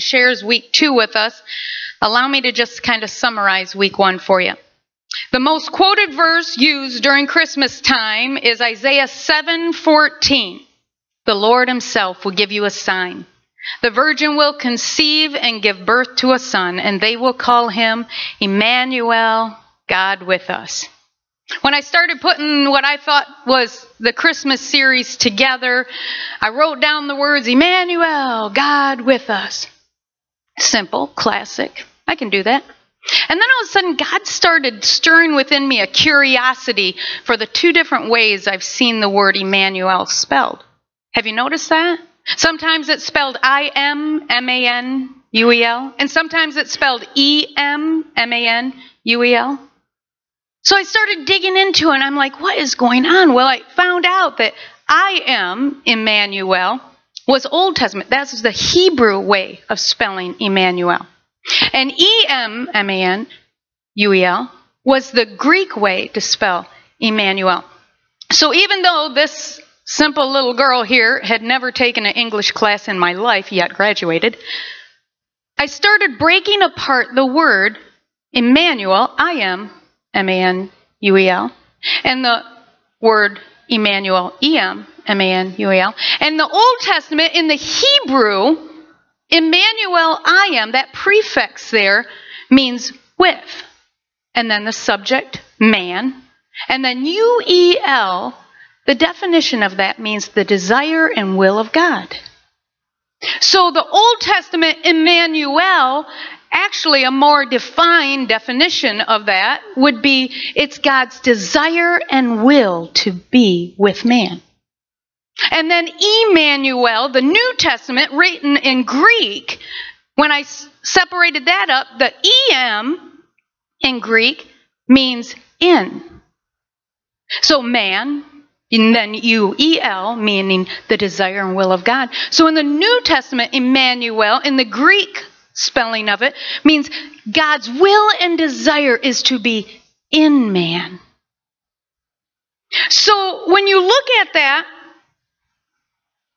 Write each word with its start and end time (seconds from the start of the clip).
shares 0.00 0.44
week 0.44 0.72
two 0.72 0.92
with 0.92 1.16
us, 1.16 1.40
allow 2.00 2.28
me 2.28 2.40
to 2.42 2.52
just 2.52 2.82
kind 2.82 3.02
of 3.02 3.10
summarize 3.10 3.74
week 3.74 3.98
one 3.98 4.18
for 4.18 4.40
you. 4.40 4.54
The 5.32 5.40
most 5.40 5.70
quoted 5.72 6.14
verse 6.14 6.56
used 6.58 7.02
during 7.02 7.26
Christmas 7.26 7.80
time 7.80 8.36
is 8.36 8.60
Isaiah 8.60 9.06
7:14. 9.06 10.60
The 11.26 11.34
Lord 11.34 11.68
himself 11.68 12.24
will 12.24 12.32
give 12.32 12.52
you 12.52 12.64
a 12.64 12.70
sign. 12.70 13.26
The 13.82 13.90
virgin 13.90 14.36
will 14.36 14.54
conceive 14.54 15.34
and 15.34 15.62
give 15.62 15.86
birth 15.86 16.16
to 16.16 16.32
a 16.32 16.38
son, 16.38 16.78
and 16.78 17.00
they 17.00 17.16
will 17.16 17.32
call 17.32 17.68
him 17.68 18.06
Emmanuel, 18.40 19.56
God 19.88 20.22
with 20.22 20.50
us. 20.50 20.86
When 21.60 21.74
I 21.74 21.80
started 21.80 22.20
putting 22.20 22.68
what 22.70 22.84
I 22.84 22.96
thought 22.96 23.26
was 23.46 23.86
the 24.00 24.12
Christmas 24.12 24.60
series 24.60 25.16
together, 25.16 25.86
I 26.40 26.50
wrote 26.50 26.80
down 26.80 27.06
the 27.06 27.16
words 27.16 27.46
Emmanuel, 27.46 28.50
God 28.50 29.00
with 29.02 29.28
us. 29.30 29.66
Simple, 30.58 31.08
classic. 31.08 31.84
I 32.06 32.16
can 32.16 32.30
do 32.30 32.42
that. 32.42 32.62
And 33.28 33.40
then 33.40 33.48
all 33.56 33.62
of 33.62 33.68
a 33.68 33.70
sudden, 33.70 33.96
God 33.96 34.26
started 34.26 34.84
stirring 34.84 35.34
within 35.34 35.66
me 35.66 35.80
a 35.80 35.86
curiosity 35.86 36.96
for 37.24 37.36
the 37.36 37.46
two 37.46 37.72
different 37.72 38.10
ways 38.10 38.46
I've 38.46 38.64
seen 38.64 39.00
the 39.00 39.10
word 39.10 39.36
Emmanuel 39.36 40.06
spelled. 40.06 40.64
Have 41.12 41.26
you 41.26 41.32
noticed 41.32 41.68
that? 41.68 41.98
Sometimes 42.36 42.88
it's 42.88 43.04
spelled 43.04 43.36
I 43.42 43.70
M 43.74 44.26
M 44.30 44.48
A 44.48 44.66
N 44.66 45.14
U 45.32 45.52
E 45.52 45.64
L, 45.64 45.94
and 45.98 46.10
sometimes 46.10 46.56
it's 46.56 46.72
spelled 46.72 47.06
E 47.14 47.46
M 47.56 48.04
M 48.16 48.32
A 48.32 48.48
N 48.48 48.72
U 49.04 49.22
E 49.22 49.34
L. 49.34 49.58
So 50.62 50.76
I 50.76 50.84
started 50.84 51.26
digging 51.26 51.58
into 51.58 51.90
it, 51.90 51.94
and 51.94 52.02
I'm 52.02 52.16
like, 52.16 52.40
what 52.40 52.56
is 52.56 52.74
going 52.74 53.04
on? 53.04 53.34
Well, 53.34 53.46
I 53.46 53.60
found 53.76 54.06
out 54.06 54.38
that 54.38 54.54
I 54.88 55.20
am 55.26 55.82
Emmanuel 55.84 56.80
was 57.26 57.46
Old 57.46 57.76
Testament. 57.76 58.10
That's 58.10 58.40
the 58.42 58.50
Hebrew 58.50 59.20
way 59.20 59.60
of 59.68 59.80
spelling 59.80 60.36
Emmanuel. 60.40 61.06
And 61.72 61.92
E 61.92 62.26
M 62.28 62.68
M 62.72 62.90
A 62.90 63.02
N 63.02 63.26
U 63.94 64.12
E 64.12 64.24
L 64.24 64.52
was 64.84 65.10
the 65.10 65.26
Greek 65.26 65.76
way 65.76 66.08
to 66.08 66.20
spell 66.20 66.66
Emmanuel. 67.00 67.64
So 68.30 68.52
even 68.54 68.82
though 68.82 69.12
this 69.14 69.60
simple 69.84 70.30
little 70.30 70.54
girl 70.54 70.82
here 70.82 71.20
had 71.20 71.42
never 71.42 71.70
taken 71.70 72.06
an 72.06 72.14
English 72.14 72.52
class 72.52 72.88
in 72.88 72.98
my 72.98 73.12
life, 73.12 73.52
yet 73.52 73.74
graduated, 73.74 74.36
I 75.58 75.66
started 75.66 76.18
breaking 76.18 76.62
apart 76.62 77.08
the 77.14 77.26
word 77.26 77.78
Emmanuel, 78.32 79.14
I 79.16 79.32
am 79.34 79.70
M 80.12 80.28
A 80.28 80.40
N 80.40 80.70
U 81.00 81.16
E 81.16 81.28
L, 81.28 81.52
and 82.02 82.24
the 82.24 82.42
word 83.00 83.38
Emmanuel, 83.68 84.34
E 84.42 84.58
M 84.58 84.86
M 85.06 85.20
A 85.20 85.32
N 85.32 85.54
U 85.58 85.70
E 85.70 85.78
L. 85.78 85.94
And 86.20 86.38
the 86.38 86.48
Old 86.48 86.78
Testament, 86.80 87.34
in 87.34 87.48
the 87.48 87.54
Hebrew, 87.54 88.70
Emmanuel, 89.30 90.20
I 90.24 90.50
am, 90.54 90.72
that 90.72 90.92
prefix 90.92 91.70
there 91.70 92.06
means 92.50 92.92
with. 93.18 93.62
And 94.34 94.50
then 94.50 94.64
the 94.64 94.72
subject, 94.72 95.40
man. 95.58 96.22
And 96.68 96.84
then 96.84 97.04
U 97.04 97.42
E 97.46 97.78
L, 97.84 98.38
the 98.86 98.94
definition 98.94 99.62
of 99.62 99.78
that 99.78 99.98
means 99.98 100.28
the 100.28 100.44
desire 100.44 101.06
and 101.08 101.36
will 101.36 101.58
of 101.58 101.72
God. 101.72 102.14
So 103.40 103.70
the 103.70 103.84
Old 103.84 104.20
Testament 104.20 104.78
Emmanuel, 104.84 106.06
actually 106.50 107.04
a 107.04 107.10
more 107.10 107.46
defined 107.46 108.28
definition 108.28 109.00
of 109.00 109.26
that 109.26 109.62
would 109.76 110.02
be 110.02 110.30
it's 110.54 110.78
God's 110.78 111.20
desire 111.20 112.00
and 112.10 112.44
will 112.44 112.88
to 112.94 113.12
be 113.12 113.74
with 113.78 114.04
man. 114.04 114.42
And 115.50 115.70
then 115.70 115.88
Emmanuel, 115.88 117.10
the 117.10 117.22
New 117.22 117.54
Testament 117.58 118.12
written 118.12 118.56
in 118.56 118.84
Greek, 118.84 119.58
when 120.14 120.30
I 120.30 120.42
separated 120.82 121.46
that 121.46 121.70
up, 121.70 121.86
the 121.98 122.12
em 122.52 123.18
in 123.80 124.00
Greek 124.00 124.46
means 124.88 125.34
in. 125.58 126.02
So 127.42 127.62
man, 127.62 128.24
and 128.70 128.94
then 128.94 129.14
U-E-L, 129.14 130.16
meaning 130.16 130.66
the 130.88 130.96
desire 130.96 131.46
and 131.46 131.56
will 131.56 131.72
of 131.72 131.84
God. 131.84 132.10
So 132.30 132.46
in 132.46 132.54
the 132.54 132.62
New 132.62 133.00
Testament, 133.04 133.54
Emmanuel, 133.54 134.40
in 134.40 134.56
the 134.56 134.64
Greek 134.64 135.24
spelling 135.52 136.08
of 136.08 136.22
it, 136.22 136.34
means 136.64 136.90
God's 137.30 137.68
will 137.68 138.10
and 138.20 138.38
desire 138.38 138.96
is 138.96 139.22
to 139.24 139.38
be 139.38 139.80
in 140.10 140.52
man. 140.52 141.00
So 142.90 143.52
when 143.52 143.66
you 143.66 143.80
look 143.80 144.10
at 144.20 144.32
that, 144.34 144.66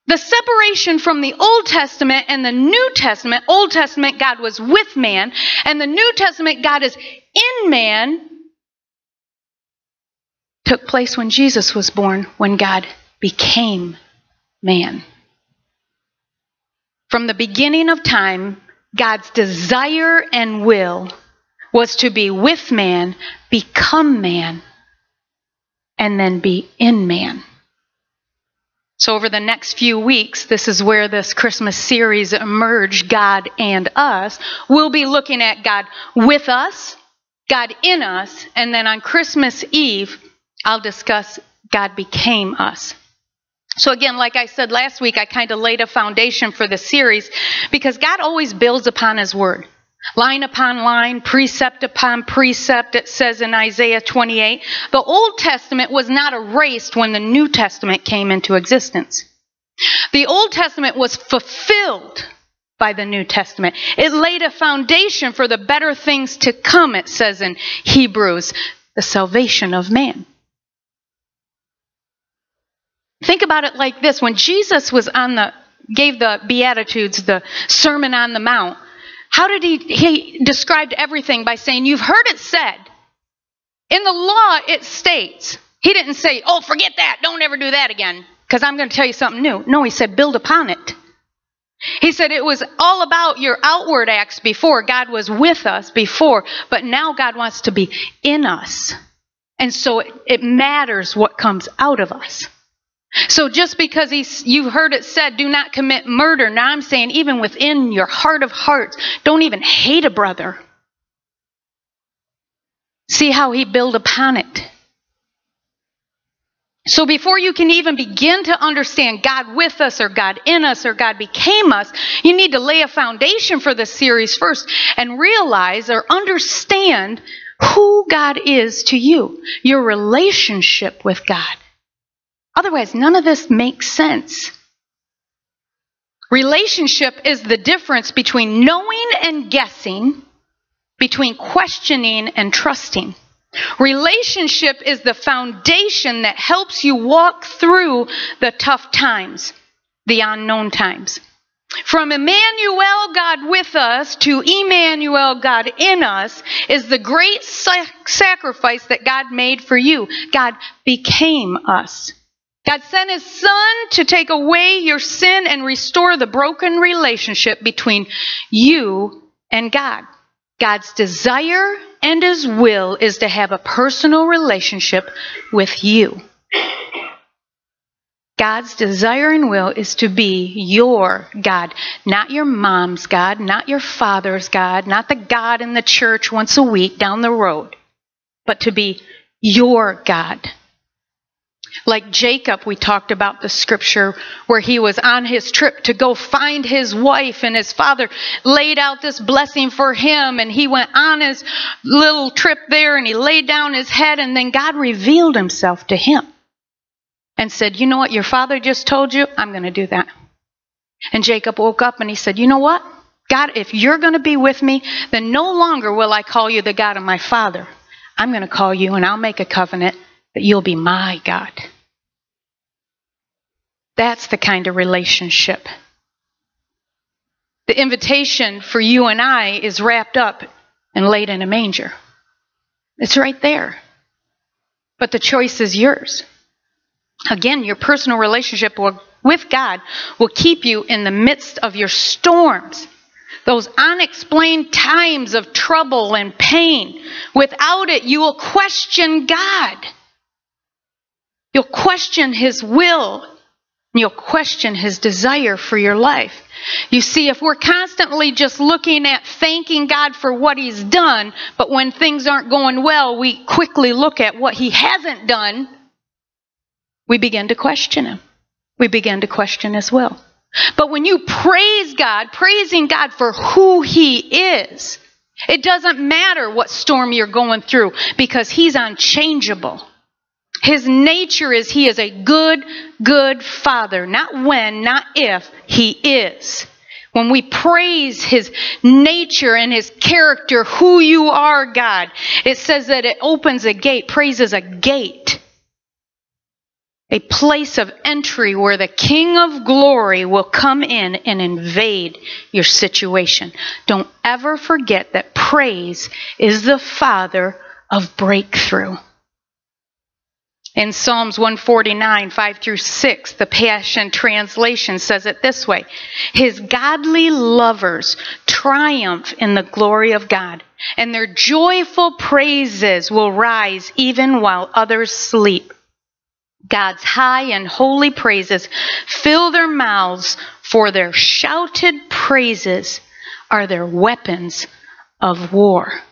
the 0.07 0.18
separation 0.18 1.00
from 1.00 1.22
the 1.22 1.34
Old 1.34 1.66
Testament 1.66 2.25
and 2.29 2.44
the 2.44 2.51
New 2.51 2.91
Testament, 2.95 3.44
Old 3.47 3.72
Testament, 3.72 4.19
God 4.19 4.40
was 4.40 4.59
with 4.59 4.95
man, 4.95 5.34
and 5.66 5.79
the 5.79 5.88
New 5.88 6.13
Testament, 6.16 6.63
God 6.63 6.81
is 6.81 6.95
in 6.95 7.69
man, 7.69 8.29
took 10.63 10.88
place 10.88 11.18
when 11.18 11.29
Jesus 11.29 11.75
was 11.75 11.90
born, 11.90 12.23
when 12.38 12.56
God 12.56 12.88
became 13.19 13.97
man. 14.63 15.03
From 17.09 17.28
the 17.28 17.34
beginning 17.34 17.89
of 17.89 18.03
time, 18.03 18.62
God's 18.95 19.29
desire 19.31 20.24
and 20.31 20.66
will 20.66 21.09
was 21.74 21.97
to 21.97 22.09
be 22.09 22.29
with 22.29 22.72
man, 22.72 23.16
become 23.50 24.22
man, 24.22 24.62
and 25.97 26.19
then 26.19 26.39
be 26.39 26.69
in 26.78 27.07
man. 27.07 27.44
So, 29.00 29.16
over 29.16 29.30
the 29.30 29.40
next 29.40 29.78
few 29.78 30.00
weeks, 30.00 30.46
this 30.46 30.68
is 30.68 30.81
where 30.81 31.08
this 31.08 31.35
Christmas 31.35 31.78
series 31.78 32.34
emerged 32.34 33.09
God 33.09 33.47
and 33.59 33.90
us. 33.96 34.40
We'll 34.68 34.90
be 34.90 35.06
looking 35.06 35.41
at 35.41 35.63
God 35.63 35.85
with 36.16 36.50
us, 36.50 36.96
God 37.47 37.75
in 37.84 38.02
us, 38.02 38.47
and 38.56 38.74
then 38.74 38.88
on 38.88 39.02
Christmas 39.02 39.63
Eve, 39.69 40.18
I'll 40.66 40.80
discuss 40.80 41.40
God 41.72 41.96
became 41.96 42.56
us. 42.56 42.96
So, 43.78 43.91
again, 43.91 44.18
like 44.18 44.36
I 44.36 44.47
said 44.47 44.72
last 44.72 45.00
week, 45.00 45.19
I 45.19 45.25
kind 45.25 45.52
of 45.52 45.59
laid 45.59 45.81
a 45.81 45.88
foundation 45.88 46.52
for 46.52 46.68
the 46.68 46.80
series 46.80 47.30
because 47.72 48.00
God 48.00 48.19
always 48.19 48.52
builds 48.52 48.88
upon 48.88 49.18
His 49.18 49.36
Word. 49.36 49.68
Line 50.16 50.44
upon 50.44 50.78
line, 50.78 51.22
precept 51.22 51.84
upon 51.84 52.24
precept, 52.24 52.96
it 52.96 53.09
says 53.09 53.41
in 53.41 53.53
Isaiah 53.53 54.02
28. 54.02 54.63
The 54.91 55.02
Old 55.02 55.38
Testament 55.38 55.91
was 55.91 56.09
not 56.09 56.34
erased 56.34 56.96
when 56.96 57.13
the 57.13 57.19
New 57.19 57.50
Testament 57.50 58.06
came 58.06 58.31
into 58.31 58.56
existence. 58.56 59.25
The 60.13 60.28
Old 60.28 60.52
Testament 60.52 60.97
was 60.97 61.16
fulfilled 61.16 62.28
by 62.80 62.94
the 62.94 63.06
New 63.06 63.24
Testament. 63.24 63.75
It 63.97 64.12
laid 64.13 64.41
a 64.41 64.52
foundation 64.52 65.34
for 65.34 65.47
the 65.47 65.57
better 65.57 65.94
things 65.96 66.38
to 66.38 66.53
come, 66.53 66.96
it 66.96 67.09
says 67.09 67.41
in 67.41 67.56
Hebrews, 67.84 68.53
the 68.96 69.02
salvation 69.02 69.74
of 69.74 69.91
man. 69.91 70.25
Think 73.24 73.41
about 73.41 73.63
it 73.63 73.75
like 73.75 74.02
this 74.02 74.22
when 74.22 74.36
Jesus 74.36 74.91
was 74.91 75.09
on 75.09 75.36
the 75.36 75.53
gave 75.94 76.19
the 76.19 76.41
beatitudes, 76.46 77.24
the 77.24 77.41
sermon 77.68 78.13
on 78.13 78.34
the 78.34 78.40
mount, 78.40 78.78
how 79.29 79.47
did 79.47 79.63
he, 79.63 79.77
he 79.77 80.43
described 80.43 80.93
everything 80.93 81.43
by 81.43 81.55
saying, 81.55 81.85
You've 81.85 81.99
heard 81.99 82.27
it 82.27 82.39
said. 82.39 82.77
In 83.89 84.03
the 84.03 84.11
law, 84.11 84.59
it 84.67 84.83
states. 84.83 85.57
He 85.79 85.93
didn't 85.93 86.15
say, 86.15 86.41
Oh, 86.45 86.61
forget 86.61 86.93
that. 86.97 87.19
Don't 87.21 87.41
ever 87.41 87.57
do 87.57 87.71
that 87.71 87.91
again, 87.91 88.25
because 88.47 88.63
I'm 88.63 88.77
going 88.77 88.89
to 88.89 88.95
tell 88.95 89.05
you 89.05 89.13
something 89.13 89.41
new. 89.41 89.63
No, 89.67 89.83
he 89.83 89.89
said, 89.89 90.15
Build 90.15 90.35
upon 90.35 90.69
it. 90.69 90.93
He 92.01 92.11
said 92.11 92.31
it 92.31 92.43
was 92.43 92.63
all 92.79 93.03
about 93.03 93.39
your 93.39 93.57
outward 93.61 94.09
acts 94.09 94.39
before. 94.39 94.81
God 94.81 95.09
was 95.09 95.29
with 95.29 95.65
us 95.67 95.91
before, 95.91 96.44
but 96.69 96.83
now 96.83 97.13
God 97.13 97.35
wants 97.35 97.61
to 97.61 97.71
be 97.71 97.94
in 98.23 98.45
us. 98.45 98.94
And 99.59 99.73
so 99.73 99.99
it, 99.99 100.13
it 100.25 100.44
matters 100.44 101.15
what 101.15 101.38
comes 101.38 101.69
out 101.77 101.99
of 101.99 102.11
us. 102.11 102.47
So 103.27 103.49
just 103.49 103.77
because 103.77 104.09
he's, 104.09 104.45
you've 104.45 104.71
heard 104.71 104.93
it 104.93 105.03
said, 105.03 105.38
do 105.38 105.49
not 105.49 105.73
commit 105.73 106.07
murder, 106.07 106.49
now 106.49 106.71
I'm 106.71 106.81
saying, 106.81 107.11
even 107.11 107.39
within 107.39 107.91
your 107.91 108.05
heart 108.05 108.43
of 108.43 108.51
hearts, 108.51 108.97
don't 109.23 109.41
even 109.41 109.62
hate 109.62 110.06
a 110.06 110.09
brother. 110.09 110.57
See 113.09 113.31
how 113.31 113.51
he 113.51 113.65
built 113.65 113.95
upon 113.95 114.38
it. 114.38 114.71
So 116.88 117.06
before 117.06 117.38
you 117.38 117.51
can 117.51 117.69
even 117.69 117.97
begin 117.97 118.45
to 118.45 118.63
understand 118.63 119.21
God 119.21 119.56
with 119.56 119.81
us 119.81 120.00
or 120.00 120.07
God 120.07 120.39
in 120.45 120.63
us 120.63 120.85
or 120.85 120.94
God 120.94 121.18
became 121.18 121.73
us, 121.73 121.91
you 122.23 122.35
need 122.35 122.53
to 122.53 122.59
lay 122.59 122.81
a 122.81 122.88
foundation 122.88 123.59
for 123.59 123.73
this 123.73 123.94
series 123.94 124.38
first 124.38 124.71
and 124.95 125.19
realize 125.19 125.89
or 125.89 126.06
understand 126.09 127.21
who 127.62 128.06
God 128.09 128.39
is 128.45 128.83
to 128.85 128.97
you, 128.97 129.44
your 129.63 129.83
relationship 129.83 131.03
with 131.03 131.25
God. 131.25 131.57
Otherwise, 132.57 132.95
none 132.95 133.15
of 133.15 133.24
this 133.24 133.51
makes 133.51 133.88
sense. 133.88 134.51
Relationship 136.31 137.13
is 137.24 137.44
the 137.44 137.57
difference 137.57 138.12
between 138.12 138.65
knowing 138.65 139.09
and 139.21 139.51
guessing, 139.51 140.24
between 140.98 141.38
questioning 141.38 142.30
and 142.30 142.51
trusting. 142.51 143.13
Relationship 143.80 144.81
is 144.83 145.01
the 145.01 145.13
foundation 145.13 146.24
that 146.24 146.36
helps 146.36 146.83
you 146.83 146.95
walk 146.95 147.45
through 147.45 148.07
the 148.42 148.51
tough 148.51 148.92
times, 148.92 149.54
the 150.07 150.21
unknown 150.21 150.71
times. 150.71 151.19
From 151.86 152.12
Emmanuel, 152.12 153.13
God 153.13 153.50
with 153.50 153.75
us, 153.75 154.15
to 154.15 154.42
Emmanuel, 154.42 155.42
God 155.42 155.71
in 155.77 156.01
us, 156.01 156.42
is 156.69 156.88
the 156.88 156.98
great 156.98 157.44
sacrifice 157.44 158.83
that 158.88 159.06
God 159.06 159.31
made 159.31 159.62
for 159.62 159.77
you. 159.77 160.07
God 160.31 160.56
became 160.83 161.56
us. 161.68 162.13
God 162.68 162.84
sent 162.84 163.10
his 163.10 163.25
son 163.25 163.90
to 163.92 164.04
take 164.04 164.30
away 164.30 164.80
your 164.80 165.00
sin 165.00 165.48
and 165.48 165.64
restore 165.64 166.18
the 166.18 166.28
broken 166.28 166.78
relationship 166.78 167.64
between 167.64 168.08
you 168.52 169.24
and 169.50 169.72
God. 169.72 170.04
God's 170.60 170.92
desire 170.94 171.75
and 172.02 172.22
his 172.22 172.46
will 172.46 172.96
is 172.96 173.19
to 173.19 173.28
have 173.28 173.52
a 173.52 173.58
personal 173.58 174.28
relationship 174.28 175.10
with 175.54 175.84
you. 175.84 176.19
God's 178.38 178.75
desire 178.75 179.31
and 179.31 179.50
will 179.50 179.69
is 179.69 179.96
to 179.96 180.10
be 180.10 180.54
your 180.56 181.28
God, 181.42 181.74
not 182.06 182.31
your 182.31 182.46
mom's 182.46 183.08
God, 183.08 183.40
not 183.40 183.69
your 183.69 183.80
father's 183.80 184.50
God, 184.50 184.86
not 184.86 185.10
the 185.10 185.16
God 185.16 185.62
in 185.62 185.74
the 185.74 185.81
church 185.81 186.31
once 186.31 186.58
a 186.58 186.64
week 186.64 186.98
down 186.98 187.22
the 187.22 187.31
road, 187.31 187.75
but 188.46 188.62
to 188.62 188.72
be 188.72 189.02
your 189.42 190.02
God. 190.06 190.40
Like 191.86 192.12
Jacob, 192.12 192.62
we 192.66 192.75
talked 192.75 193.12
about 193.12 193.42
the 193.42 193.50
scripture 193.50 194.16
where 194.48 194.60
he 194.60 194.80
was 194.80 195.00
on 195.00 195.25
his 195.25 195.52
trip 195.52 195.84
to 195.84 195.94
go 195.94 196.16
find 196.16 196.66
his 196.66 196.94
wife, 196.94 197.44
and 197.44 197.56
his 197.56 197.72
father 197.72 198.10
laid 198.44 198.80
out 198.80 199.02
this 199.02 199.19
blessing 199.19 199.69
for 199.69 199.94
him, 199.94 200.40
and 200.40 200.52
he 200.52 200.68
went 200.68 200.90
on 200.94 201.22
his 201.22 201.44
little 201.84 202.31
trip 202.31 202.60
there 202.69 202.98
and 202.98 203.06
he 203.06 203.14
laid 203.14 203.48
down 203.48 203.74
his 203.74 203.90
head, 203.90 204.19
and 204.19 204.36
then 204.36 204.52
God 204.52 204.75
revealed 204.75 205.36
himself 205.36 205.88
to 205.88 205.96
him 205.96 206.25
and 207.38 207.52
said, 207.52 207.80
You 207.80 207.88
know 207.88 207.98
what 207.98 208.12
your 208.12 208.24
father 208.24 208.60
just 208.60 208.88
told 208.88 209.14
you? 209.14 209.28
I'm 209.38 209.52
going 209.52 209.64
to 209.64 209.72
do 209.72 209.88
that. 209.88 210.08
And 211.14 211.24
Jacob 211.24 211.60
woke 211.60 211.81
up 211.81 212.00
and 212.00 212.10
he 212.10 212.16
said, 212.16 212.40
You 212.40 212.48
know 212.48 212.60
what? 212.60 212.84
God, 213.30 213.52
if 213.56 213.74
you're 213.74 213.98
going 213.98 214.14
to 214.14 214.19
be 214.19 214.38
with 214.38 214.62
me, 214.62 214.84
then 215.12 215.31
no 215.31 215.54
longer 215.54 215.94
will 215.94 216.14
I 216.14 216.24
call 216.24 216.50
you 216.50 216.62
the 216.62 216.74
God 216.74 216.98
of 216.98 217.04
my 217.04 217.18
father. 217.18 217.68
I'm 218.18 218.31
going 218.31 218.42
to 218.42 218.48
call 218.48 218.74
you 218.74 218.96
and 218.96 219.06
I'll 219.06 219.18
make 219.18 219.40
a 219.40 219.46
covenant 219.46 219.98
that 220.38 220.44
you'll 220.44 220.62
be 220.62 220.75
my 220.75 221.19
God. 221.25 221.51
That's 223.95 224.28
the 224.28 224.38
kind 224.38 224.68
of 224.68 224.75
relationship. 224.75 225.68
The 227.66 227.81
invitation 227.81 228.62
for 228.62 228.80
you 228.80 229.07
and 229.07 229.19
I 229.19 229.57
is 229.57 229.81
wrapped 229.81 230.16
up 230.16 230.44
and 230.94 231.07
laid 231.07 231.30
in 231.31 231.42
a 231.42 231.48
manger. 231.48 231.92
It's 233.00 233.18
right 233.18 233.42
there. 233.42 233.78
But 235.00 235.12
the 235.12 235.18
choice 235.18 235.60
is 235.60 235.75
yours. 235.75 236.24
Again, 237.31 237.63
your 237.63 237.75
personal 237.75 238.19
relationship 238.19 238.78
with 239.24 239.50
God 239.50 239.81
will 240.19 240.30
keep 240.30 240.66
you 240.66 240.83
in 240.83 241.04
the 241.04 241.10
midst 241.10 241.57
of 241.57 241.75
your 241.75 241.88
storms, 241.88 242.88
those 243.48 243.68
unexplained 243.75 244.72
times 244.72 245.33
of 245.33 245.51
trouble 245.51 246.16
and 246.16 246.38
pain. 246.38 247.04
Without 247.33 247.90
it, 247.90 248.04
you 248.04 248.19
will 248.19 248.36
question 248.36 249.25
God. 249.25 249.78
You'll 251.57 251.63
question 251.63 252.33
His 252.33 252.63
will. 252.63 253.27
You'll 253.95 254.12
question 254.12 254.75
His 254.75 255.00
desire 255.00 255.57
for 255.57 255.77
your 255.77 255.95
life. 255.95 256.44
You 256.92 257.01
see, 257.01 257.30
if 257.30 257.42
we're 257.42 257.56
constantly 257.56 258.31
just 258.31 258.59
looking 258.59 259.07
at 259.07 259.25
thanking 259.25 259.88
God 259.88 260.15
for 260.15 260.31
what 260.31 260.57
He's 260.57 260.83
done, 260.83 261.33
but 261.57 261.71
when 261.71 261.92
things 261.92 262.27
aren't 262.27 262.51
going 262.51 262.83
well, 262.83 263.18
we 263.18 263.44
quickly 263.45 263.92
look 263.92 264.19
at 264.19 264.38
what 264.38 264.54
He 264.54 264.69
hasn't 264.69 265.27
done 265.27 265.68
we 267.07 267.18
begin 267.18 267.48
to 267.48 267.56
question 267.56 268.06
him. 268.06 268.19
We 268.77 268.88
begin 268.88 269.21
to 269.21 269.27
question 269.27 269.74
his 269.74 269.92
will. 269.92 270.18
But 270.75 270.89
when 270.89 271.06
you 271.06 271.19
praise 271.19 271.94
God, 271.94 272.31
praising 272.31 272.88
God 272.88 273.13
for 273.13 273.31
who 273.31 273.81
he 273.81 274.18
is, 274.19 275.00
it 275.48 275.63
doesn't 275.63 276.00
matter 276.00 276.50
what 276.50 276.69
storm 276.69 277.12
you're 277.12 277.27
going 277.27 277.62
through 277.62 277.94
because 278.18 278.50
he's 278.50 278.75
unchangeable. 278.75 279.86
His 280.63 280.88
nature 280.88 281.54
is 281.54 281.69
he 281.69 281.88
is 281.88 282.00
a 282.00 282.09
good, 282.09 282.63
good 283.01 283.44
father. 283.44 284.06
Not 284.06 284.33
when, 284.44 284.83
not 284.83 285.06
if, 285.15 285.50
he 285.65 285.92
is. 285.92 286.65
When 287.12 287.31
we 287.31 287.42
praise 287.42 288.24
his 288.24 288.51
nature 288.83 289.56
and 289.56 289.71
his 289.71 289.92
character, 290.00 290.63
who 290.63 291.00
you 291.00 291.30
are, 291.30 291.71
God, 291.74 292.12
it 292.45 292.57
says 292.57 292.88
that 292.88 293.06
it 293.06 293.18
opens 293.21 293.65
a 293.65 293.74
gate. 293.74 294.07
Praise 294.07 294.39
is 294.39 294.54
a 294.54 294.62
gate 294.62 295.39
a 297.09 297.19
place 297.19 297.77
of 297.77 297.92
entry 298.04 298.56
where 298.56 298.77
the 298.77 298.88
King 298.88 299.38
of 299.38 299.63
glory 299.63 300.25
will 300.25 300.44
come 300.44 300.83
in 300.83 301.15
and 301.15 301.42
invade 301.42 302.18
your 302.51 302.65
situation. 302.65 303.54
Don't 303.86 304.09
ever 304.24 304.57
forget 304.57 305.13
that 305.13 305.33
praise 305.33 306.09
is 306.38 306.63
the 306.63 306.77
father 306.77 307.56
of 307.89 308.15
breakthrough. 308.18 308.98
In 310.77 310.94
Psalms 310.94 311.39
149, 311.39 312.29
5 312.29 312.57
through 312.59 312.77
6, 312.77 313.31
the 313.33 313.47
Passion 313.47 314.12
Translation 314.12 315.00
says 315.00 315.25
it 315.25 315.41
this 315.41 315.68
way 315.68 315.85
His 316.33 316.59
godly 316.59 317.31
lovers 317.31 318.15
triumph 318.45 319.33
in 319.39 319.56
the 319.56 319.63
glory 319.63 320.12
of 320.12 320.29
God, 320.29 320.62
and 320.95 321.15
their 321.15 321.25
joyful 321.25 322.12
praises 322.18 323.09
will 323.09 323.31
rise 323.31 323.91
even 323.95 324.39
while 324.39 324.69
others 324.71 325.12
sleep. 325.12 325.74
God's 326.68 327.03
high 327.03 327.53
and 327.56 327.68
holy 327.68 328.12
praises 328.12 328.69
fill 329.07 329.50
their 329.50 329.68
mouths, 329.68 330.38
for 330.62 330.91
their 330.91 331.12
shouted 331.12 332.07
praises 332.12 333.01
are 333.50 333.65
their 333.65 333.88
weapons 333.88 334.68
of 335.19 335.51
war. 335.51 336.03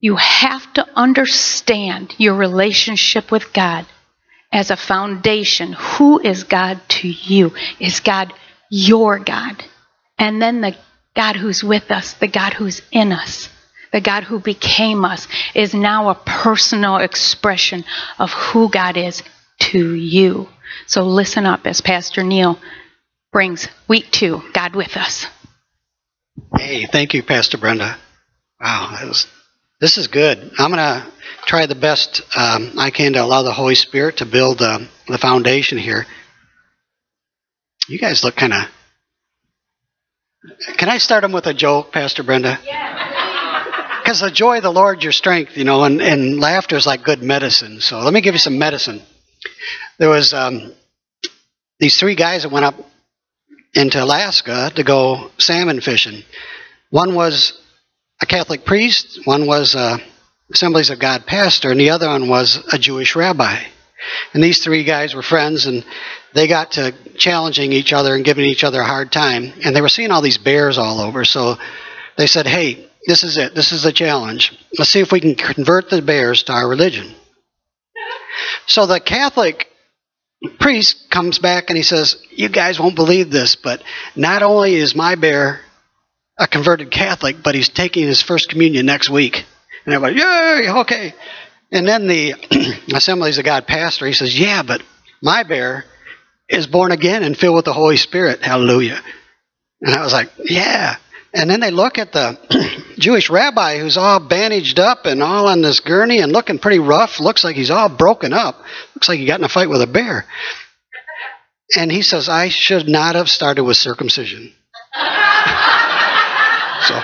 You 0.00 0.16
have 0.16 0.72
to 0.74 0.86
understand 0.94 2.14
your 2.18 2.34
relationship 2.34 3.30
with 3.30 3.52
God 3.52 3.86
as 4.52 4.70
a 4.70 4.76
foundation. 4.76 5.72
Who 5.72 6.20
is 6.20 6.44
God 6.44 6.80
to 6.88 7.08
you? 7.08 7.52
Is 7.80 8.00
God 8.00 8.32
your 8.70 9.18
God? 9.18 9.64
And 10.18 10.40
then 10.40 10.60
the 10.60 10.76
God 11.14 11.36
who's 11.36 11.64
with 11.64 11.90
us, 11.90 12.14
the 12.14 12.28
God 12.28 12.52
who's 12.52 12.82
in 12.92 13.12
us, 13.12 13.48
the 13.92 14.00
God 14.00 14.24
who 14.24 14.38
became 14.38 15.04
us, 15.04 15.26
is 15.54 15.74
now 15.74 16.10
a 16.10 16.14
personal 16.14 16.98
expression 16.98 17.84
of 18.18 18.32
who 18.32 18.68
God 18.68 18.96
is 18.96 19.22
to 19.58 19.94
you. 19.94 20.48
So 20.86 21.04
listen 21.04 21.46
up 21.46 21.66
as 21.66 21.80
Pastor 21.80 22.22
Neil 22.22 22.58
brings 23.32 23.68
week 23.88 24.10
two, 24.10 24.42
God 24.52 24.74
with 24.74 24.96
us. 24.96 25.26
Hey, 26.56 26.86
thank 26.86 27.14
you, 27.14 27.22
Pastor 27.22 27.58
Brenda. 27.58 27.96
Wow, 28.60 28.96
that 28.98 29.06
was, 29.06 29.26
this 29.80 29.98
is 29.98 30.08
good. 30.08 30.38
I'm 30.58 30.70
going 30.70 30.78
to 30.78 31.06
try 31.46 31.66
the 31.66 31.74
best 31.74 32.22
um, 32.36 32.72
I 32.78 32.90
can 32.90 33.12
to 33.14 33.22
allow 33.22 33.42
the 33.42 33.52
Holy 33.52 33.74
Spirit 33.74 34.18
to 34.18 34.26
build 34.26 34.62
uh, 34.62 34.80
the 35.08 35.18
foundation 35.18 35.78
here. 35.78 36.06
You 37.88 37.98
guys 37.98 38.24
look 38.24 38.36
kind 38.36 38.52
of. 38.52 38.64
Can 40.76 40.88
I 40.88 40.98
start 40.98 41.22
them 41.22 41.32
with 41.32 41.46
a 41.46 41.54
joke, 41.54 41.92
Pastor 41.92 42.22
Brenda? 42.22 42.58
Because 44.02 44.20
the 44.20 44.30
joy 44.30 44.58
of 44.58 44.62
the 44.62 44.72
Lord, 44.72 45.02
your 45.02 45.12
strength, 45.12 45.56
you 45.56 45.64
know, 45.64 45.84
and, 45.84 46.00
and 46.00 46.40
laughter 46.40 46.76
is 46.76 46.86
like 46.86 47.02
good 47.02 47.22
medicine. 47.22 47.80
So 47.80 47.98
let 47.98 48.12
me 48.12 48.20
give 48.20 48.34
you 48.34 48.38
some 48.38 48.58
medicine 48.58 49.02
there 49.98 50.08
was 50.08 50.32
um, 50.34 50.72
these 51.78 51.98
three 51.98 52.14
guys 52.14 52.42
that 52.42 52.52
went 52.52 52.64
up 52.64 52.74
into 53.74 54.02
Alaska 54.02 54.70
to 54.74 54.84
go 54.84 55.30
salmon 55.38 55.80
fishing. 55.80 56.22
One 56.90 57.14
was 57.14 57.60
a 58.20 58.26
Catholic 58.26 58.64
priest, 58.64 59.20
one 59.24 59.46
was 59.46 59.74
a 59.74 59.98
Assemblies 60.52 60.90
of 60.90 61.00
God 61.00 61.26
pastor, 61.26 61.72
and 61.72 61.80
the 61.80 61.90
other 61.90 62.06
one 62.08 62.28
was 62.28 62.62
a 62.72 62.78
Jewish 62.78 63.16
rabbi. 63.16 63.58
And 64.32 64.44
these 64.44 64.62
three 64.62 64.84
guys 64.84 65.12
were 65.12 65.22
friends, 65.22 65.66
and 65.66 65.84
they 66.34 66.46
got 66.46 66.72
to 66.72 66.94
challenging 67.16 67.72
each 67.72 67.92
other 67.92 68.14
and 68.14 68.24
giving 68.24 68.44
each 68.44 68.62
other 68.62 68.80
a 68.80 68.86
hard 68.86 69.10
time. 69.10 69.52
And 69.64 69.74
they 69.74 69.80
were 69.80 69.88
seeing 69.88 70.12
all 70.12 70.22
these 70.22 70.38
bears 70.38 70.78
all 70.78 71.00
over, 71.00 71.24
so 71.24 71.56
they 72.16 72.28
said, 72.28 72.46
"Hey, 72.46 72.88
this 73.08 73.24
is 73.24 73.36
it. 73.36 73.56
This 73.56 73.72
is 73.72 73.82
the 73.82 73.92
challenge. 73.92 74.56
Let's 74.78 74.90
see 74.90 75.00
if 75.00 75.10
we 75.10 75.20
can 75.20 75.34
convert 75.34 75.90
the 75.90 76.00
bears 76.00 76.44
to 76.44 76.52
our 76.52 76.68
religion." 76.68 77.12
So 78.66 78.86
the 78.86 79.00
Catholic 79.00 79.68
priest 80.58 81.10
comes 81.10 81.38
back 81.38 81.70
and 81.70 81.76
he 81.76 81.82
says, 81.82 82.16
You 82.30 82.48
guys 82.48 82.78
won't 82.78 82.94
believe 82.94 83.30
this, 83.30 83.56
but 83.56 83.82
not 84.14 84.42
only 84.42 84.74
is 84.74 84.94
my 84.94 85.14
bear 85.14 85.60
a 86.38 86.46
converted 86.46 86.90
Catholic, 86.90 87.36
but 87.42 87.54
he's 87.54 87.68
taking 87.68 88.06
his 88.06 88.22
first 88.22 88.48
communion 88.48 88.86
next 88.86 89.08
week. 89.08 89.44
And 89.84 89.94
everybody, 89.94 90.20
Yay, 90.20 90.70
okay. 90.80 91.14
And 91.72 91.86
then 91.86 92.06
the 92.06 92.34
Assemblies 92.94 93.38
of 93.38 93.44
God 93.44 93.66
pastor, 93.66 94.06
he 94.06 94.12
says, 94.12 94.38
Yeah, 94.38 94.62
but 94.62 94.82
my 95.22 95.42
bear 95.42 95.84
is 96.48 96.66
born 96.66 96.92
again 96.92 97.22
and 97.22 97.36
filled 97.36 97.56
with 97.56 97.64
the 97.64 97.72
Holy 97.72 97.96
Spirit. 97.96 98.42
Hallelujah. 98.42 99.00
And 99.80 99.94
I 99.94 100.02
was 100.02 100.12
like, 100.12 100.30
Yeah. 100.38 100.96
And 101.32 101.50
then 101.50 101.60
they 101.60 101.70
look 101.70 101.98
at 101.98 102.12
the 102.12 102.38
Jewish 102.98 103.28
rabbi 103.28 103.78
who's 103.78 103.96
all 103.96 104.20
bandaged 104.20 104.78
up 104.78 105.04
and 105.04 105.22
all 105.22 105.48
on 105.48 105.60
this 105.60 105.80
gurney 105.80 106.20
and 106.20 106.32
looking 106.32 106.58
pretty 106.58 106.78
rough. 106.78 107.20
Looks 107.20 107.44
like 107.44 107.56
he's 107.56 107.70
all 107.70 107.88
broken 107.88 108.32
up. 108.32 108.62
Looks 108.94 109.08
like 109.08 109.18
he 109.18 109.26
got 109.26 109.40
in 109.40 109.44
a 109.44 109.48
fight 109.48 109.68
with 109.68 109.82
a 109.82 109.86
bear. 109.86 110.26
And 111.76 111.90
he 111.90 112.02
says, 112.02 112.28
I 112.28 112.48
should 112.48 112.88
not 112.88 113.16
have 113.16 113.28
started 113.28 113.64
with 113.64 113.76
circumcision. 113.76 114.52
So. 116.86 117.00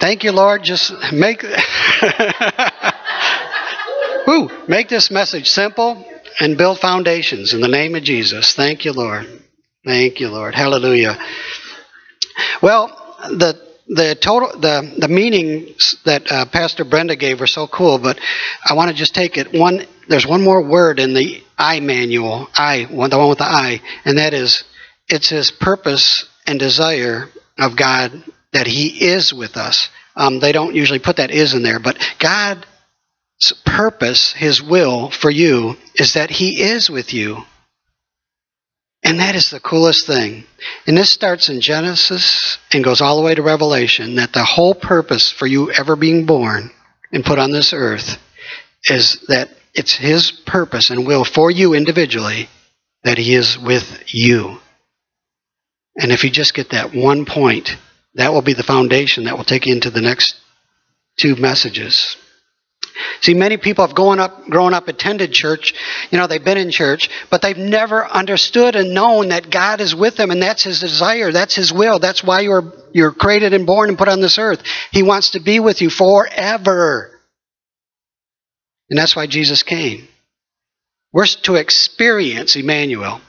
Thank 0.00 0.24
you, 0.24 0.32
Lord. 0.32 0.64
Just 0.64 0.92
make 1.12 1.44
Ooh, 4.28 4.50
make 4.68 4.88
this 4.88 5.10
message 5.10 5.48
simple 5.48 6.04
and 6.40 6.58
build 6.58 6.78
foundations 6.78 7.54
in 7.54 7.60
the 7.60 7.68
name 7.68 7.94
of 7.94 8.02
Jesus. 8.02 8.54
Thank 8.54 8.84
you, 8.84 8.92
Lord. 8.92 9.26
Thank 9.84 10.20
you, 10.20 10.28
Lord. 10.28 10.54
Hallelujah. 10.54 11.18
Well, 12.62 12.88
the 13.30 13.58
the 13.88 14.14
total 14.14 14.60
the 14.60 14.94
the 14.98 15.08
meanings 15.08 15.96
that 16.04 16.30
uh, 16.30 16.44
Pastor 16.44 16.84
Brenda 16.84 17.16
gave 17.16 17.40
were 17.40 17.46
so 17.46 17.66
cool, 17.66 17.98
but 17.98 18.18
I 18.64 18.74
want 18.74 18.90
to 18.90 18.96
just 18.96 19.14
take 19.14 19.38
it 19.38 19.58
one. 19.58 19.86
There's 20.06 20.26
one 20.26 20.44
more 20.44 20.62
word 20.62 20.98
in 20.98 21.14
the 21.14 21.42
Immanuel, 21.60 22.48
I 22.54 22.84
the 22.84 23.18
one 23.18 23.28
with 23.28 23.38
the 23.38 23.44
I, 23.44 23.80
and 24.04 24.18
that 24.18 24.34
is 24.34 24.64
it's 25.08 25.28
His 25.28 25.50
purpose 25.50 26.28
and 26.46 26.58
desire 26.58 27.28
of 27.58 27.76
God 27.76 28.24
that 28.52 28.66
He 28.66 29.06
is 29.06 29.32
with 29.32 29.56
us. 29.56 29.88
Um, 30.16 30.40
they 30.40 30.52
don't 30.52 30.74
usually 30.74 30.98
put 30.98 31.16
that 31.16 31.30
is 31.30 31.54
in 31.54 31.62
there, 31.62 31.78
but 31.78 31.98
God's 32.18 32.64
purpose, 33.64 34.32
His 34.32 34.62
will 34.62 35.10
for 35.10 35.30
you, 35.30 35.76
is 35.94 36.14
that 36.14 36.30
He 36.30 36.62
is 36.62 36.88
with 36.88 37.12
you. 37.12 37.44
And 39.02 39.18
that 39.18 39.34
is 39.34 39.50
the 39.50 39.60
coolest 39.60 40.06
thing. 40.06 40.44
And 40.86 40.96
this 40.96 41.10
starts 41.10 41.48
in 41.48 41.60
Genesis 41.60 42.58
and 42.72 42.84
goes 42.84 43.00
all 43.00 43.16
the 43.16 43.22
way 43.22 43.34
to 43.34 43.42
Revelation 43.42 44.16
that 44.16 44.32
the 44.32 44.44
whole 44.44 44.74
purpose 44.74 45.30
for 45.30 45.46
you 45.46 45.70
ever 45.72 45.96
being 45.96 46.26
born 46.26 46.70
and 47.10 47.24
put 47.24 47.38
on 47.38 47.50
this 47.50 47.72
earth 47.72 48.18
is 48.84 49.24
that 49.28 49.48
it's 49.74 49.94
His 49.94 50.30
purpose 50.30 50.90
and 50.90 51.06
will 51.06 51.24
for 51.24 51.50
you 51.50 51.74
individually 51.74 52.48
that 53.04 53.18
He 53.18 53.34
is 53.34 53.58
with 53.58 54.14
you. 54.14 54.58
And 55.96 56.12
if 56.12 56.24
you 56.24 56.30
just 56.30 56.54
get 56.54 56.70
that 56.70 56.94
one 56.94 57.26
point, 57.26 57.76
that 58.14 58.32
will 58.32 58.42
be 58.42 58.54
the 58.54 58.62
foundation 58.62 59.24
that 59.24 59.36
will 59.36 59.44
take 59.44 59.66
you 59.66 59.74
into 59.74 59.90
the 59.90 60.00
next 60.00 60.36
two 61.16 61.36
messages. 61.36 62.16
See, 63.20 63.34
many 63.34 63.56
people 63.56 63.86
have 63.86 63.94
grown 63.94 64.18
up, 64.18 64.46
grown 64.46 64.74
up, 64.74 64.88
attended 64.88 65.32
church. 65.32 65.74
You 66.10 66.18
know, 66.18 66.26
they've 66.26 66.44
been 66.44 66.58
in 66.58 66.70
church, 66.70 67.08
but 67.30 67.42
they've 67.42 67.56
never 67.56 68.06
understood 68.06 68.76
and 68.76 68.94
known 68.94 69.28
that 69.28 69.50
God 69.50 69.80
is 69.80 69.94
with 69.94 70.16
them, 70.16 70.30
and 70.30 70.42
that's 70.42 70.64
His 70.64 70.80
desire, 70.80 71.32
that's 71.32 71.54
His 71.54 71.72
will. 71.72 71.98
That's 71.98 72.24
why 72.24 72.40
you're 72.40 72.72
you're 72.92 73.12
created 73.12 73.54
and 73.54 73.66
born 73.66 73.88
and 73.88 73.98
put 73.98 74.08
on 74.08 74.20
this 74.20 74.38
earth. 74.38 74.62
He 74.90 75.02
wants 75.02 75.30
to 75.30 75.40
be 75.40 75.60
with 75.60 75.80
you 75.80 75.90
forever, 75.90 77.19
and 78.90 78.98
that's 78.98 79.16
why 79.16 79.26
Jesus 79.26 79.62
came. 79.62 80.08
We're 81.12 81.26
to 81.26 81.54
experience 81.54 82.56
Emmanuel. 82.56 83.20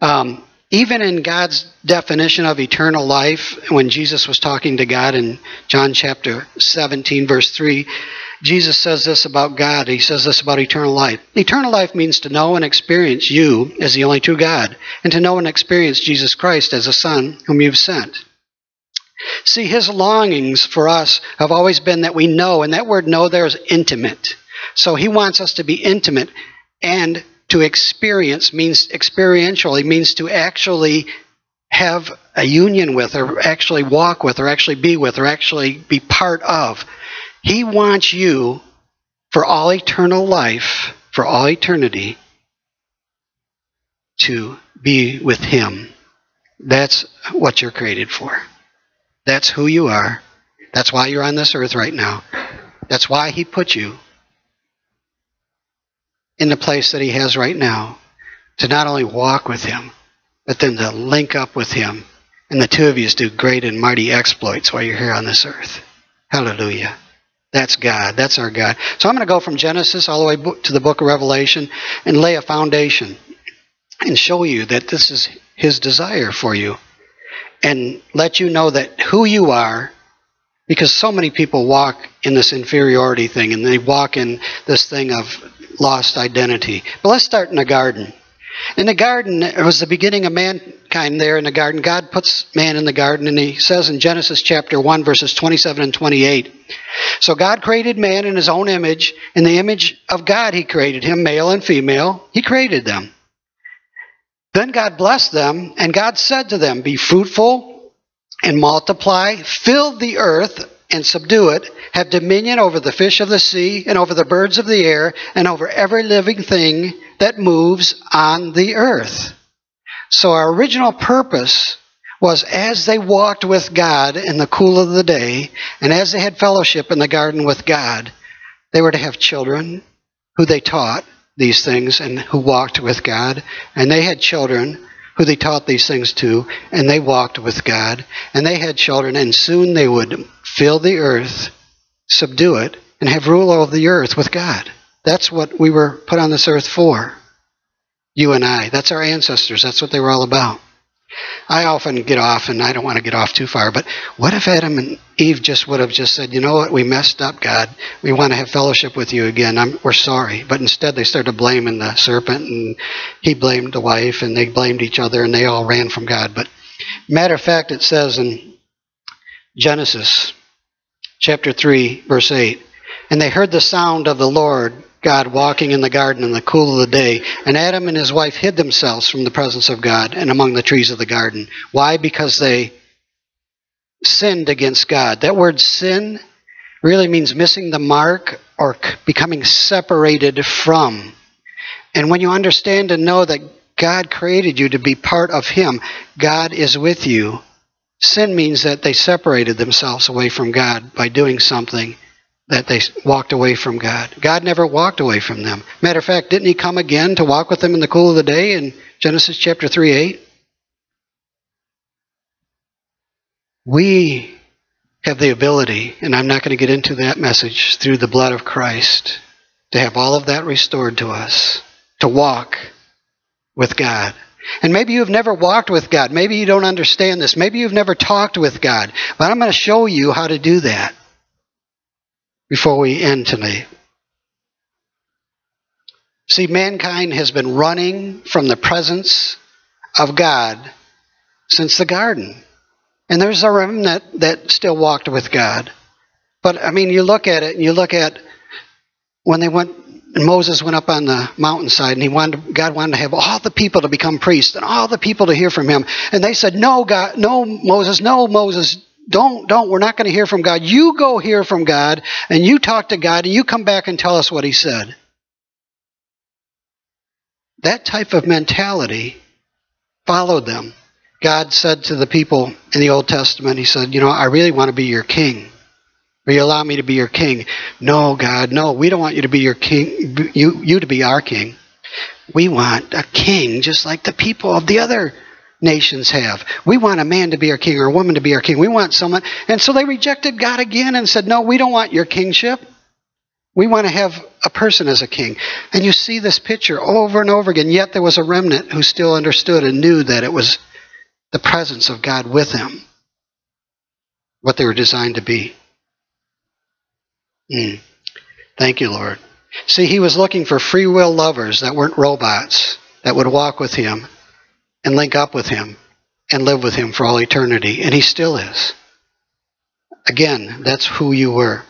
Um, 0.00 0.44
even 0.70 1.00
in 1.00 1.22
God's 1.22 1.70
definition 1.84 2.44
of 2.44 2.58
eternal 2.58 3.06
life, 3.06 3.70
when 3.70 3.88
Jesus 3.88 4.26
was 4.26 4.38
talking 4.38 4.78
to 4.78 4.86
God 4.86 5.14
in 5.14 5.38
John 5.68 5.94
chapter 5.94 6.46
17, 6.58 7.26
verse 7.26 7.50
3, 7.50 7.86
Jesus 8.42 8.76
says 8.76 9.04
this 9.04 9.24
about 9.24 9.56
God. 9.56 9.88
He 9.88 10.00
says 10.00 10.24
this 10.24 10.40
about 10.40 10.58
eternal 10.58 10.92
life. 10.92 11.20
Eternal 11.34 11.70
life 11.70 11.94
means 11.94 12.20
to 12.20 12.28
know 12.28 12.56
and 12.56 12.64
experience 12.64 13.30
you 13.30 13.72
as 13.80 13.94
the 13.94 14.04
only 14.04 14.20
true 14.20 14.36
God, 14.36 14.76
and 15.04 15.12
to 15.12 15.20
know 15.20 15.38
and 15.38 15.46
experience 15.46 16.00
Jesus 16.00 16.34
Christ 16.34 16.72
as 16.72 16.86
a 16.86 16.92
Son 16.92 17.38
whom 17.46 17.60
you've 17.60 17.78
sent. 17.78 18.24
See, 19.44 19.66
his 19.66 19.88
longings 19.88 20.66
for 20.66 20.88
us 20.88 21.20
have 21.38 21.50
always 21.50 21.80
been 21.80 22.02
that 22.02 22.14
we 22.14 22.26
know, 22.26 22.62
and 22.62 22.74
that 22.74 22.86
word 22.86 23.06
know 23.06 23.28
there 23.28 23.46
is 23.46 23.56
intimate. 23.68 24.34
So 24.74 24.94
he 24.94 25.08
wants 25.08 25.40
us 25.40 25.54
to 25.54 25.64
be 25.64 25.74
intimate 25.74 26.30
and 26.82 27.24
to 27.48 27.60
experience 27.60 28.52
means 28.52 28.88
experientially 28.88 29.84
means 29.84 30.14
to 30.14 30.28
actually 30.28 31.06
have 31.70 32.10
a 32.34 32.44
union 32.44 32.94
with 32.94 33.14
or 33.14 33.40
actually 33.40 33.82
walk 33.82 34.22
with 34.22 34.38
or 34.38 34.48
actually 34.48 34.76
be 34.76 34.96
with 34.96 35.18
or 35.18 35.26
actually 35.26 35.78
be 35.88 36.00
part 36.00 36.42
of. 36.42 36.84
He 37.42 37.64
wants 37.64 38.12
you 38.12 38.60
for 39.30 39.44
all 39.44 39.72
eternal 39.72 40.26
life, 40.26 40.94
for 41.12 41.24
all 41.24 41.48
eternity, 41.48 42.18
to 44.20 44.56
be 44.80 45.20
with 45.20 45.38
Him. 45.38 45.92
That's 46.58 47.06
what 47.32 47.60
you're 47.60 47.70
created 47.70 48.10
for. 48.10 48.36
That's 49.26 49.50
who 49.50 49.66
you 49.66 49.88
are. 49.88 50.22
That's 50.72 50.92
why 50.92 51.08
you're 51.08 51.24
on 51.24 51.34
this 51.34 51.54
earth 51.54 51.74
right 51.74 51.92
now. 51.92 52.22
That's 52.88 53.10
why 53.10 53.30
He 53.30 53.44
put 53.44 53.74
you 53.74 53.96
in 56.38 56.48
the 56.48 56.56
place 56.56 56.92
that 56.92 57.02
He 57.02 57.10
has 57.10 57.36
right 57.36 57.56
now 57.56 57.98
to 58.58 58.68
not 58.68 58.86
only 58.86 59.04
walk 59.04 59.48
with 59.48 59.64
Him, 59.64 59.90
but 60.46 60.60
then 60.60 60.76
to 60.76 60.92
link 60.92 61.34
up 61.34 61.56
with 61.56 61.72
Him. 61.72 62.04
And 62.48 62.62
the 62.62 62.68
two 62.68 62.86
of 62.86 62.96
you 62.96 63.08
do 63.08 63.28
great 63.28 63.64
and 63.64 63.80
mighty 63.80 64.12
exploits 64.12 64.72
while 64.72 64.82
you're 64.82 64.96
here 64.96 65.12
on 65.12 65.24
this 65.24 65.44
earth. 65.44 65.80
Hallelujah. 66.28 66.96
That's 67.52 67.76
God. 67.76 68.16
That's 68.16 68.38
our 68.38 68.50
God. 68.50 68.76
So 68.98 69.08
I'm 69.08 69.16
going 69.16 69.26
to 69.26 69.32
go 69.32 69.40
from 69.40 69.56
Genesis 69.56 70.08
all 70.08 70.20
the 70.20 70.26
way 70.26 70.60
to 70.62 70.72
the 70.72 70.80
book 70.80 71.00
of 71.00 71.08
Revelation 71.08 71.68
and 72.04 72.16
lay 72.16 72.36
a 72.36 72.42
foundation 72.42 73.16
and 74.00 74.16
show 74.16 74.44
you 74.44 74.66
that 74.66 74.86
this 74.86 75.10
is 75.10 75.28
His 75.56 75.80
desire 75.80 76.30
for 76.30 76.54
you 76.54 76.76
and 77.62 78.02
let 78.14 78.40
you 78.40 78.50
know 78.50 78.70
that 78.70 79.00
who 79.00 79.24
you 79.24 79.50
are 79.50 79.90
because 80.66 80.92
so 80.92 81.12
many 81.12 81.30
people 81.30 81.66
walk 81.66 81.96
in 82.22 82.34
this 82.34 82.52
inferiority 82.52 83.28
thing 83.28 83.52
and 83.52 83.64
they 83.64 83.78
walk 83.78 84.16
in 84.16 84.40
this 84.66 84.88
thing 84.88 85.12
of 85.12 85.26
lost 85.78 86.16
identity. 86.16 86.82
But 87.02 87.10
let's 87.10 87.24
start 87.24 87.50
in 87.50 87.56
the 87.56 87.64
garden. 87.64 88.12
In 88.76 88.86
the 88.86 88.94
garden, 88.94 89.42
it 89.42 89.64
was 89.64 89.80
the 89.80 89.86
beginning 89.86 90.24
of 90.24 90.32
mankind 90.32 91.20
there 91.20 91.36
in 91.36 91.44
the 91.44 91.52
garden. 91.52 91.82
God 91.82 92.10
puts 92.10 92.46
man 92.54 92.76
in 92.76 92.84
the 92.84 92.92
garden, 92.92 93.26
and 93.26 93.38
he 93.38 93.56
says 93.56 93.90
in 93.90 94.00
Genesis 94.00 94.42
chapter 94.42 94.80
1, 94.80 95.04
verses 95.04 95.34
27 95.34 95.84
and 95.84 95.94
28. 95.94 96.52
So 97.20 97.34
God 97.34 97.62
created 97.62 97.98
man 97.98 98.24
in 98.24 98.34
his 98.34 98.48
own 98.48 98.68
image. 98.68 99.12
In 99.34 99.44
the 99.44 99.58
image 99.58 100.00
of 100.08 100.24
God, 100.24 100.54
he 100.54 100.64
created 100.64 101.04
him, 101.04 101.22
male 101.22 101.50
and 101.50 101.62
female. 101.62 102.26
He 102.32 102.42
created 102.42 102.84
them. 102.84 103.12
Then 104.56 104.70
God 104.70 104.96
blessed 104.96 105.32
them, 105.32 105.74
and 105.76 105.92
God 105.92 106.16
said 106.16 106.48
to 106.48 106.56
them, 106.56 106.80
Be 106.80 106.96
fruitful 106.96 107.92
and 108.42 108.58
multiply, 108.58 109.36
fill 109.36 109.98
the 109.98 110.16
earth 110.16 110.64
and 110.90 111.04
subdue 111.04 111.50
it, 111.50 111.68
have 111.92 112.08
dominion 112.08 112.58
over 112.58 112.80
the 112.80 112.90
fish 112.90 113.20
of 113.20 113.28
the 113.28 113.38
sea, 113.38 113.84
and 113.86 113.98
over 113.98 114.14
the 114.14 114.24
birds 114.24 114.56
of 114.56 114.64
the 114.64 114.82
air, 114.82 115.12
and 115.34 115.46
over 115.46 115.68
every 115.68 116.04
living 116.04 116.42
thing 116.42 116.94
that 117.18 117.38
moves 117.38 118.02
on 118.14 118.54
the 118.54 118.76
earth. 118.76 119.34
So 120.08 120.32
our 120.32 120.50
original 120.50 120.94
purpose 120.94 121.76
was 122.22 122.42
as 122.42 122.86
they 122.86 122.98
walked 122.98 123.44
with 123.44 123.74
God 123.74 124.16
in 124.16 124.38
the 124.38 124.46
cool 124.46 124.80
of 124.80 124.88
the 124.88 125.04
day, 125.04 125.50
and 125.82 125.92
as 125.92 126.12
they 126.12 126.20
had 126.20 126.38
fellowship 126.38 126.90
in 126.90 126.98
the 126.98 127.08
garden 127.08 127.44
with 127.44 127.66
God, 127.66 128.10
they 128.72 128.80
were 128.80 128.92
to 128.92 128.96
have 128.96 129.18
children 129.18 129.82
who 130.36 130.46
they 130.46 130.60
taught 130.60 131.04
these 131.36 131.64
things 131.64 132.00
and 132.00 132.18
who 132.18 132.38
walked 132.38 132.80
with 132.80 133.02
God, 133.02 133.42
and 133.74 133.90
they 133.90 134.02
had 134.02 134.20
children 134.20 134.86
who 135.16 135.24
they 135.24 135.36
taught 135.36 135.66
these 135.66 135.86
things 135.86 136.12
to, 136.14 136.46
and 136.70 136.88
they 136.88 137.00
walked 137.00 137.38
with 137.38 137.64
God, 137.64 138.04
and 138.34 138.44
they 138.44 138.58
had 138.58 138.76
children, 138.76 139.16
and 139.16 139.34
soon 139.34 139.74
they 139.74 139.88
would 139.88 140.26
fill 140.44 140.78
the 140.78 140.98
earth, 140.98 141.48
subdue 142.06 142.56
it, 142.56 142.76
and 143.00 143.08
have 143.08 143.26
rule 143.26 143.50
over 143.50 143.70
the 143.70 143.88
earth 143.88 144.16
with 144.16 144.30
God. 144.30 144.70
That's 145.04 145.32
what 145.32 145.58
we 145.58 145.70
were 145.70 146.00
put 146.06 146.18
on 146.18 146.30
this 146.30 146.48
earth 146.48 146.68
for. 146.68 147.14
You 148.14 148.32
and 148.32 148.44
I. 148.44 148.70
That's 148.70 148.92
our 148.92 149.02
ancestors. 149.02 149.62
That's 149.62 149.80
what 149.80 149.90
they 149.90 150.00
were 150.00 150.10
all 150.10 150.22
about. 150.22 150.60
I 151.48 151.64
often 151.64 152.02
get 152.02 152.18
off, 152.18 152.48
and 152.48 152.62
I 152.62 152.72
don't 152.72 152.84
want 152.84 152.96
to 152.96 153.02
get 153.02 153.14
off 153.14 153.32
too 153.32 153.46
far, 153.46 153.70
but 153.70 153.86
what 154.16 154.34
if 154.34 154.48
Adam 154.48 154.78
and 154.78 154.98
Eve 155.16 155.40
just 155.40 155.68
would 155.68 155.80
have 155.80 155.90
just 155.90 156.14
said, 156.14 156.32
you 156.32 156.40
know 156.40 156.54
what, 156.54 156.72
we 156.72 156.82
messed 156.82 157.22
up, 157.22 157.40
God. 157.40 157.68
We 158.02 158.12
want 158.12 158.32
to 158.32 158.36
have 158.36 158.50
fellowship 158.50 158.96
with 158.96 159.12
you 159.12 159.26
again. 159.26 159.56
I'm, 159.56 159.78
we're 159.84 159.92
sorry. 159.92 160.44
But 160.46 160.60
instead, 160.60 160.96
they 160.96 161.04
started 161.04 161.36
blaming 161.36 161.78
the 161.78 161.94
serpent, 161.94 162.48
and 162.48 162.76
he 163.22 163.34
blamed 163.34 163.72
the 163.72 163.80
wife, 163.80 164.22
and 164.22 164.36
they 164.36 164.48
blamed 164.48 164.82
each 164.82 164.98
other, 164.98 165.22
and 165.22 165.32
they 165.32 165.46
all 165.46 165.64
ran 165.64 165.88
from 165.88 166.06
God. 166.06 166.34
But 166.34 166.48
matter 167.08 167.34
of 167.34 167.40
fact, 167.40 167.70
it 167.70 167.82
says 167.82 168.18
in 168.18 168.54
Genesis 169.56 170.32
chapter 171.20 171.52
3, 171.52 172.04
verse 172.08 172.32
8, 172.32 172.60
and 173.10 173.20
they 173.20 173.30
heard 173.30 173.52
the 173.52 173.60
sound 173.60 174.08
of 174.08 174.18
the 174.18 174.28
Lord 174.28 174.82
God 175.06 175.28
walking 175.28 175.70
in 175.70 175.80
the 175.80 175.88
garden 175.88 176.24
in 176.24 176.32
the 176.32 176.42
cool 176.42 176.80
of 176.80 176.90
the 176.90 176.90
day, 176.90 177.22
and 177.44 177.56
Adam 177.56 177.86
and 177.86 177.96
his 177.96 178.12
wife 178.12 178.34
hid 178.34 178.56
themselves 178.56 179.08
from 179.08 179.22
the 179.22 179.30
presence 179.30 179.68
of 179.68 179.80
God 179.80 180.14
and 180.14 180.32
among 180.32 180.54
the 180.54 180.64
trees 180.64 180.90
of 180.90 180.98
the 180.98 181.06
garden. 181.06 181.46
Why? 181.70 181.96
Because 181.96 182.40
they 182.40 182.72
sinned 184.02 184.48
against 184.48 184.88
God. 184.88 185.20
That 185.20 185.36
word 185.36 185.60
sin 185.60 186.18
really 186.82 187.06
means 187.06 187.36
missing 187.36 187.70
the 187.70 187.78
mark 187.78 188.40
or 188.58 188.76
becoming 189.06 189.44
separated 189.44 190.44
from. 190.44 191.12
And 191.94 192.10
when 192.10 192.20
you 192.20 192.30
understand 192.30 192.90
and 192.90 193.04
know 193.04 193.24
that 193.24 193.76
God 193.76 194.10
created 194.10 194.58
you 194.58 194.70
to 194.70 194.80
be 194.80 194.96
part 194.96 195.30
of 195.30 195.46
Him, 195.46 195.80
God 196.18 196.52
is 196.52 196.76
with 196.76 197.06
you. 197.06 197.38
Sin 198.00 198.34
means 198.34 198.64
that 198.64 198.82
they 198.82 198.92
separated 198.92 199.56
themselves 199.56 200.08
away 200.08 200.30
from 200.30 200.50
God 200.50 200.94
by 200.94 201.08
doing 201.10 201.38
something 201.38 201.94
that 202.48 202.68
they 202.68 202.80
walked 203.04 203.32
away 203.32 203.54
from 203.54 203.78
God. 203.78 204.14
God 204.20 204.44
never 204.44 204.66
walked 204.66 205.00
away 205.00 205.20
from 205.20 205.42
them. 205.42 205.64
Matter 205.82 205.98
of 205.98 206.04
fact, 206.04 206.30
didn't 206.30 206.46
He 206.46 206.54
come 206.54 206.78
again 206.78 207.16
to 207.16 207.24
walk 207.24 207.50
with 207.50 207.60
them 207.60 207.74
in 207.74 207.80
the 207.80 207.88
cool 207.88 208.10
of 208.10 208.16
the 208.16 208.22
day 208.22 208.52
in 208.52 208.72
Genesis 209.00 209.36
chapter 209.36 209.68
3 209.68 209.92
8? 209.92 210.20
We 213.64 214.38
have 215.02 215.18
the 215.18 215.30
ability, 215.30 215.96
and 216.00 216.14
I'm 216.14 216.28
not 216.28 216.42
going 216.42 216.56
to 216.56 216.60
get 216.60 216.70
into 216.70 216.96
that 216.96 217.16
message, 217.16 217.78
through 217.78 217.96
the 217.96 218.06
blood 218.06 218.32
of 218.32 218.44
Christ, 218.44 219.18
to 219.72 219.80
have 219.80 219.96
all 219.96 220.14
of 220.14 220.26
that 220.26 220.44
restored 220.44 220.98
to 220.98 221.08
us, 221.08 221.62
to 222.00 222.08
walk 222.08 222.56
with 223.56 223.76
God. 223.76 224.14
And 224.62 224.72
maybe 224.72 224.92
you've 224.92 225.08
never 225.08 225.34
walked 225.34 225.70
with 225.70 225.90
God. 225.90 226.12
Maybe 226.12 226.36
you 226.36 226.46
don't 226.46 226.64
understand 226.64 227.20
this. 227.20 227.36
Maybe 227.36 227.58
you've 227.58 227.72
never 227.72 227.96
talked 227.96 228.38
with 228.38 228.60
God. 228.60 228.92
But 229.18 229.32
I'm 229.32 229.40
going 229.40 229.50
to 229.50 229.56
show 229.56 229.86
you 229.86 230.12
how 230.12 230.28
to 230.28 230.38
do 230.38 230.60
that 230.60 230.94
before 232.48 232.78
we 232.78 233.02
end 233.02 233.26
tonight. 233.26 233.66
See, 236.28 236.46
mankind 236.46 237.12
has 237.14 237.30
been 237.30 237.54
running 237.54 238.22
from 238.22 238.48
the 238.48 238.56
presence 238.56 239.36
of 239.98 240.16
God 240.16 240.58
since 241.48 241.78
the 241.78 241.86
garden. 241.86 242.36
And 243.08 243.22
there's 243.22 243.44
a 243.44 243.50
remnant 243.50 244.20
that 244.20 244.50
still 244.50 244.76
walked 244.76 245.08
with 245.08 245.30
God. 245.30 245.70
But 246.42 246.62
I 246.62 246.72
mean, 246.72 246.90
you 246.90 247.02
look 247.02 247.28
at 247.28 247.42
it 247.42 247.54
and 247.54 247.64
you 247.64 247.72
look 247.72 247.94
at 247.94 248.18
when 249.22 249.40
they 249.40 249.48
went 249.48 249.86
Moses 250.18 250.62
went 250.62 250.76
up 250.76 250.88
on 250.88 251.04
the 251.04 251.30
mountainside 251.36 251.92
and 251.92 252.02
he 252.02 252.08
wanted 252.08 252.54
God 252.54 252.74
wanted 252.74 252.92
to 252.92 253.02
have 253.02 253.12
all 253.12 253.38
the 253.38 253.50
people 253.50 253.82
to 253.82 253.88
become 253.88 254.18
priests 254.18 254.54
and 254.54 254.64
all 254.64 254.88
the 254.88 254.98
people 254.98 255.26
to 255.26 255.34
hear 255.34 255.50
from 255.50 255.68
him. 255.68 255.84
And 256.10 256.24
they 256.24 256.32
said, 256.32 256.54
"No, 256.54 256.84
God, 256.84 257.18
no 257.18 257.44
Moses, 257.44 258.00
no 258.00 258.26
Moses, 258.26 258.78
don't 259.08 259.48
don't 259.48 259.68
we're 259.68 259.78
not 259.78 259.96
going 259.96 260.06
to 260.06 260.12
hear 260.12 260.26
from 260.26 260.42
God. 260.42 260.62
You 260.62 260.96
go 260.98 261.18
hear 261.18 261.44
from 261.44 261.64
God 261.64 262.02
and 262.28 262.44
you 262.44 262.58
talk 262.58 262.88
to 262.90 262.96
God 262.96 263.24
and 263.24 263.34
you 263.34 263.44
come 263.44 263.64
back 263.64 263.88
and 263.88 263.98
tell 263.98 264.16
us 264.16 264.30
what 264.30 264.44
he 264.44 264.52
said." 264.52 264.94
That 267.62 267.84
type 267.84 268.12
of 268.12 268.26
mentality 268.26 269.16
followed 270.06 270.46
them. 270.46 270.72
God 271.22 271.52
said 271.52 271.84
to 271.84 271.96
the 271.96 272.06
people 272.06 272.52
in 272.72 272.80
the 272.80 272.90
Old 272.90 273.08
Testament, 273.08 273.58
He 273.58 273.64
said, 273.64 273.94
You 273.94 274.00
know, 274.00 274.08
I 274.08 274.26
really 274.26 274.52
want 274.52 274.68
to 274.68 274.74
be 274.74 274.84
your 274.84 275.02
king. 275.02 275.48
Will 276.26 276.34
you 276.34 276.42
allow 276.42 276.62
me 276.62 276.76
to 276.76 276.82
be 276.82 276.94
your 276.94 277.08
king? 277.08 277.46
No, 277.80 278.16
God, 278.16 278.52
no, 278.52 278.72
we 278.72 278.88
don't 278.88 279.00
want 279.00 279.16
you 279.16 279.22
to 279.22 279.28
be 279.28 279.40
your 279.40 279.54
king, 279.54 280.30
you, 280.34 280.62
you 280.62 280.80
to 280.80 280.86
be 280.86 281.02
our 281.02 281.20
king. 281.20 281.54
We 282.34 282.48
want 282.48 282.92
a 282.94 283.04
king 283.04 283.62
just 283.62 283.86
like 283.86 284.02
the 284.02 284.12
people 284.12 284.52
of 284.52 284.66
the 284.66 284.80
other 284.80 285.14
nations 285.60 286.10
have. 286.10 286.44
We 286.64 286.78
want 286.78 287.00
a 287.00 287.04
man 287.04 287.30
to 287.30 287.38
be 287.38 287.50
our 287.50 287.58
king 287.58 287.78
or 287.78 287.86
a 287.86 287.92
woman 287.92 288.16
to 288.16 288.20
be 288.20 288.34
our 288.34 288.40
king. 288.40 288.58
We 288.58 288.68
want 288.68 288.94
someone. 288.94 289.22
And 289.48 289.60
so 289.60 289.72
they 289.72 289.84
rejected 289.84 290.38
God 290.38 290.60
again 290.60 290.94
and 290.94 291.08
said, 291.08 291.26
No, 291.26 291.42
we 291.42 291.58
don't 291.58 291.72
want 291.72 291.92
your 291.92 292.04
kingship. 292.04 292.60
We 293.54 293.66
want 293.66 293.86
to 293.86 293.92
have 293.92 294.12
a 294.44 294.50
person 294.50 294.86
as 294.86 295.00
a 295.00 295.06
king. 295.06 295.36
And 295.72 295.82
you 295.82 295.92
see 295.92 296.18
this 296.18 296.38
picture 296.38 296.78
over 296.80 297.22
and 297.22 297.30
over 297.30 297.50
again. 297.50 297.70
Yet 297.70 297.92
there 297.92 298.02
was 298.02 298.18
a 298.18 298.24
remnant 298.24 298.70
who 298.70 298.82
still 298.82 299.14
understood 299.14 299.64
and 299.64 299.80
knew 299.80 300.02
that 300.02 300.24
it 300.24 300.32
was 300.32 300.58
the 301.32 301.38
presence 301.38 301.88
of 301.88 302.02
God 302.02 302.26
with 302.26 302.52
them, 302.52 302.82
what 304.42 304.58
they 304.58 304.66
were 304.66 304.74
designed 304.74 305.14
to 305.14 305.22
be. 305.22 305.54
Mm. 307.50 307.80
Thank 308.58 308.80
you, 308.80 308.90
Lord. 308.90 309.18
See, 309.66 309.86
he 309.86 310.00
was 310.00 310.18
looking 310.18 310.44
for 310.44 310.58
free 310.58 310.86
will 310.86 311.12
lovers 311.12 311.60
that 311.60 311.74
weren't 311.74 311.96
robots, 311.96 312.76
that 313.04 313.16
would 313.16 313.26
walk 313.26 313.58
with 313.58 313.72
him 313.72 314.06
and 314.86 314.94
link 314.94 315.16
up 315.16 315.34
with 315.34 315.48
him 315.48 315.76
and 316.30 316.44
live 316.44 316.62
with 316.62 316.74
him 316.74 316.92
for 316.92 317.04
all 317.04 317.20
eternity. 317.20 317.82
And 317.82 317.92
he 317.92 318.00
still 318.00 318.36
is. 318.36 318.72
Again, 320.06 320.62
that's 320.62 320.86
who 320.86 321.10
you 321.10 321.32
were. 321.32 321.64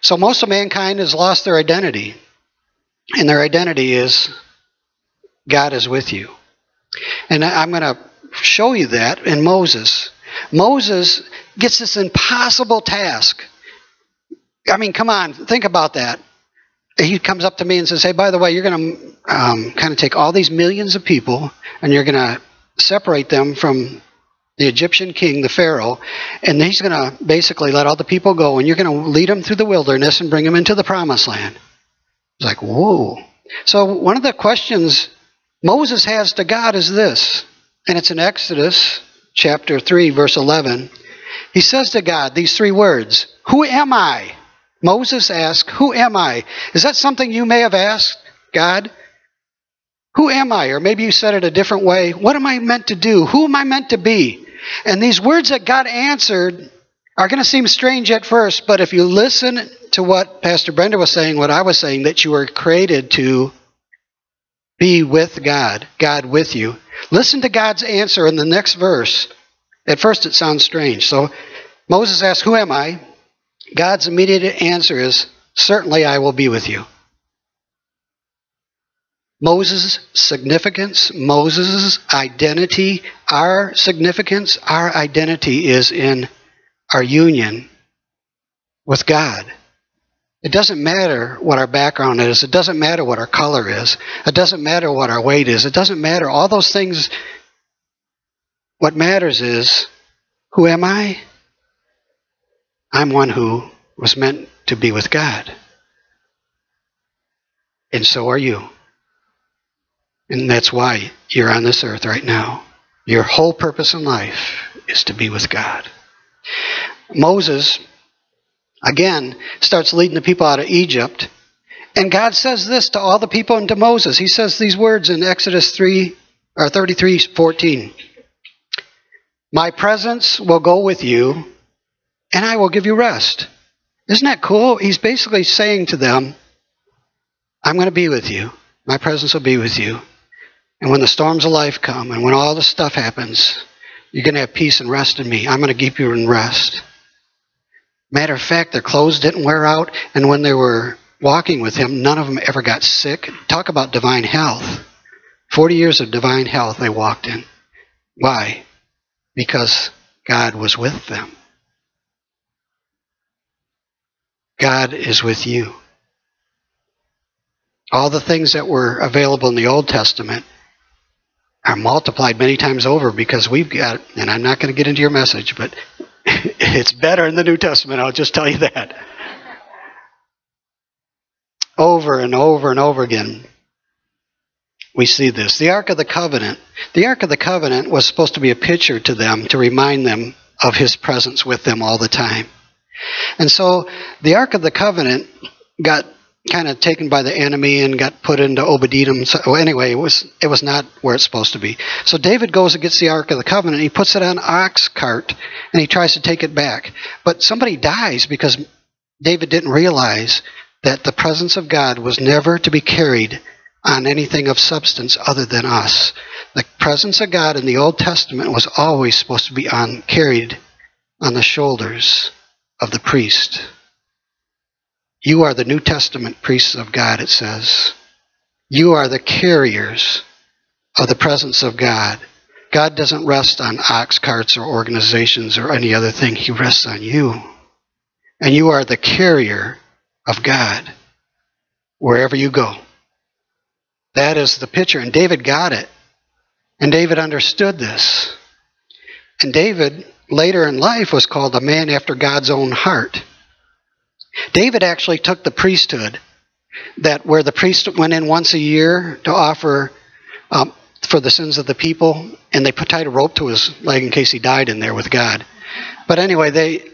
So 0.00 0.16
most 0.16 0.44
of 0.44 0.48
mankind 0.48 1.00
has 1.00 1.14
lost 1.14 1.44
their 1.44 1.56
identity. 1.56 2.14
And 3.16 3.28
their 3.28 3.40
identity 3.40 3.94
is 3.94 4.30
God 5.48 5.72
is 5.72 5.88
with 5.88 6.12
you. 6.12 6.30
And 7.28 7.44
I'm 7.44 7.70
going 7.70 7.82
to 7.82 7.98
show 8.32 8.74
you 8.74 8.86
that 8.88 9.26
in 9.26 9.42
Moses. 9.42 10.10
Moses 10.52 11.28
gets 11.58 11.80
this 11.80 11.96
impossible 11.96 12.80
task. 12.80 13.42
I 14.68 14.76
mean, 14.76 14.92
come 14.92 15.10
on, 15.10 15.32
think 15.34 15.64
about 15.64 15.94
that. 15.94 16.20
He 16.96 17.18
comes 17.18 17.44
up 17.44 17.56
to 17.56 17.64
me 17.64 17.78
and 17.78 17.88
says, 17.88 18.02
Hey, 18.04 18.12
by 18.12 18.30
the 18.30 18.38
way, 18.38 18.52
you're 18.52 18.62
going 18.62 18.96
to 18.96 19.07
um, 19.28 19.72
kind 19.76 19.92
of 19.92 19.98
take 19.98 20.16
all 20.16 20.32
these 20.32 20.50
millions 20.50 20.96
of 20.96 21.04
people 21.04 21.52
and 21.82 21.92
you're 21.92 22.04
going 22.04 22.14
to 22.14 22.40
separate 22.78 23.28
them 23.28 23.54
from 23.54 24.02
the 24.56 24.66
Egyptian 24.66 25.12
king, 25.12 25.40
the 25.40 25.48
Pharaoh, 25.48 26.00
and 26.42 26.60
he's 26.60 26.82
going 26.82 26.92
to 26.92 27.24
basically 27.24 27.70
let 27.70 27.86
all 27.86 27.94
the 27.94 28.04
people 28.04 28.34
go, 28.34 28.58
and 28.58 28.66
you're 28.66 28.76
going 28.76 28.90
to 28.90 29.08
lead 29.08 29.28
them 29.28 29.42
through 29.42 29.56
the 29.56 29.64
wilderness 29.64 30.20
and 30.20 30.30
bring 30.30 30.44
them 30.44 30.56
into 30.56 30.74
the 30.74 30.82
promised 30.82 31.28
land. 31.28 31.56
It's 32.38 32.46
like, 32.46 32.60
whoa. 32.60 33.18
So, 33.64 33.94
one 33.94 34.16
of 34.16 34.24
the 34.24 34.32
questions 34.32 35.08
Moses 35.62 36.04
has 36.04 36.34
to 36.34 36.44
God 36.44 36.74
is 36.74 36.90
this, 36.90 37.44
and 37.86 37.96
it's 37.96 38.10
in 38.10 38.18
Exodus 38.18 39.00
chapter 39.32 39.78
3, 39.78 40.10
verse 40.10 40.36
11. 40.36 40.90
He 41.54 41.60
says 41.60 41.90
to 41.90 42.02
God 42.02 42.34
these 42.34 42.56
three 42.56 42.72
words 42.72 43.26
Who 43.48 43.64
am 43.64 43.92
I? 43.92 44.34
Moses 44.82 45.30
asked, 45.30 45.70
Who 45.70 45.92
am 45.92 46.16
I? 46.16 46.44
Is 46.74 46.82
that 46.82 46.96
something 46.96 47.30
you 47.30 47.46
may 47.46 47.60
have 47.60 47.74
asked 47.74 48.18
God? 48.52 48.90
Who 50.14 50.30
am 50.30 50.52
I? 50.52 50.68
Or 50.68 50.80
maybe 50.80 51.04
you 51.04 51.12
said 51.12 51.34
it 51.34 51.44
a 51.44 51.50
different 51.50 51.84
way. 51.84 52.12
What 52.12 52.36
am 52.36 52.46
I 52.46 52.58
meant 52.58 52.88
to 52.88 52.96
do? 52.96 53.26
Who 53.26 53.44
am 53.44 53.54
I 53.54 53.64
meant 53.64 53.90
to 53.90 53.98
be? 53.98 54.46
And 54.84 55.02
these 55.02 55.20
words 55.20 55.50
that 55.50 55.64
God 55.64 55.86
answered 55.86 56.70
are 57.16 57.28
going 57.28 57.38
to 57.38 57.44
seem 57.44 57.66
strange 57.66 58.10
at 58.10 58.24
first, 58.24 58.66
but 58.66 58.80
if 58.80 58.92
you 58.92 59.04
listen 59.04 59.68
to 59.92 60.02
what 60.02 60.40
Pastor 60.40 60.72
Brenda 60.72 60.98
was 60.98 61.10
saying, 61.10 61.36
what 61.36 61.50
I 61.50 61.62
was 61.62 61.78
saying, 61.78 62.04
that 62.04 62.24
you 62.24 62.30
were 62.30 62.46
created 62.46 63.10
to 63.12 63.50
be 64.78 65.02
with 65.02 65.42
God, 65.42 65.86
God 65.98 66.24
with 66.24 66.54
you, 66.54 66.76
listen 67.10 67.40
to 67.40 67.48
God's 67.48 67.82
answer 67.82 68.26
in 68.26 68.36
the 68.36 68.44
next 68.44 68.74
verse. 68.74 69.26
At 69.86 69.98
first, 69.98 70.26
it 70.26 70.34
sounds 70.34 70.64
strange. 70.64 71.08
So 71.08 71.30
Moses 71.88 72.22
asks, 72.22 72.42
Who 72.42 72.54
am 72.54 72.70
I? 72.70 73.00
God's 73.74 74.06
immediate 74.06 74.62
answer 74.62 74.98
is, 74.98 75.26
Certainly 75.54 76.04
I 76.04 76.18
will 76.18 76.32
be 76.32 76.48
with 76.48 76.68
you. 76.68 76.84
Moses' 79.40 80.00
significance, 80.14 81.12
Moses' 81.14 82.00
identity, 82.12 83.02
our 83.30 83.74
significance, 83.74 84.58
our 84.66 84.94
identity 84.94 85.68
is 85.68 85.92
in 85.92 86.28
our 86.92 87.02
union 87.02 87.68
with 88.84 89.06
God. 89.06 89.46
It 90.42 90.50
doesn't 90.50 90.82
matter 90.82 91.36
what 91.40 91.58
our 91.58 91.66
background 91.66 92.20
is. 92.20 92.42
It 92.42 92.50
doesn't 92.50 92.78
matter 92.78 93.04
what 93.04 93.18
our 93.18 93.26
color 93.26 93.68
is. 93.68 93.96
It 94.26 94.34
doesn't 94.34 94.62
matter 94.62 94.90
what 94.90 95.10
our 95.10 95.22
weight 95.22 95.48
is. 95.48 95.66
It 95.66 95.74
doesn't 95.74 96.00
matter. 96.00 96.28
All 96.28 96.48
those 96.48 96.72
things, 96.72 97.10
what 98.78 98.96
matters 98.96 99.40
is 99.40 99.86
who 100.52 100.66
am 100.66 100.84
I? 100.84 101.18
I'm 102.92 103.10
one 103.10 103.28
who 103.28 103.68
was 103.96 104.16
meant 104.16 104.48
to 104.66 104.76
be 104.76 104.92
with 104.92 105.10
God. 105.10 105.52
And 107.92 108.06
so 108.06 108.28
are 108.28 108.38
you. 108.38 108.68
And 110.30 110.50
that's 110.50 110.72
why 110.72 111.10
you're 111.30 111.50
on 111.50 111.64
this 111.64 111.84
earth 111.84 112.04
right 112.04 112.24
now. 112.24 112.64
Your 113.06 113.22
whole 113.22 113.54
purpose 113.54 113.94
in 113.94 114.04
life 114.04 114.52
is 114.86 115.04
to 115.04 115.14
be 115.14 115.30
with 115.30 115.48
God. 115.48 115.88
Moses, 117.14 117.78
again, 118.84 119.36
starts 119.60 119.94
leading 119.94 120.14
the 120.14 120.20
people 120.20 120.46
out 120.46 120.60
of 120.60 120.66
Egypt. 120.66 121.28
And 121.96 122.12
God 122.12 122.34
says 122.34 122.66
this 122.66 122.90
to 122.90 123.00
all 123.00 123.18
the 123.18 123.28
people 123.28 123.56
and 123.56 123.68
to 123.68 123.76
Moses. 123.76 124.18
He 124.18 124.28
says 124.28 124.58
these 124.58 124.76
words 124.76 125.08
in 125.08 125.22
Exodus 125.22 125.70
3 125.74 126.14
or 126.56 126.68
33 126.68 127.18
14. 127.18 127.92
My 129.52 129.70
presence 129.70 130.38
will 130.38 130.60
go 130.60 130.80
with 130.80 131.02
you, 131.02 131.44
and 132.34 132.44
I 132.44 132.56
will 132.56 132.68
give 132.68 132.84
you 132.84 132.94
rest. 132.94 133.48
Isn't 134.06 134.26
that 134.26 134.42
cool? 134.42 134.76
He's 134.76 134.98
basically 134.98 135.44
saying 135.44 135.86
to 135.86 135.96
them, 135.96 136.34
I'm 137.64 137.76
going 137.76 137.86
to 137.86 137.92
be 137.92 138.10
with 138.10 138.30
you. 138.30 138.50
My 138.86 138.98
presence 138.98 139.32
will 139.32 139.40
be 139.40 139.56
with 139.56 139.78
you. 139.78 140.00
And 140.80 140.90
when 140.90 141.00
the 141.00 141.06
storms 141.06 141.44
of 141.44 141.50
life 141.50 141.80
come 141.80 142.12
and 142.12 142.22
when 142.22 142.34
all 142.34 142.54
this 142.54 142.68
stuff 142.68 142.94
happens, 142.94 143.64
you're 144.12 144.24
going 144.24 144.34
to 144.34 144.40
have 144.40 144.54
peace 144.54 144.80
and 144.80 144.90
rest 144.90 145.18
in 145.18 145.28
me. 145.28 145.48
I'm 145.48 145.60
going 145.60 145.72
to 145.72 145.78
keep 145.78 145.98
you 145.98 146.12
in 146.12 146.28
rest. 146.28 146.82
Matter 148.10 148.34
of 148.34 148.40
fact, 148.40 148.72
their 148.72 148.82
clothes 148.82 149.20
didn't 149.20 149.44
wear 149.44 149.66
out, 149.66 149.90
and 150.14 150.28
when 150.28 150.42
they 150.42 150.54
were 150.54 150.96
walking 151.20 151.60
with 151.60 151.76
him, 151.76 152.02
none 152.02 152.16
of 152.16 152.26
them 152.26 152.38
ever 152.46 152.62
got 152.62 152.82
sick. 152.82 153.28
Talk 153.48 153.68
about 153.68 153.92
divine 153.92 154.24
health. 154.24 154.80
40 155.52 155.74
years 155.74 156.00
of 156.00 156.10
divine 156.10 156.46
health 156.46 156.78
they 156.78 156.88
walked 156.88 157.26
in. 157.26 157.44
Why? 158.16 158.64
Because 159.34 159.90
God 160.26 160.54
was 160.54 160.78
with 160.78 161.06
them. 161.06 161.30
God 164.58 164.94
is 164.94 165.22
with 165.22 165.46
you. 165.46 165.74
All 167.92 168.10
the 168.10 168.20
things 168.20 168.54
that 168.54 168.66
were 168.66 168.98
available 168.98 169.48
in 169.48 169.54
the 169.54 169.68
Old 169.68 169.88
Testament 169.88 170.44
are 171.64 171.76
multiplied 171.76 172.38
many 172.38 172.56
times 172.56 172.86
over 172.86 173.12
because 173.12 173.48
we've 173.48 173.70
got, 173.70 174.00
and 174.16 174.30
I'm 174.30 174.42
not 174.42 174.58
going 174.60 174.72
to 174.72 174.76
get 174.76 174.86
into 174.88 175.00
your 175.00 175.10
message, 175.10 175.54
but 175.56 175.74
it's 176.24 176.92
better 176.92 177.26
in 177.26 177.34
the 177.34 177.44
New 177.44 177.56
Testament, 177.56 178.00
I'll 178.00 178.12
just 178.12 178.34
tell 178.34 178.48
you 178.48 178.58
that. 178.58 178.94
Over 181.76 182.20
and 182.20 182.34
over 182.34 182.70
and 182.70 182.80
over 182.80 183.02
again, 183.02 183.44
we 184.94 185.06
see 185.06 185.30
this. 185.30 185.58
The 185.58 185.70
Ark 185.70 185.90
of 185.90 185.96
the 185.96 186.04
Covenant. 186.04 186.58
The 186.92 187.06
Ark 187.06 187.22
of 187.22 187.28
the 187.28 187.36
Covenant 187.36 187.88
was 187.88 188.06
supposed 188.06 188.34
to 188.34 188.40
be 188.40 188.50
a 188.50 188.56
picture 188.56 188.98
to 188.98 189.14
them 189.14 189.46
to 189.48 189.58
remind 189.58 190.04
them 190.04 190.34
of 190.60 190.74
his 190.74 190.96
presence 190.96 191.46
with 191.46 191.62
them 191.62 191.82
all 191.82 191.98
the 191.98 192.08
time. 192.08 192.46
And 193.38 193.50
so 193.50 193.88
the 194.22 194.34
Ark 194.34 194.54
of 194.54 194.62
the 194.62 194.72
Covenant 194.72 195.28
got 195.80 196.04
kind 196.50 196.68
of 196.68 196.80
taken 196.80 197.08
by 197.08 197.22
the 197.22 197.36
enemy 197.36 197.80
and 197.82 197.98
got 197.98 198.22
put 198.22 198.40
into 198.40 198.64
Obed-Edom. 198.64 199.24
So 199.24 199.54
anyway, 199.54 199.92
it 199.92 199.96
was 199.96 200.26
it 200.40 200.46
was 200.46 200.62
not 200.62 200.84
where 201.02 201.14
it's 201.14 201.24
supposed 201.24 201.52
to 201.52 201.58
be. 201.58 201.76
So 202.04 202.18
David 202.18 202.52
goes 202.52 202.74
and 202.74 202.82
gets 202.82 202.98
the 202.98 203.10
Ark 203.10 203.30
of 203.30 203.38
the 203.38 203.44
Covenant. 203.44 203.82
He 203.82 203.90
puts 203.90 204.16
it 204.16 204.22
on 204.22 204.38
an 204.38 204.44
ox 204.44 204.88
cart 204.88 205.34
and 205.72 205.80
he 205.80 205.86
tries 205.86 206.14
to 206.14 206.22
take 206.22 206.42
it 206.42 206.54
back. 206.54 206.92
But 207.24 207.42
somebody 207.42 207.76
dies 207.76 208.26
because 208.26 208.56
David 209.22 209.50
didn't 209.50 209.70
realize 209.70 210.42
that 210.84 211.04
the 211.04 211.12
presence 211.12 211.56
of 211.56 211.68
God 211.68 211.98
was 211.98 212.20
never 212.20 212.58
to 212.58 212.70
be 212.70 212.80
carried 212.80 213.40
on 213.84 214.06
anything 214.06 214.48
of 214.48 214.58
substance 214.58 215.16
other 215.20 215.44
than 215.44 215.66
us. 215.66 216.12
The 216.54 216.64
presence 216.78 217.20
of 217.20 217.30
God 217.30 217.56
in 217.56 217.66
the 217.66 217.78
Old 217.78 217.98
Testament 217.98 218.52
was 218.52 218.68
always 218.76 219.16
supposed 219.16 219.46
to 219.46 219.54
be 219.54 219.68
on 219.68 220.02
carried 220.02 220.56
on 221.20 221.34
the 221.34 221.42
shoulders 221.42 222.30
of 222.80 222.90
the 222.90 223.00
priest. 223.00 223.60
You 225.24 225.42
are 225.42 225.54
the 225.54 225.64
New 225.64 225.80
Testament 225.80 226.42
priests 226.42 226.74
of 226.74 226.92
God, 226.92 227.20
it 227.20 227.28
says. 227.28 227.92
You 228.68 228.92
are 228.92 229.08
the 229.08 229.18
carriers 229.18 230.22
of 230.98 231.08
the 231.08 231.14
presence 231.14 231.62
of 231.62 231.76
God. 231.76 232.20
God 232.72 232.96
doesn't 232.96 233.26
rest 233.26 233.60
on 233.60 233.78
ox 233.78 234.18
carts 234.18 234.56
or 234.56 234.64
organizations 234.64 235.58
or 235.58 235.72
any 235.72 235.94
other 235.94 236.12
thing. 236.12 236.36
He 236.36 236.52
rests 236.52 236.86
on 236.86 237.02
you. 237.02 237.34
And 238.40 238.54
you 238.54 238.68
are 238.68 238.84
the 238.84 238.96
carrier 238.96 239.78
of 240.26 240.42
God 240.42 240.92
wherever 241.98 242.36
you 242.36 242.50
go. 242.50 242.74
That 244.14 244.36
is 244.36 244.58
the 244.58 244.66
picture. 244.66 245.00
And 245.00 245.12
David 245.12 245.44
got 245.44 245.72
it. 245.72 245.88
And 246.78 246.92
David 246.92 247.18
understood 247.18 247.78
this. 247.78 248.36
And 249.42 249.52
David, 249.52 250.06
later 250.30 250.66
in 250.68 250.78
life, 250.78 251.12
was 251.12 251.26
called 251.26 251.54
a 251.54 251.60
man 251.60 251.88
after 251.88 252.14
God's 252.14 252.50
own 252.50 252.70
heart. 252.70 253.22
David 254.52 254.82
actually 254.82 255.18
took 255.18 255.44
the 255.44 255.50
priesthood, 255.50 256.20
that 256.98 257.26
where 257.26 257.42
the 257.42 257.52
priest 257.52 257.88
went 257.96 258.12
in 258.12 258.26
once 258.26 258.54
a 258.54 258.58
year 258.58 259.18
to 259.24 259.32
offer 259.32 259.90
um, 260.50 260.72
for 261.02 261.20
the 261.20 261.30
sins 261.30 261.58
of 261.58 261.66
the 261.66 261.74
people, 261.74 262.30
and 262.52 262.64
they 262.64 262.72
put 262.72 262.88
tied 262.88 263.06
a 263.06 263.10
rope 263.10 263.34
to 263.36 263.46
his 263.46 263.74
leg 263.82 264.02
in 264.02 264.10
case 264.10 264.30
he 264.30 264.38
died 264.38 264.68
in 264.68 264.80
there 264.80 264.94
with 264.94 265.10
God. 265.10 265.44
But 266.06 266.18
anyway, 266.18 266.50
they 266.50 266.84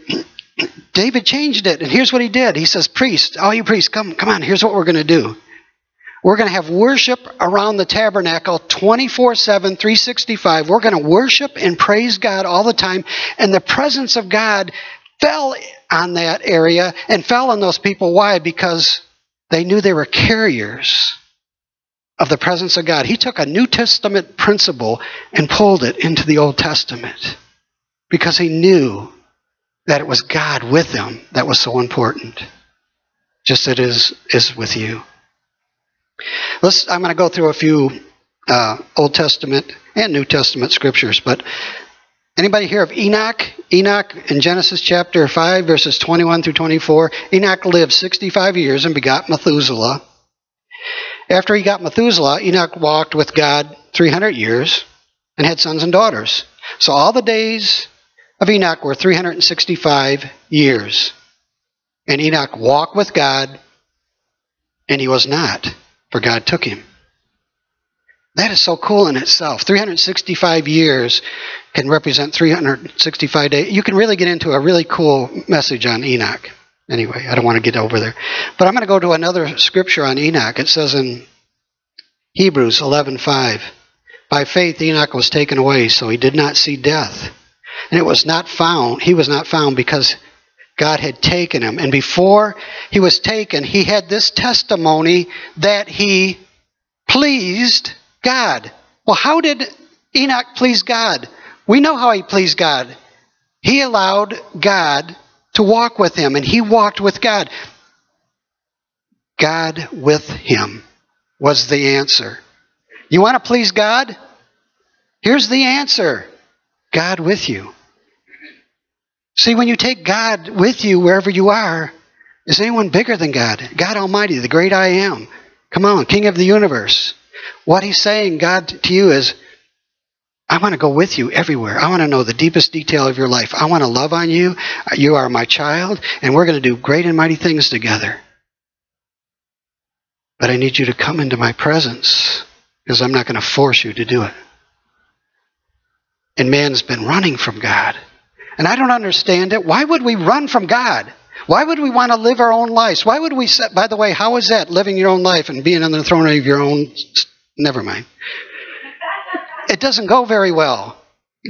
David 0.93 1.25
changed 1.25 1.67
it, 1.67 1.81
and 1.81 1.91
here's 1.91 2.13
what 2.13 2.21
he 2.21 2.29
did. 2.29 2.55
He 2.55 2.65
says, 2.65 2.87
"Priest, 2.87 3.37
all 3.37 3.53
you 3.53 3.63
priests, 3.63 3.89
come, 3.89 4.13
come 4.15 4.29
on. 4.29 4.41
Here's 4.41 4.63
what 4.63 4.73
we're 4.73 4.85
going 4.85 4.95
to 4.95 5.03
do. 5.03 5.35
We're 6.25 6.37
going 6.37 6.49
to 6.49 6.55
have 6.55 6.71
worship 6.71 7.19
around 7.39 7.77
the 7.77 7.85
tabernacle 7.85 8.57
24 8.57 9.35
7, 9.35 9.75
365. 9.75 10.69
We're 10.69 10.79
going 10.79 10.99
to 10.99 11.07
worship 11.07 11.51
and 11.55 11.77
praise 11.77 12.17
God 12.17 12.47
all 12.47 12.63
the 12.63 12.73
time. 12.73 13.05
And 13.37 13.53
the 13.53 13.61
presence 13.61 14.15
of 14.15 14.27
God 14.27 14.71
fell 15.21 15.55
on 15.91 16.13
that 16.13 16.41
area 16.43 16.93
and 17.07 17.25
fell 17.25 17.51
on 17.51 17.59
those 17.59 17.77
people. 17.77 18.13
Why? 18.13 18.39
Because 18.39 19.01
they 19.49 19.63
knew 19.63 19.81
they 19.81 19.93
were 19.93 20.05
carriers 20.05 21.15
of 22.17 22.29
the 22.29 22.37
presence 22.37 22.77
of 22.77 22.85
God. 22.85 23.05
He 23.05 23.17
took 23.17 23.39
a 23.39 23.45
New 23.45 23.67
Testament 23.67 24.37
principle 24.37 25.01
and 25.33 25.49
pulled 25.49 25.83
it 25.83 25.97
into 25.97 26.25
the 26.25 26.37
Old 26.37 26.57
Testament 26.57 27.37
because 28.09 28.37
he 28.37 28.49
knew 28.49 29.11
that 29.87 30.01
it 30.01 30.07
was 30.07 30.21
God 30.21 30.63
with 30.63 30.91
them 30.91 31.21
that 31.33 31.47
was 31.47 31.59
so 31.59 31.79
important, 31.79 32.39
just 33.45 33.67
as 33.67 33.73
it 33.73 33.79
is, 33.79 34.13
is 34.29 34.55
with 34.55 34.75
you. 34.75 35.01
Let's, 36.61 36.89
I'm 36.89 37.01
going 37.01 37.13
to 37.13 37.17
go 37.17 37.29
through 37.29 37.49
a 37.49 37.53
few 37.53 37.91
uh, 38.47 38.77
Old 38.95 39.13
Testament 39.13 39.71
and 39.95 40.13
New 40.13 40.25
Testament 40.25 40.71
scriptures, 40.71 41.19
but 41.19 41.43
anybody 42.37 42.67
hear 42.67 42.83
of 42.83 42.91
Enoch? 42.91 43.41
Enoch 43.71 44.13
in 44.29 44.41
Genesis 44.41 44.81
chapter 44.81 45.27
5, 45.27 45.65
verses 45.65 45.97
21 45.97 46.43
through 46.43 46.53
24. 46.53 47.11
Enoch 47.33 47.65
lived 47.65 47.93
65 47.93 48.57
years 48.57 48.85
and 48.85 48.93
begot 48.93 49.29
Methuselah. 49.29 50.01
After 51.29 51.55
he 51.55 51.63
got 51.63 51.81
Methuselah, 51.81 52.41
Enoch 52.41 52.75
walked 52.75 53.15
with 53.15 53.33
God 53.33 53.75
300 53.93 54.29
years 54.29 54.85
and 55.37 55.47
had 55.47 55.59
sons 55.59 55.83
and 55.83 55.91
daughters. 55.91 56.45
So 56.79 56.91
all 56.93 57.13
the 57.13 57.21
days 57.21 57.87
of 58.39 58.49
Enoch 58.49 58.83
were 58.83 58.95
365 58.95 60.25
years. 60.49 61.13
And 62.07 62.21
Enoch 62.21 62.55
walked 62.55 62.95
with 62.95 63.13
God, 63.13 63.59
and 64.87 65.01
he 65.01 65.07
was 65.07 65.25
not 65.25 65.67
for 66.11 66.19
God 66.19 66.45
took 66.45 66.63
him. 66.63 66.83
That 68.35 68.51
is 68.51 68.61
so 68.61 68.75
cool 68.75 69.07
in 69.07 69.15
itself. 69.15 69.63
365 69.63 70.67
years 70.67 71.21
can 71.75 71.89
represent 71.89 72.33
365 72.33 73.51
days. 73.51 73.71
You 73.71 73.83
can 73.83 73.95
really 73.95 74.15
get 74.15 74.29
into 74.29 74.51
a 74.51 74.59
really 74.59 74.85
cool 74.85 75.29
message 75.47 75.85
on 75.85 76.03
Enoch. 76.03 76.49
Anyway, 76.89 77.25
I 77.27 77.35
don't 77.35 77.45
want 77.45 77.57
to 77.57 77.71
get 77.71 77.77
over 77.77 77.99
there. 77.99 78.15
But 78.57 78.67
I'm 78.67 78.73
going 78.73 78.81
to 78.81 78.87
go 78.87 78.99
to 78.99 79.11
another 79.11 79.57
scripture 79.57 80.03
on 80.03 80.17
Enoch. 80.17 80.57
It 80.57 80.67
says 80.67 80.95
in 80.95 81.25
Hebrews 82.33 82.79
11:5, 82.79 83.61
"By 84.29 84.45
faith 84.45 84.81
Enoch 84.81 85.13
was 85.13 85.29
taken 85.29 85.57
away, 85.57 85.89
so 85.89 86.09
he 86.09 86.17
did 86.17 86.35
not 86.35 86.57
see 86.57 86.77
death, 86.77 87.29
and 87.91 87.99
it 87.99 88.05
was 88.05 88.25
not 88.25 88.47
found. 88.47 89.01
He 89.01 89.13
was 89.13 89.27
not 89.27 89.47
found 89.47 89.75
because 89.75 90.15
God 90.77 90.99
had 90.99 91.21
taken 91.21 91.61
him. 91.61 91.79
And 91.79 91.91
before 91.91 92.55
he 92.91 92.99
was 92.99 93.19
taken, 93.19 93.63
he 93.63 93.83
had 93.83 94.09
this 94.09 94.29
testimony 94.29 95.27
that 95.57 95.87
he 95.87 96.37
pleased 97.09 97.91
God. 98.23 98.71
Well, 99.05 99.15
how 99.15 99.41
did 99.41 99.63
Enoch 100.15 100.47
please 100.55 100.83
God? 100.83 101.29
We 101.67 101.79
know 101.79 101.97
how 101.97 102.11
he 102.11 102.23
pleased 102.23 102.57
God. 102.57 102.95
He 103.61 103.81
allowed 103.81 104.35
God 104.59 105.15
to 105.53 105.63
walk 105.63 105.97
with 105.97 106.15
him, 106.15 106.35
and 106.35 106.45
he 106.45 106.61
walked 106.61 107.01
with 107.01 107.21
God. 107.21 107.49
God 109.39 109.89
with 109.91 110.27
him 110.29 110.83
was 111.39 111.67
the 111.67 111.95
answer. 111.95 112.37
You 113.09 113.21
want 113.21 113.41
to 113.41 113.47
please 113.47 113.71
God? 113.71 114.15
Here's 115.21 115.49
the 115.49 115.63
answer 115.63 116.25
God 116.93 117.19
with 117.19 117.49
you. 117.49 117.73
See, 119.35 119.55
when 119.55 119.67
you 119.67 119.75
take 119.75 120.05
God 120.05 120.49
with 120.49 120.85
you 120.85 120.99
wherever 120.99 121.29
you 121.29 121.49
are, 121.49 121.91
is 122.45 122.61
anyone 122.61 122.89
bigger 122.89 123.17
than 123.17 123.31
God? 123.31 123.61
God 123.75 123.97
Almighty, 123.97 124.39
the 124.39 124.47
great 124.47 124.71
I 124.71 124.87
am. 124.87 125.27
Come 125.71 125.85
on, 125.85 126.05
King 126.05 126.27
of 126.27 126.35
the 126.35 126.45
universe. 126.45 127.15
What 127.65 127.83
he's 127.83 128.01
saying, 128.01 128.37
God, 128.37 128.67
to 128.67 128.93
you 128.93 129.11
is, 129.11 129.33
I 130.47 130.59
want 130.59 130.73
to 130.73 130.79
go 130.79 130.93
with 130.93 131.17
you 131.17 131.31
everywhere. 131.31 131.79
I 131.79 131.89
want 131.89 132.01
to 132.01 132.07
know 132.07 132.23
the 132.23 132.33
deepest 132.33 132.71
detail 132.71 133.07
of 133.07 133.17
your 133.17 133.27
life. 133.27 133.53
I 133.53 133.65
want 133.65 133.81
to 133.81 133.87
love 133.87 134.13
on 134.13 134.29
you. 134.29 134.55
You 134.93 135.15
are 135.15 135.27
my 135.27 135.45
child, 135.45 135.99
and 136.21 136.35
we're 136.35 136.45
going 136.45 136.61
to 136.61 136.69
do 136.69 136.77
great 136.77 137.05
and 137.05 137.17
mighty 137.17 137.35
things 137.35 137.69
together. 137.69 138.19
But 140.39 140.49
I 140.49 140.57
need 140.57 140.77
you 140.77 140.85
to 140.85 140.93
come 140.93 141.19
into 141.19 141.37
my 141.37 141.53
presence 141.53 142.43
because 142.83 143.01
I'm 143.01 143.11
not 143.11 143.25
going 143.25 143.39
to 143.39 143.45
force 143.45 143.83
you 143.83 143.93
to 143.93 144.05
do 144.05 144.23
it. 144.23 144.33
And 146.37 146.51
man's 146.51 146.81
been 146.81 147.05
running 147.05 147.37
from 147.37 147.59
God. 147.59 147.95
And 148.57 148.67
I 148.67 148.75
don't 148.75 148.91
understand 148.91 149.53
it. 149.53 149.65
Why 149.65 149.83
would 149.83 150.03
we 150.03 150.15
run 150.15 150.47
from 150.47 150.67
God? 150.67 151.11
Why 151.47 151.63
would 151.63 151.79
we 151.79 151.89
want 151.89 152.11
to 152.11 152.17
live 152.17 152.39
our 152.39 152.51
own 152.51 152.69
lives? 152.69 153.05
Why 153.05 153.19
would 153.19 153.33
we 153.33 153.47
set, 153.47 153.73
by 153.73 153.87
the 153.87 153.97
way, 153.97 154.11
how 154.11 154.35
is 154.37 154.49
that 154.49 154.69
living 154.69 154.97
your 154.97 155.09
own 155.09 155.23
life 155.23 155.49
and 155.49 155.63
being 155.63 155.83
on 155.83 155.91
the 155.91 156.03
throne 156.03 156.27
of 156.27 156.45
your 156.45 156.61
own? 156.61 156.93
Never 157.57 157.83
mind. 157.83 158.05
It 159.75 159.81
doesn't 159.81 160.07
go 160.07 160.23
very 160.23 160.53
well. 160.53 160.95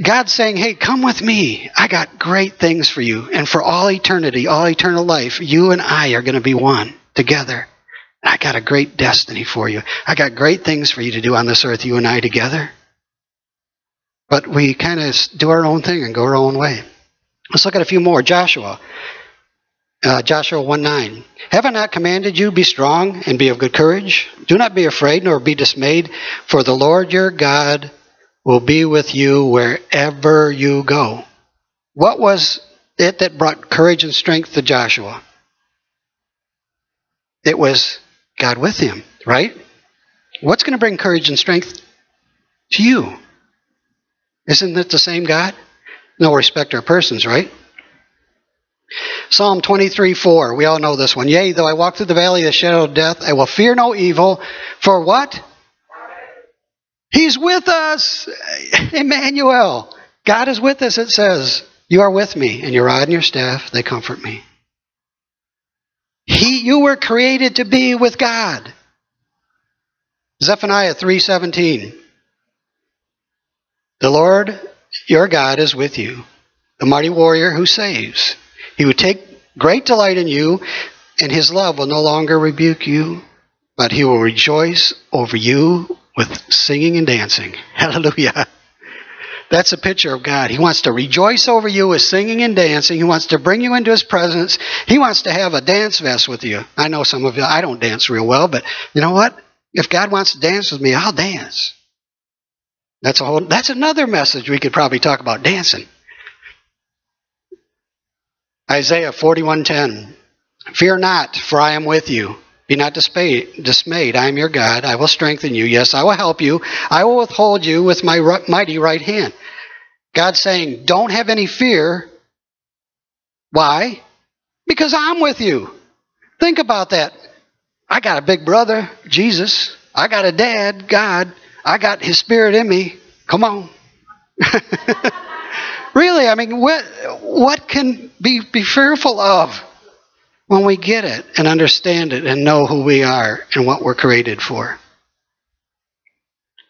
God's 0.02 0.32
saying, 0.32 0.56
hey, 0.56 0.74
come 0.74 1.02
with 1.02 1.22
me. 1.22 1.70
I 1.76 1.86
got 1.86 2.18
great 2.18 2.54
things 2.54 2.88
for 2.88 3.00
you. 3.00 3.30
And 3.30 3.48
for 3.48 3.62
all 3.62 3.88
eternity, 3.88 4.48
all 4.48 4.68
eternal 4.68 5.04
life, 5.04 5.40
you 5.40 5.70
and 5.70 5.80
I 5.80 6.14
are 6.14 6.22
going 6.22 6.34
to 6.34 6.40
be 6.40 6.52
one 6.52 6.92
together. 7.14 7.68
I 8.24 8.36
got 8.36 8.56
a 8.56 8.60
great 8.60 8.96
destiny 8.96 9.44
for 9.44 9.68
you. 9.68 9.80
I 10.04 10.16
got 10.16 10.34
great 10.34 10.64
things 10.64 10.90
for 10.90 11.02
you 11.02 11.12
to 11.12 11.20
do 11.20 11.36
on 11.36 11.46
this 11.46 11.64
earth, 11.64 11.84
you 11.84 11.98
and 11.98 12.06
I 12.08 12.18
together. 12.18 12.68
But 14.28 14.48
we 14.48 14.74
kind 14.74 14.98
of 14.98 15.14
do 15.36 15.50
our 15.50 15.64
own 15.64 15.82
thing 15.82 16.02
and 16.02 16.12
go 16.12 16.24
our 16.24 16.34
own 16.34 16.58
way. 16.58 16.82
Let's 17.52 17.64
look 17.64 17.76
at 17.76 17.80
a 17.80 17.84
few 17.84 18.00
more. 18.00 18.22
Joshua. 18.22 18.80
Uh, 20.02 20.22
Joshua 20.22 20.60
1 20.60 20.82
9. 20.82 21.24
Have 21.52 21.64
I 21.64 21.70
not 21.70 21.92
commanded 21.92 22.36
you, 22.36 22.50
be 22.50 22.64
strong 22.64 23.22
and 23.24 23.38
be 23.38 23.50
of 23.50 23.60
good 23.60 23.72
courage? 23.72 24.26
Do 24.48 24.58
not 24.58 24.74
be 24.74 24.86
afraid 24.86 25.22
nor 25.22 25.38
be 25.38 25.54
dismayed, 25.54 26.10
for 26.48 26.64
the 26.64 26.74
Lord 26.74 27.12
your 27.12 27.30
God 27.30 27.92
will 28.46 28.60
be 28.60 28.84
with 28.84 29.12
you 29.12 29.44
wherever 29.46 30.52
you 30.52 30.84
go. 30.84 31.24
What 31.94 32.20
was 32.20 32.60
it 32.96 33.18
that 33.18 33.36
brought 33.36 33.68
courage 33.68 34.04
and 34.04 34.14
strength 34.14 34.52
to 34.52 34.62
Joshua? 34.62 35.20
It 37.44 37.58
was 37.58 37.98
God 38.38 38.56
with 38.56 38.78
him, 38.78 39.02
right? 39.26 39.52
What's 40.42 40.62
going 40.62 40.74
to 40.74 40.78
bring 40.78 40.96
courage 40.96 41.28
and 41.28 41.36
strength 41.36 41.80
to 42.72 42.84
you? 42.84 43.18
Isn't 44.46 44.78
it 44.78 44.90
the 44.90 44.98
same 44.98 45.24
God? 45.24 45.56
No 46.20 46.32
respecter 46.32 46.78
of 46.78 46.86
persons, 46.86 47.26
right? 47.26 47.50
Psalm 49.28 49.60
23 49.60 50.14
4. 50.14 50.54
We 50.54 50.66
all 50.66 50.78
know 50.78 50.94
this 50.94 51.16
one. 51.16 51.26
Yea, 51.26 51.50
though 51.50 51.66
I 51.66 51.72
walk 51.72 51.96
through 51.96 52.06
the 52.06 52.14
valley 52.14 52.42
of 52.42 52.46
the 52.46 52.52
shadow 52.52 52.84
of 52.84 52.94
death, 52.94 53.22
I 53.22 53.32
will 53.32 53.46
fear 53.46 53.74
no 53.74 53.92
evil. 53.92 54.40
For 54.80 55.04
what? 55.04 55.42
He's 57.10 57.38
with 57.38 57.68
us. 57.68 58.28
Emmanuel. 58.92 59.94
God 60.26 60.48
is 60.48 60.60
with 60.60 60.82
us, 60.82 60.98
it 60.98 61.08
says. 61.08 61.62
You 61.88 62.00
are 62.00 62.10
with 62.10 62.34
me, 62.34 62.62
and 62.62 62.74
your 62.74 62.86
rod 62.86 63.04
and 63.04 63.12
your 63.12 63.22
staff, 63.22 63.70
they 63.70 63.82
comfort 63.82 64.20
me. 64.20 64.42
He, 66.24 66.60
you 66.62 66.80
were 66.80 66.96
created 66.96 67.56
to 67.56 67.64
be 67.64 67.94
with 67.94 68.18
God. 68.18 68.72
Zephaniah 70.42 70.94
3:17. 70.94 71.94
The 74.00 74.10
Lord 74.10 74.60
your 75.06 75.28
God 75.28 75.58
is 75.58 75.74
with 75.74 75.98
you, 75.98 76.24
the 76.80 76.86
mighty 76.86 77.08
warrior 77.08 77.50
who 77.50 77.64
saves. 77.64 78.34
He 78.76 78.84
will 78.84 78.92
take 78.92 79.20
great 79.56 79.86
delight 79.86 80.18
in 80.18 80.26
you, 80.26 80.60
and 81.20 81.30
his 81.30 81.52
love 81.52 81.78
will 81.78 81.86
no 81.86 82.02
longer 82.02 82.38
rebuke 82.38 82.86
you, 82.86 83.22
but 83.76 83.92
he 83.92 84.04
will 84.04 84.18
rejoice 84.18 84.92
over 85.12 85.36
you 85.36 85.96
with 86.16 86.52
singing 86.52 86.96
and 86.96 87.06
dancing. 87.06 87.54
Hallelujah. 87.74 88.46
That's 89.50 89.72
a 89.72 89.78
picture 89.78 90.12
of 90.12 90.24
God. 90.24 90.50
He 90.50 90.58
wants 90.58 90.82
to 90.82 90.92
rejoice 90.92 91.46
over 91.46 91.68
you 91.68 91.88
with 91.88 92.02
singing 92.02 92.42
and 92.42 92.56
dancing. 92.56 92.96
He 92.96 93.04
wants 93.04 93.26
to 93.26 93.38
bring 93.38 93.60
you 93.60 93.74
into 93.74 93.92
His 93.92 94.02
presence. 94.02 94.58
He 94.86 94.98
wants 94.98 95.22
to 95.22 95.32
have 95.32 95.54
a 95.54 95.60
dance 95.60 96.00
fest 96.00 96.28
with 96.28 96.42
you. 96.42 96.62
I 96.76 96.88
know 96.88 97.04
some 97.04 97.24
of 97.24 97.36
you, 97.36 97.44
I 97.44 97.60
don't 97.60 97.80
dance 97.80 98.10
real 98.10 98.26
well, 98.26 98.48
but 98.48 98.64
you 98.92 99.00
know 99.00 99.12
what? 99.12 99.40
If 99.72 99.88
God 99.88 100.10
wants 100.10 100.32
to 100.32 100.40
dance 100.40 100.72
with 100.72 100.80
me, 100.80 100.94
I'll 100.94 101.12
dance. 101.12 101.74
That's 103.02 103.20
a 103.20 103.24
whole, 103.24 103.40
that's 103.40 103.70
another 103.70 104.06
message 104.06 104.50
we 104.50 104.58
could 104.58 104.72
probably 104.72 104.98
talk 104.98 105.20
about 105.20 105.42
dancing. 105.42 105.86
Isaiah 108.68 109.12
41:10 109.12 110.14
Fear 110.74 110.98
not, 110.98 111.36
for 111.36 111.60
I 111.60 111.72
am 111.72 111.84
with 111.84 112.10
you. 112.10 112.36
Be 112.68 112.74
not 112.74 112.94
dismayed. 112.94 114.16
I 114.16 114.28
am 114.28 114.36
your 114.36 114.48
God. 114.48 114.84
I 114.84 114.96
will 114.96 115.06
strengthen 115.06 115.54
you. 115.54 115.64
Yes, 115.64 115.94
I 115.94 116.02
will 116.02 116.16
help 116.16 116.40
you. 116.40 116.60
I 116.90 117.04
will 117.04 117.18
withhold 117.18 117.64
you 117.64 117.84
with 117.84 118.02
my 118.02 118.40
mighty 118.48 118.78
right 118.78 119.00
hand. 119.00 119.32
God's 120.14 120.40
saying, 120.40 120.84
don't 120.84 121.12
have 121.12 121.28
any 121.28 121.46
fear. 121.46 122.10
Why? 123.52 124.02
Because 124.66 124.94
I'm 124.96 125.20
with 125.20 125.40
you. 125.40 125.70
Think 126.40 126.58
about 126.58 126.90
that. 126.90 127.12
I 127.88 128.00
got 128.00 128.22
a 128.22 128.26
big 128.26 128.44
brother, 128.44 128.90
Jesus. 129.06 129.76
I 129.94 130.08
got 130.08 130.24
a 130.24 130.32
dad, 130.32 130.88
God. 130.88 131.32
I 131.64 131.78
got 131.78 132.02
his 132.02 132.18
spirit 132.18 132.54
in 132.54 132.68
me. 132.68 132.96
Come 133.26 133.44
on. 133.44 133.70
really, 135.94 136.26
I 136.26 136.34
mean, 136.36 136.60
what, 136.60 136.84
what 137.22 137.68
can 137.68 138.10
be, 138.20 138.40
be 138.52 138.64
fearful 138.64 139.20
of? 139.20 139.50
When 140.46 140.64
we 140.64 140.76
get 140.76 141.04
it 141.04 141.24
and 141.36 141.46
understand 141.46 142.12
it 142.12 142.24
and 142.24 142.44
know 142.44 142.66
who 142.66 142.84
we 142.84 143.02
are 143.02 143.40
and 143.54 143.66
what 143.66 143.82
we're 143.82 143.94
created 143.94 144.40
for. 144.40 144.78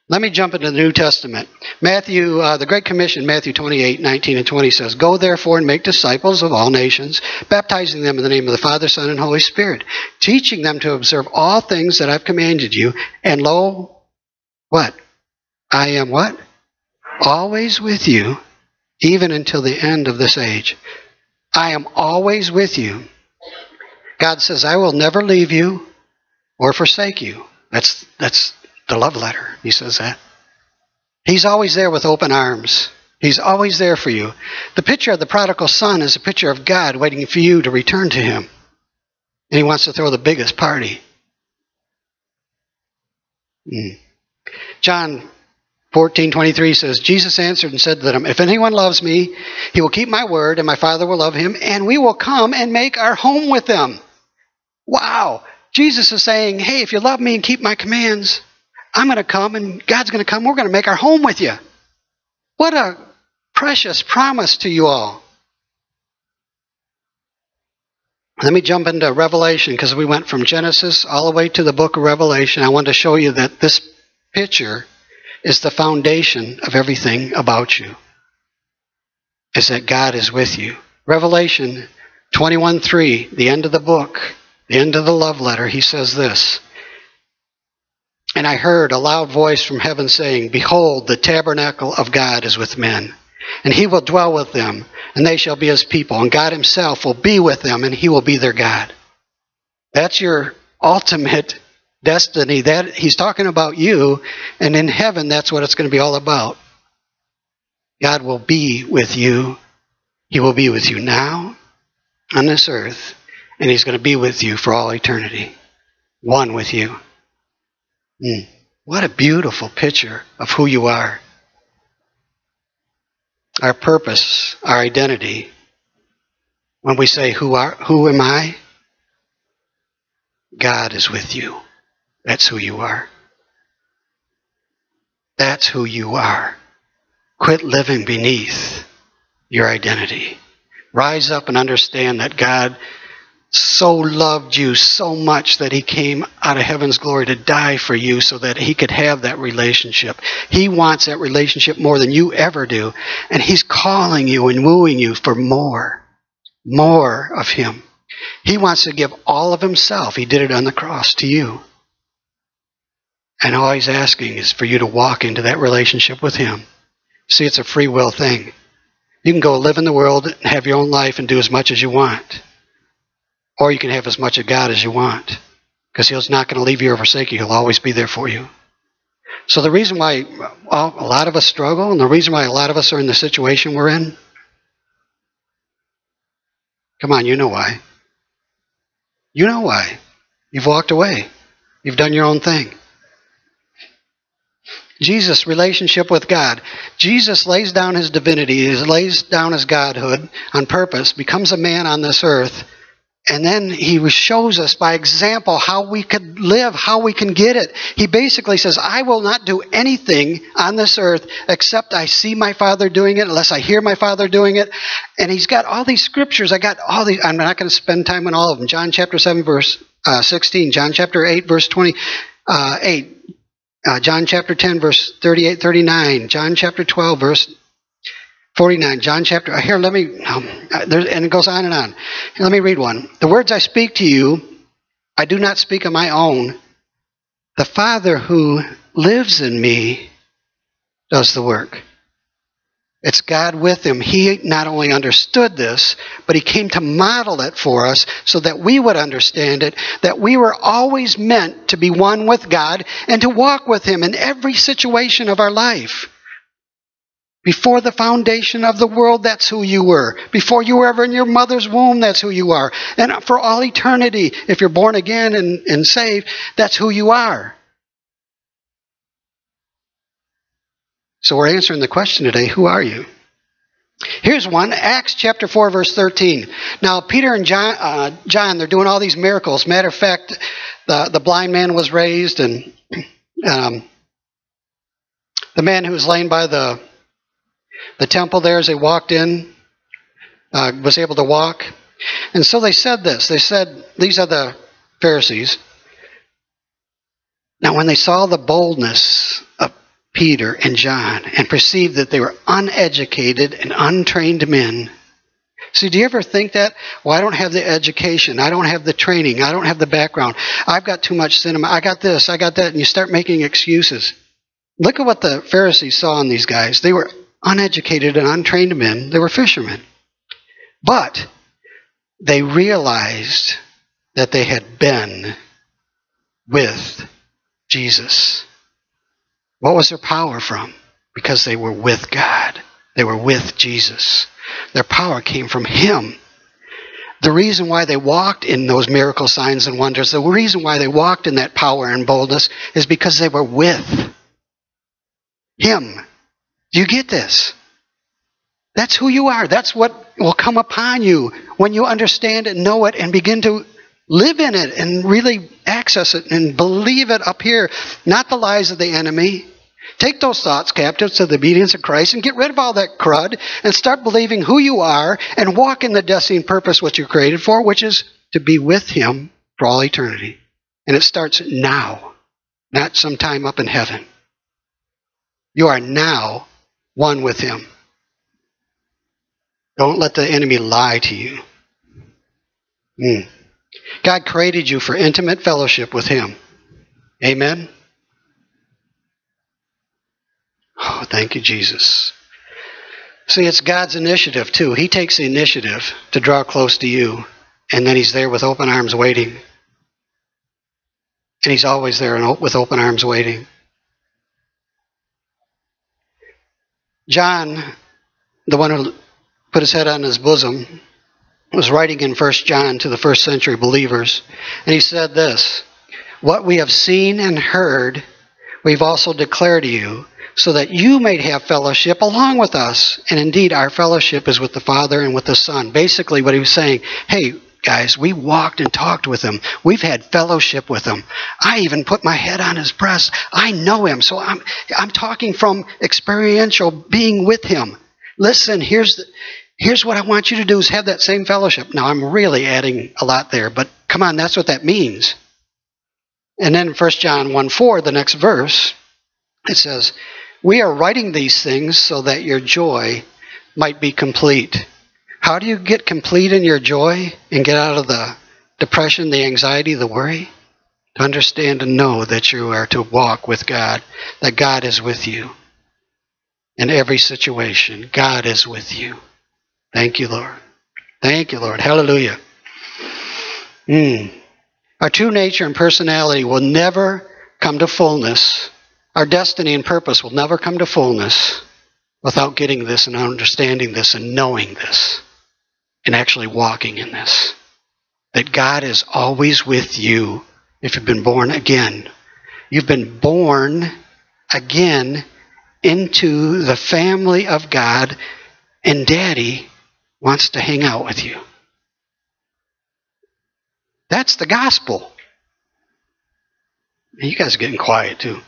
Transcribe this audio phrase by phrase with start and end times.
[0.09, 1.49] Let me jump into the New Testament.
[1.83, 5.83] Matthew, uh, the Great Commission, Matthew 28, 19 and 20 says, Go therefore and make
[5.83, 9.41] disciples of all nations, baptizing them in the name of the Father, Son, and Holy
[9.41, 9.83] Spirit,
[10.21, 12.93] teaching them to observe all things that I've commanded you.
[13.25, 14.03] And lo,
[14.69, 14.95] what?
[15.73, 16.39] I am what?
[17.21, 18.37] Always with you,
[19.01, 20.77] even until the end of this age.
[21.53, 23.09] I am always with you
[24.19, 25.87] God says, I will never leave you
[26.59, 27.45] or forsake you.
[27.71, 28.55] That's, that's
[28.89, 29.57] the love letter.
[29.63, 30.19] He says that.
[31.25, 32.91] He's always there with open arms.
[33.21, 34.33] He's always there for you.
[34.77, 37.71] The picture of the prodigal son is a picture of God waiting for you to
[37.71, 38.49] return to him.
[39.51, 41.01] And he wants to throw the biggest party.
[43.73, 43.99] Mm.
[44.81, 45.29] John
[45.95, 49.35] 14:23 says Jesus answered and said to them if anyone loves me
[49.73, 52.55] he will keep my word and my father will love him and we will come
[52.55, 53.99] and make our home with them
[54.87, 55.45] Wow.
[55.73, 58.41] Jesus is saying, hey, if you love me and keep my commands,
[58.95, 60.45] I'm going to come and God's going to come.
[60.45, 61.53] We're going to make our home with you.
[62.57, 62.97] What a
[63.55, 65.23] precious promise to you all.
[68.43, 71.73] Let me jump into Revelation because we went from Genesis all the way to the
[71.73, 72.63] book of Revelation.
[72.63, 73.81] I want to show you that this
[74.35, 74.85] picture
[75.43, 77.95] is the foundation of everything about you.
[79.55, 80.77] Is that God is with you.
[81.07, 81.89] Revelation
[82.35, 84.19] 21:3, the end of the book,
[84.69, 86.61] the end of the love letter, he says this
[88.35, 92.59] And I heard a loud voice from heaven saying, Behold, the tabernacle of God is
[92.59, 93.15] with men,
[93.65, 97.05] and he will dwell with them, and they shall be his people, and God himself
[97.05, 98.93] will be with them, and he will be their God.
[99.93, 101.59] That's your ultimate
[102.03, 102.63] destiny.
[102.63, 104.23] That he's talking about you,
[104.59, 106.59] and in heaven that's what it's going to be all about.
[108.03, 109.57] God will be with you.
[110.29, 111.57] He will be with you now
[112.35, 113.16] on this earth
[113.59, 115.55] and He's going to be with you for all eternity.
[116.21, 116.97] One with you.
[118.23, 118.47] Mm.
[118.85, 121.21] What a beautiful picture of who you are.
[123.63, 125.51] Our purpose, our identity.
[126.83, 128.57] When we say, Who, are, who am I?
[130.57, 131.57] God is with you.
[132.25, 133.09] That's who you are.
[135.37, 136.57] That's who you are.
[137.39, 138.87] Quit living beneath
[139.49, 140.39] your identity.
[140.93, 142.77] Rise up and understand that God
[143.57, 147.95] so loved you so much that he came out of heaven's glory to die for
[147.95, 150.21] you so that he could have that relationship.
[150.49, 152.93] He wants that relationship more than you ever do.
[153.31, 156.05] And he's calling you and wooing you for more,
[156.65, 157.83] more of him.
[158.45, 160.17] He wants to give all of himself.
[160.17, 161.61] He did it on the cross to you.
[163.43, 166.63] And all he's asking is for you to walk into that relationship with him.
[167.29, 168.53] See, it's a free will thing.
[169.25, 171.51] You can go live in the world and have your own life and do as
[171.51, 172.43] much as you want.
[173.59, 175.39] Or you can have as much of God as you want.
[175.93, 177.39] Because He's not going to leave you or forsake you.
[177.39, 178.49] He'll always be there for you.
[179.47, 180.25] So the reason why
[180.71, 183.07] a lot of us struggle and the reason why a lot of us are in
[183.07, 184.17] the situation we're in,
[187.01, 187.81] come on, you know why.
[189.33, 189.99] You know why.
[190.51, 191.27] You've walked away.
[191.85, 192.73] You've done your own thing.
[195.01, 196.63] Jesus' relationship with God.
[196.97, 201.87] Jesus lays down his divinity, he lays down his godhood on purpose, becomes a man
[201.87, 202.65] on this earth,
[203.29, 207.57] And then he shows us by example how we could live, how we can get
[207.57, 207.77] it.
[207.97, 212.53] He basically says, I will not do anything on this earth except I see my
[212.53, 214.71] Father doing it, unless I hear my Father doing it.
[215.19, 216.53] And he's got all these scriptures.
[216.53, 218.69] I got all these, I'm not going to spend time on all of them.
[218.69, 221.97] John chapter 7, verse uh, 16, John chapter 8, verse 28,
[222.47, 222.79] uh,
[223.85, 227.55] uh, John chapter 10, verse 38, 39, John chapter 12, verse
[228.57, 231.75] 49, John chapter, uh, here, let me, um, uh, there, and it goes on and
[231.75, 231.95] on.
[232.39, 233.09] Let me read one.
[233.21, 234.41] The words I speak to you,
[235.17, 236.59] I do not speak of my own.
[237.59, 238.63] The Father who
[238.95, 240.11] lives in me
[241.11, 241.83] does the work.
[243.03, 244.01] It's God with him.
[244.01, 245.95] He not only understood this,
[246.27, 250.19] but he came to model it for us so that we would understand it, that
[250.19, 254.15] we were always meant to be one with God and to walk with him in
[254.15, 256.09] every situation of our life.
[257.47, 260.19] Before the foundation of the world, that's who you were.
[260.33, 262.73] Before you were ever in your mother's womb, that's who you are.
[262.97, 267.55] And for all eternity, if you're born again and, and saved, that's who you are.
[271.21, 273.05] So we're answering the question today who are you?
[274.23, 276.49] Here's one Acts chapter 4, verse 13.
[276.83, 279.69] Now, Peter and John, uh, John, they're doing all these miracles.
[279.69, 280.37] Matter of fact,
[280.89, 282.73] the, the blind man was raised, and
[283.49, 283.85] um,
[285.55, 286.81] the man who was laying by the
[287.99, 289.55] the temple there as they walked in
[290.53, 291.63] uh, was able to walk.
[292.35, 293.29] And so they said this.
[293.29, 294.55] They said, These are the
[295.01, 295.59] Pharisees.
[297.61, 299.73] Now, when they saw the boldness of
[300.13, 304.91] Peter and John and perceived that they were uneducated and untrained men,
[305.73, 306.75] See, do you ever think that?
[307.05, 308.39] Well, I don't have the education.
[308.39, 309.43] I don't have the training.
[309.43, 310.37] I don't have the background.
[310.67, 311.69] I've got too much cinema.
[311.69, 312.31] I got this.
[312.31, 312.69] I got that.
[312.69, 314.15] And you start making excuses.
[314.79, 316.81] Look at what the Pharisees saw in these guys.
[316.81, 317.11] They were
[317.43, 319.11] uneducated and untrained men.
[319.11, 319.81] They were fishermen.
[320.83, 321.27] But
[322.21, 323.55] they realized
[324.15, 325.35] that they had been
[326.49, 327.07] with
[327.69, 328.45] Jesus.
[329.61, 330.75] What was their power from?
[331.15, 332.61] Because they were with God.
[332.95, 334.27] They were with Jesus.
[334.73, 336.15] Their power came from Him.
[337.23, 340.89] The reason why they walked in those miracle signs and wonders, the reason why they
[340.89, 344.15] walked in that power and boldness is because they were with
[345.59, 346.07] Him.
[346.77, 347.55] You get this?
[348.75, 349.49] That's who you are.
[349.49, 353.65] That's what will come upon you when you understand it, know it, and begin to
[354.09, 357.71] live in it and really access it and believe it up here,
[358.05, 359.47] not the lies of the enemy.
[359.97, 362.99] Take those thoughts captive to the obedience of Christ and get rid of all that
[363.01, 366.99] crud and start believing who you are and walk in the destiny and purpose what
[366.99, 370.37] you're created for, which is to be with Him for all eternity.
[370.87, 372.13] And it starts now,
[372.71, 374.05] not sometime up in heaven.
[375.55, 376.49] You are now
[376.97, 377.65] one with Him.
[379.77, 381.39] Don't let the enemy lie to you.
[382.99, 383.29] Mm.
[384.03, 386.35] God created you for intimate fellowship with Him.
[387.25, 387.69] Amen?
[390.79, 392.13] Oh, thank you, Jesus.
[393.29, 394.73] See, it's God's initiative, too.
[394.73, 397.25] He takes the initiative to draw close to you,
[397.71, 399.37] and then He's there with open arms waiting.
[401.45, 403.47] And He's always there with open arms waiting.
[407.09, 407.63] John,
[408.47, 408.93] the one who
[409.53, 410.81] put his head on his bosom,
[411.53, 414.23] was writing in First John to the first century believers,
[414.65, 415.63] and he said this
[416.21, 418.03] What we have seen and heard,
[418.65, 423.01] we've also declared to you, so that you may have fellowship along with us.
[423.09, 425.71] And indeed, our fellowship is with the Father and with the Son.
[425.71, 427.35] Basically, what he was saying, hey,
[427.67, 429.41] guys, we walked and talked with him.
[429.65, 431.03] We've had fellowship with him.
[431.41, 433.13] I even put my head on his breast.
[433.33, 434.01] I know him.
[434.01, 434.41] So I'm,
[434.75, 437.77] I'm talking from experiential being with him.
[438.19, 439.05] Listen, here's the,
[439.59, 441.75] here's what I want you to do is have that same fellowship.
[441.75, 445.17] Now, I'm really adding a lot there, but come on, that's what that means.
[446.39, 448.75] And then 1 John 1 4, the next verse,
[449.49, 449.93] it says,
[450.43, 453.05] We are writing these things so that your joy
[453.57, 454.67] might be complete.
[455.27, 458.17] How do you get complete in your joy and get out of the
[458.61, 460.29] depression, the anxiety, the worry?
[460.95, 463.83] To understand and know that you are to walk with God,
[464.23, 465.31] that God is with you
[466.57, 467.91] in every situation.
[467.93, 468.99] God is with you.
[469.75, 470.37] Thank you, Lord.
[471.03, 471.61] Thank you, Lord.
[471.61, 472.19] Hallelujah.
[473.69, 474.13] Mm.
[474.81, 477.05] Our true nature and personality will never
[477.41, 478.49] come to fullness.
[478.95, 481.43] Our destiny and purpose will never come to fullness
[482.01, 485.03] without getting this and understanding this and knowing this
[485.87, 487.35] and actually walking in this.
[488.13, 490.23] That God is always with you
[490.61, 491.89] if you've been born again.
[492.51, 493.71] You've been born
[494.33, 495.05] again
[495.63, 497.97] into the family of God,
[498.65, 499.49] and Daddy
[500.01, 501.21] wants to hang out with you.
[503.89, 504.93] That's the gospel.
[506.99, 508.21] You guys are getting quiet too.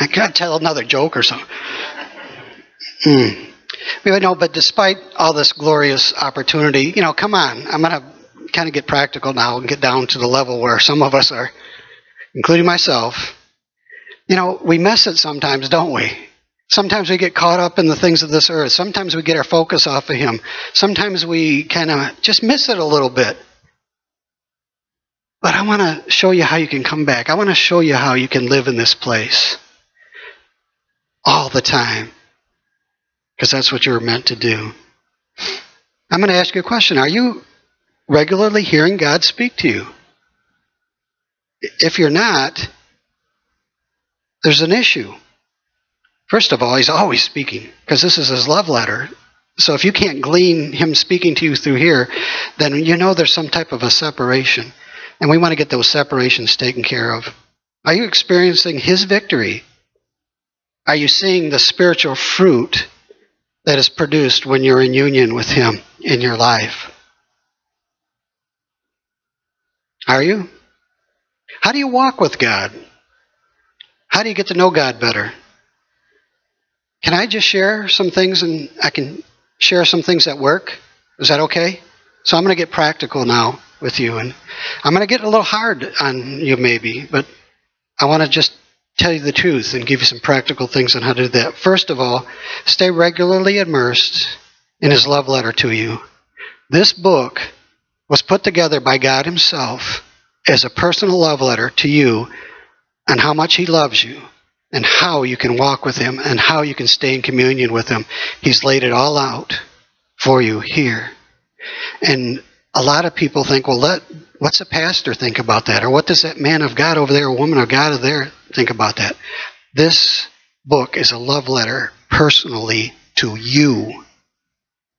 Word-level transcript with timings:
I 0.00 0.06
gotta 0.06 0.32
tell 0.32 0.56
another 0.56 0.82
joke 0.82 1.16
or 1.16 1.22
something. 1.22 1.46
Hmm. 3.02 3.50
But 4.06 4.22
no, 4.22 4.36
but 4.36 4.52
despite 4.52 4.98
all 5.16 5.32
this 5.32 5.52
glorious 5.52 6.14
opportunity, 6.14 6.92
you 6.94 7.02
know, 7.02 7.12
come 7.12 7.34
on. 7.34 7.66
I'm 7.66 7.82
gonna 7.82 8.14
kind 8.52 8.68
of 8.68 8.72
get 8.72 8.86
practical 8.86 9.32
now 9.32 9.58
and 9.58 9.68
get 9.68 9.80
down 9.80 10.06
to 10.06 10.18
the 10.18 10.28
level 10.28 10.60
where 10.60 10.78
some 10.78 11.02
of 11.02 11.12
us 11.12 11.32
are, 11.32 11.50
including 12.32 12.66
myself. 12.66 13.34
You 14.28 14.36
know, 14.36 14.60
we 14.64 14.78
miss 14.78 15.08
it 15.08 15.16
sometimes, 15.16 15.68
don't 15.68 15.92
we? 15.92 16.12
Sometimes 16.68 17.10
we 17.10 17.18
get 17.18 17.34
caught 17.34 17.58
up 17.58 17.80
in 17.80 17.88
the 17.88 17.96
things 17.96 18.22
of 18.22 18.30
this 18.30 18.48
earth. 18.48 18.70
Sometimes 18.70 19.16
we 19.16 19.22
get 19.22 19.36
our 19.36 19.44
focus 19.44 19.88
off 19.88 20.08
of 20.08 20.14
Him. 20.14 20.40
Sometimes 20.72 21.26
we 21.26 21.64
kind 21.64 21.90
of 21.90 22.20
just 22.20 22.44
miss 22.44 22.68
it 22.68 22.78
a 22.78 22.84
little 22.84 23.10
bit. 23.10 23.36
But 25.42 25.54
I 25.54 25.66
want 25.66 25.82
to 25.82 26.08
show 26.12 26.30
you 26.30 26.44
how 26.44 26.58
you 26.58 26.68
can 26.68 26.84
come 26.84 27.06
back. 27.06 27.28
I 27.28 27.34
want 27.34 27.48
to 27.48 27.56
show 27.56 27.80
you 27.80 27.94
how 27.94 28.14
you 28.14 28.28
can 28.28 28.46
live 28.46 28.68
in 28.68 28.76
this 28.76 28.94
place 28.94 29.58
all 31.24 31.48
the 31.48 31.60
time. 31.60 32.12
Because 33.36 33.50
that's 33.50 33.70
what 33.70 33.84
you're 33.84 34.00
meant 34.00 34.26
to 34.26 34.36
do. 34.36 34.72
I'm 36.10 36.20
going 36.20 36.28
to 36.28 36.36
ask 36.36 36.54
you 36.54 36.60
a 36.60 36.64
question. 36.64 36.98
Are 36.98 37.08
you 37.08 37.42
regularly 38.08 38.62
hearing 38.62 38.96
God 38.96 39.24
speak 39.24 39.56
to 39.56 39.68
you? 39.68 39.86
If 41.60 41.98
you're 41.98 42.10
not, 42.10 42.68
there's 44.42 44.62
an 44.62 44.72
issue. 44.72 45.12
First 46.28 46.52
of 46.52 46.62
all, 46.62 46.76
He's 46.76 46.88
always 46.88 47.22
speaking 47.22 47.68
because 47.80 48.02
this 48.02 48.18
is 48.18 48.28
His 48.28 48.48
love 48.48 48.68
letter. 48.68 49.08
So 49.58 49.74
if 49.74 49.84
you 49.84 49.92
can't 49.92 50.20
glean 50.20 50.72
Him 50.72 50.94
speaking 50.94 51.34
to 51.36 51.44
you 51.44 51.56
through 51.56 51.76
here, 51.76 52.08
then 52.58 52.74
you 52.74 52.96
know 52.96 53.14
there's 53.14 53.32
some 53.32 53.48
type 53.48 53.72
of 53.72 53.82
a 53.82 53.90
separation. 53.90 54.72
And 55.20 55.30
we 55.30 55.38
want 55.38 55.52
to 55.52 55.56
get 55.56 55.70
those 55.70 55.88
separations 55.88 56.56
taken 56.56 56.82
care 56.82 57.12
of. 57.14 57.24
Are 57.84 57.94
you 57.94 58.04
experiencing 58.04 58.78
His 58.78 59.04
victory? 59.04 59.62
Are 60.86 60.96
you 60.96 61.08
seeing 61.08 61.50
the 61.50 61.58
spiritual 61.58 62.14
fruit 62.14 62.86
that 63.66 63.78
is 63.78 63.88
produced 63.88 64.46
when 64.46 64.64
you're 64.64 64.80
in 64.80 64.94
union 64.94 65.34
with 65.34 65.48
Him 65.48 65.80
in 66.00 66.20
your 66.20 66.36
life? 66.36 66.90
Are 70.08 70.22
you? 70.22 70.48
How 71.60 71.72
do 71.72 71.78
you 71.78 71.88
walk 71.88 72.20
with 72.20 72.38
God? 72.38 72.72
How 74.06 74.22
do 74.22 74.28
you 74.28 74.34
get 74.34 74.46
to 74.48 74.54
know 74.54 74.70
God 74.70 75.00
better? 75.00 75.32
Can 77.02 77.12
I 77.12 77.26
just 77.26 77.46
share 77.46 77.88
some 77.88 78.10
things 78.10 78.42
and 78.42 78.70
I 78.82 78.90
can 78.90 79.22
share 79.58 79.84
some 79.84 80.02
things 80.02 80.26
at 80.26 80.38
work? 80.38 80.78
Is 81.18 81.28
that 81.28 81.40
okay? 81.40 81.80
So 82.24 82.36
I'm 82.36 82.44
going 82.44 82.56
to 82.56 82.60
get 82.60 82.72
practical 82.72 83.24
now 83.24 83.60
with 83.80 84.00
you 84.00 84.18
and 84.18 84.34
I'm 84.82 84.92
going 84.92 85.06
to 85.06 85.12
get 85.12 85.20
a 85.20 85.28
little 85.28 85.42
hard 85.42 85.86
on 86.00 86.40
you 86.40 86.56
maybe, 86.56 87.06
but 87.10 87.26
I 87.98 88.06
want 88.06 88.22
to 88.22 88.28
just 88.28 88.56
tell 88.96 89.12
you 89.12 89.20
the 89.20 89.32
truth 89.32 89.74
and 89.74 89.86
give 89.86 90.00
you 90.00 90.06
some 90.06 90.20
practical 90.20 90.66
things 90.66 90.96
on 90.96 91.02
how 91.02 91.12
to 91.12 91.22
do 91.22 91.28
that. 91.28 91.54
First 91.54 91.90
of 91.90 92.00
all, 92.00 92.26
stay 92.64 92.90
regularly 92.90 93.58
immersed 93.58 94.26
in 94.80 94.90
his 94.90 95.06
love 95.06 95.28
letter 95.28 95.52
to 95.52 95.70
you. 95.70 95.98
This 96.70 96.92
book 96.92 97.40
was 98.08 98.22
put 98.22 98.42
together 98.42 98.80
by 98.80 98.98
God 98.98 99.26
himself 99.26 100.02
as 100.48 100.64
a 100.64 100.70
personal 100.70 101.18
love 101.18 101.40
letter 101.40 101.70
to 101.70 101.88
you 101.88 102.26
on 103.08 103.18
how 103.18 103.34
much 103.34 103.54
he 103.56 103.66
loves 103.66 104.02
you 104.02 104.20
and 104.72 104.84
how 104.84 105.22
you 105.22 105.36
can 105.36 105.56
walk 105.56 105.84
with 105.84 105.96
him 105.96 106.18
and 106.18 106.40
how 106.40 106.62
you 106.62 106.74
can 106.74 106.86
stay 106.86 107.14
in 107.14 107.22
communion 107.22 107.72
with 107.72 107.88
him. 107.88 108.04
He's 108.40 108.64
laid 108.64 108.82
it 108.82 108.92
all 108.92 109.18
out 109.18 109.54
for 110.18 110.40
you 110.40 110.60
here. 110.60 111.10
And 112.02 112.42
a 112.74 112.82
lot 112.82 113.04
of 113.04 113.14
people 113.14 113.44
think, 113.44 113.66
well, 113.66 113.78
let, 113.78 114.02
what's 114.38 114.60
a 114.60 114.66
pastor 114.66 115.14
think 115.14 115.38
about 115.38 115.66
that? 115.66 115.84
Or 115.84 115.90
what 115.90 116.06
does 116.06 116.22
that 116.22 116.38
man 116.38 116.62
of 116.62 116.76
God 116.76 116.96
over 116.96 117.12
there, 117.12 117.30
woman 117.30 117.58
of 117.58 117.68
God 117.68 117.92
over 117.92 118.02
there 118.02 118.32
think 118.54 118.70
about 118.70 118.96
that? 118.96 119.16
This 119.74 120.26
book 120.64 120.96
is 120.96 121.12
a 121.12 121.18
love 121.18 121.48
letter 121.48 121.92
personally 122.10 122.92
to 123.16 123.36
you. 123.36 124.04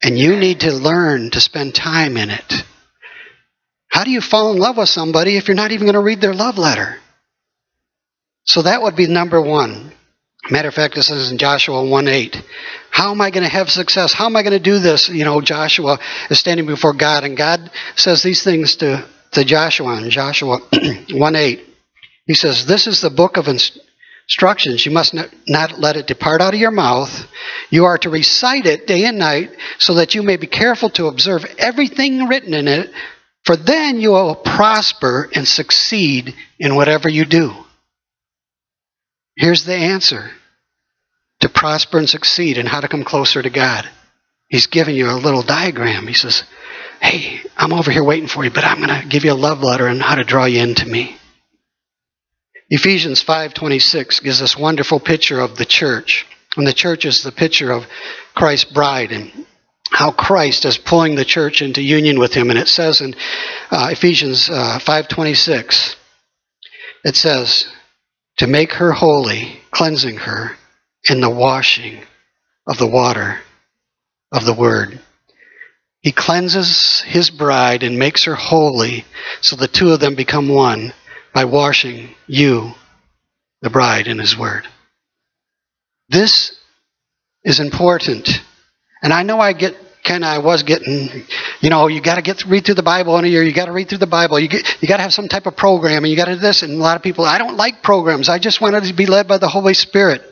And 0.02 0.18
you 0.18 0.36
need 0.36 0.62
to 0.62 0.72
learn 0.72 1.32
to 1.32 1.42
spend 1.42 1.74
time 1.74 2.18
in 2.18 2.30
it. 2.30 2.54
How 3.90 4.04
do 4.04 4.12
you 4.12 4.22
fall 4.22 4.52
in 4.52 4.60
love 4.60 4.78
with 4.78 4.90
somebody 4.90 5.38
if 5.38 5.48
you're 5.48 5.56
not 5.56 5.72
even 5.72 5.86
going 5.86 5.96
to 5.96 6.02
read 6.02 6.22
their 6.22 6.34
love 6.34 6.58
letter? 6.58 6.98
So 8.44 8.62
that 8.62 8.82
would 8.82 8.96
be 8.96 9.08
number 9.08 9.42
one. 9.42 9.92
Matter 10.50 10.70
of 10.70 10.74
fact, 10.74 10.96
this 10.96 11.10
is 11.10 11.32
in 11.32 11.38
Joshua 11.38 11.84
1 11.84 12.08
8. 12.08 12.38
How 12.92 13.12
am 13.12 13.20
I 13.20 13.32
going 13.32 13.44
to 13.44 13.50
have 13.50 13.70
success? 13.70 14.14
How 14.14 14.28
am 14.28 14.36
I 14.36 14.44
going 14.44 14.54
to 14.54 14.60
do 14.60 14.80
this? 14.80 15.10
You 15.10 15.26
know, 15.26 15.42
Joshua 15.42 16.00
is 16.30 16.40
standing 16.40 16.66
before 16.66 16.94
God, 16.94 17.24
and 17.24 17.36
God 17.36 17.70
says 17.96 18.24
these 18.24 18.44
things 18.44 18.78
to, 18.78 19.06
to 19.34 19.44
Joshua 19.44 20.02
in 20.02 20.10
Joshua 20.10 20.60
1 21.10 21.36
8. 21.36 21.66
He 22.28 22.34
says, 22.34 22.66
This 22.66 22.86
is 22.86 23.02
the 23.02 23.10
book 23.10 23.38
of 23.38 23.48
instructions. 23.48 24.86
You 24.86 24.92
must 24.92 25.16
not 25.48 25.80
let 25.80 25.96
it 25.96 26.08
depart 26.08 26.42
out 26.42 26.54
of 26.54 26.60
your 26.60 26.72
mouth. 26.72 27.28
You 27.70 27.86
are 27.86 27.98
to 28.00 28.10
recite 28.10 28.66
it 28.66 28.86
day 28.86 29.06
and 29.06 29.18
night 29.18 29.52
so 29.80 29.96
that 29.96 30.14
you 30.14 30.22
may 30.22 30.36
be 30.36 30.48
careful 30.48 30.90
to 30.92 31.08
observe 31.08 31.46
everything 31.58 32.28
written 32.28 32.54
in 32.54 32.68
it, 32.68 32.92
for 33.46 33.56
then 33.56 34.02
you 34.02 34.12
will 34.12 34.36
prosper 34.36 35.30
and 35.34 35.48
succeed 35.48 36.36
in 36.60 36.76
whatever 36.76 37.08
you 37.08 37.24
do. 37.26 37.54
Here's 39.38 39.64
the 39.64 39.76
answer 39.76 40.32
to 41.40 41.50
prosper 41.50 41.98
and 41.98 42.10
succeed 42.10 42.58
and 42.58 42.68
how 42.68 42.82
to 42.82 42.88
come 42.90 43.06
closer 43.06 43.42
to 43.42 43.50
God. 43.50 43.88
He's 44.50 44.68
giving 44.68 44.96
you 44.96 45.10
a 45.10 45.14
little 45.14 45.44
diagram. 45.44 46.08
He 46.08 46.14
says, 46.14 46.44
Hey, 47.00 47.40
I'm 47.56 47.74
over 47.74 47.92
here 47.92 48.04
waiting 48.04 48.28
for 48.28 48.44
you, 48.44 48.50
but 48.50 48.66
I'm 48.66 48.84
going 48.84 49.02
to 49.02 49.08
give 49.08 49.24
you 49.24 49.32
a 49.32 49.36
love 49.36 49.62
letter 49.62 49.88
on 49.88 50.00
how 50.00 50.16
to 50.16 50.24
draw 50.24 50.46
you 50.46 50.62
into 50.62 50.86
me. 50.86 51.16
Ephesians 52.70 53.24
5:26 53.24 54.20
gives 54.22 54.42
us 54.42 54.58
wonderful 54.58 55.00
picture 55.00 55.40
of 55.40 55.56
the 55.56 55.66
church. 55.66 56.26
And 56.58 56.68
the 56.68 56.74
church 56.74 57.06
is 57.06 57.24
the 57.24 57.32
picture 57.32 57.72
of 57.72 57.88
Christ's 58.36 58.72
bride 58.72 59.12
and 59.12 59.46
how 59.90 60.12
Christ 60.12 60.66
is 60.66 60.78
pulling 60.78 61.16
the 61.16 61.24
church 61.24 61.62
into 61.62 61.82
union 61.82 62.20
with 62.20 62.34
him 62.34 62.50
and 62.50 62.60
it 62.60 62.68
says 62.68 63.00
in 63.00 63.16
uh, 63.72 63.90
Ephesians 63.92 64.50
uh, 64.50 64.80
5:26 64.82 65.96
it 67.06 67.16
says 67.16 67.68
to 68.38 68.48
make 68.48 68.74
her 68.74 68.92
holy, 68.92 69.60
cleansing 69.72 70.18
her 70.18 70.58
in 71.10 71.22
the 71.22 71.30
washing 71.30 72.04
of 72.68 72.78
the 72.78 72.88
water 72.88 73.40
of 74.32 74.46
the 74.46 74.54
Word. 74.54 75.00
He 76.02 76.12
cleanses 76.12 77.02
his 77.02 77.30
bride 77.30 77.84
and 77.84 77.98
makes 77.98 78.26
her 78.26 78.36
holy 78.36 79.06
so 79.40 79.56
the 79.56 79.70
two 79.70 79.94
of 79.94 80.02
them 80.02 80.16
become 80.16 80.50
one 80.50 80.94
by 81.38 81.46
washing 81.46 82.10
you, 82.26 82.72
the 83.62 83.70
bride, 83.70 84.08
in 84.08 84.18
his 84.18 84.36
Word. 84.36 84.68
This 86.10 86.58
is 87.44 87.60
important. 87.60 88.28
And 89.04 89.14
I 89.14 89.22
know 89.22 89.40
I 89.40 89.54
get 89.54 89.76
kind 90.04 90.24
of 90.24 90.30
I 90.32 90.40
was 90.40 90.64
getting, 90.64 91.28
you 91.62 91.70
know, 91.70 91.90
you 91.90 92.02
got 92.02 92.16
to 92.16 92.24
get 92.24 92.44
read 92.46 92.66
through 92.66 92.74
the 92.82 92.82
Bible 92.82 93.20
in 93.20 93.26
a 93.26 93.28
year. 93.28 93.44
You 93.44 93.54
got 93.54 93.66
to 93.66 93.72
read 93.72 93.88
through 93.88 94.00
the 94.00 94.08
Bible. 94.08 94.40
You 94.40 94.50
you 94.80 94.88
got 94.88 94.98
to 94.98 95.04
have 95.04 95.14
some 95.14 95.28
type 95.28 95.46
of 95.46 95.56
program, 95.56 96.04
and 96.04 96.10
you 96.10 96.18
got 96.18 96.26
to 96.26 96.34
do 96.34 96.42
this. 96.42 96.64
And 96.64 96.74
a 96.74 96.82
lot 96.82 96.96
of 96.96 97.04
people, 97.04 97.24
I 97.24 97.38
don't 97.38 97.56
like 97.56 97.84
programs. 97.84 98.30
I 98.30 98.40
just 98.40 98.60
wanted 98.60 98.86
to 98.86 98.94
be 98.96 99.06
led 99.06 99.28
by 99.28 99.38
the 99.38 99.48
Holy 99.48 99.76
Spirit. 99.76 100.24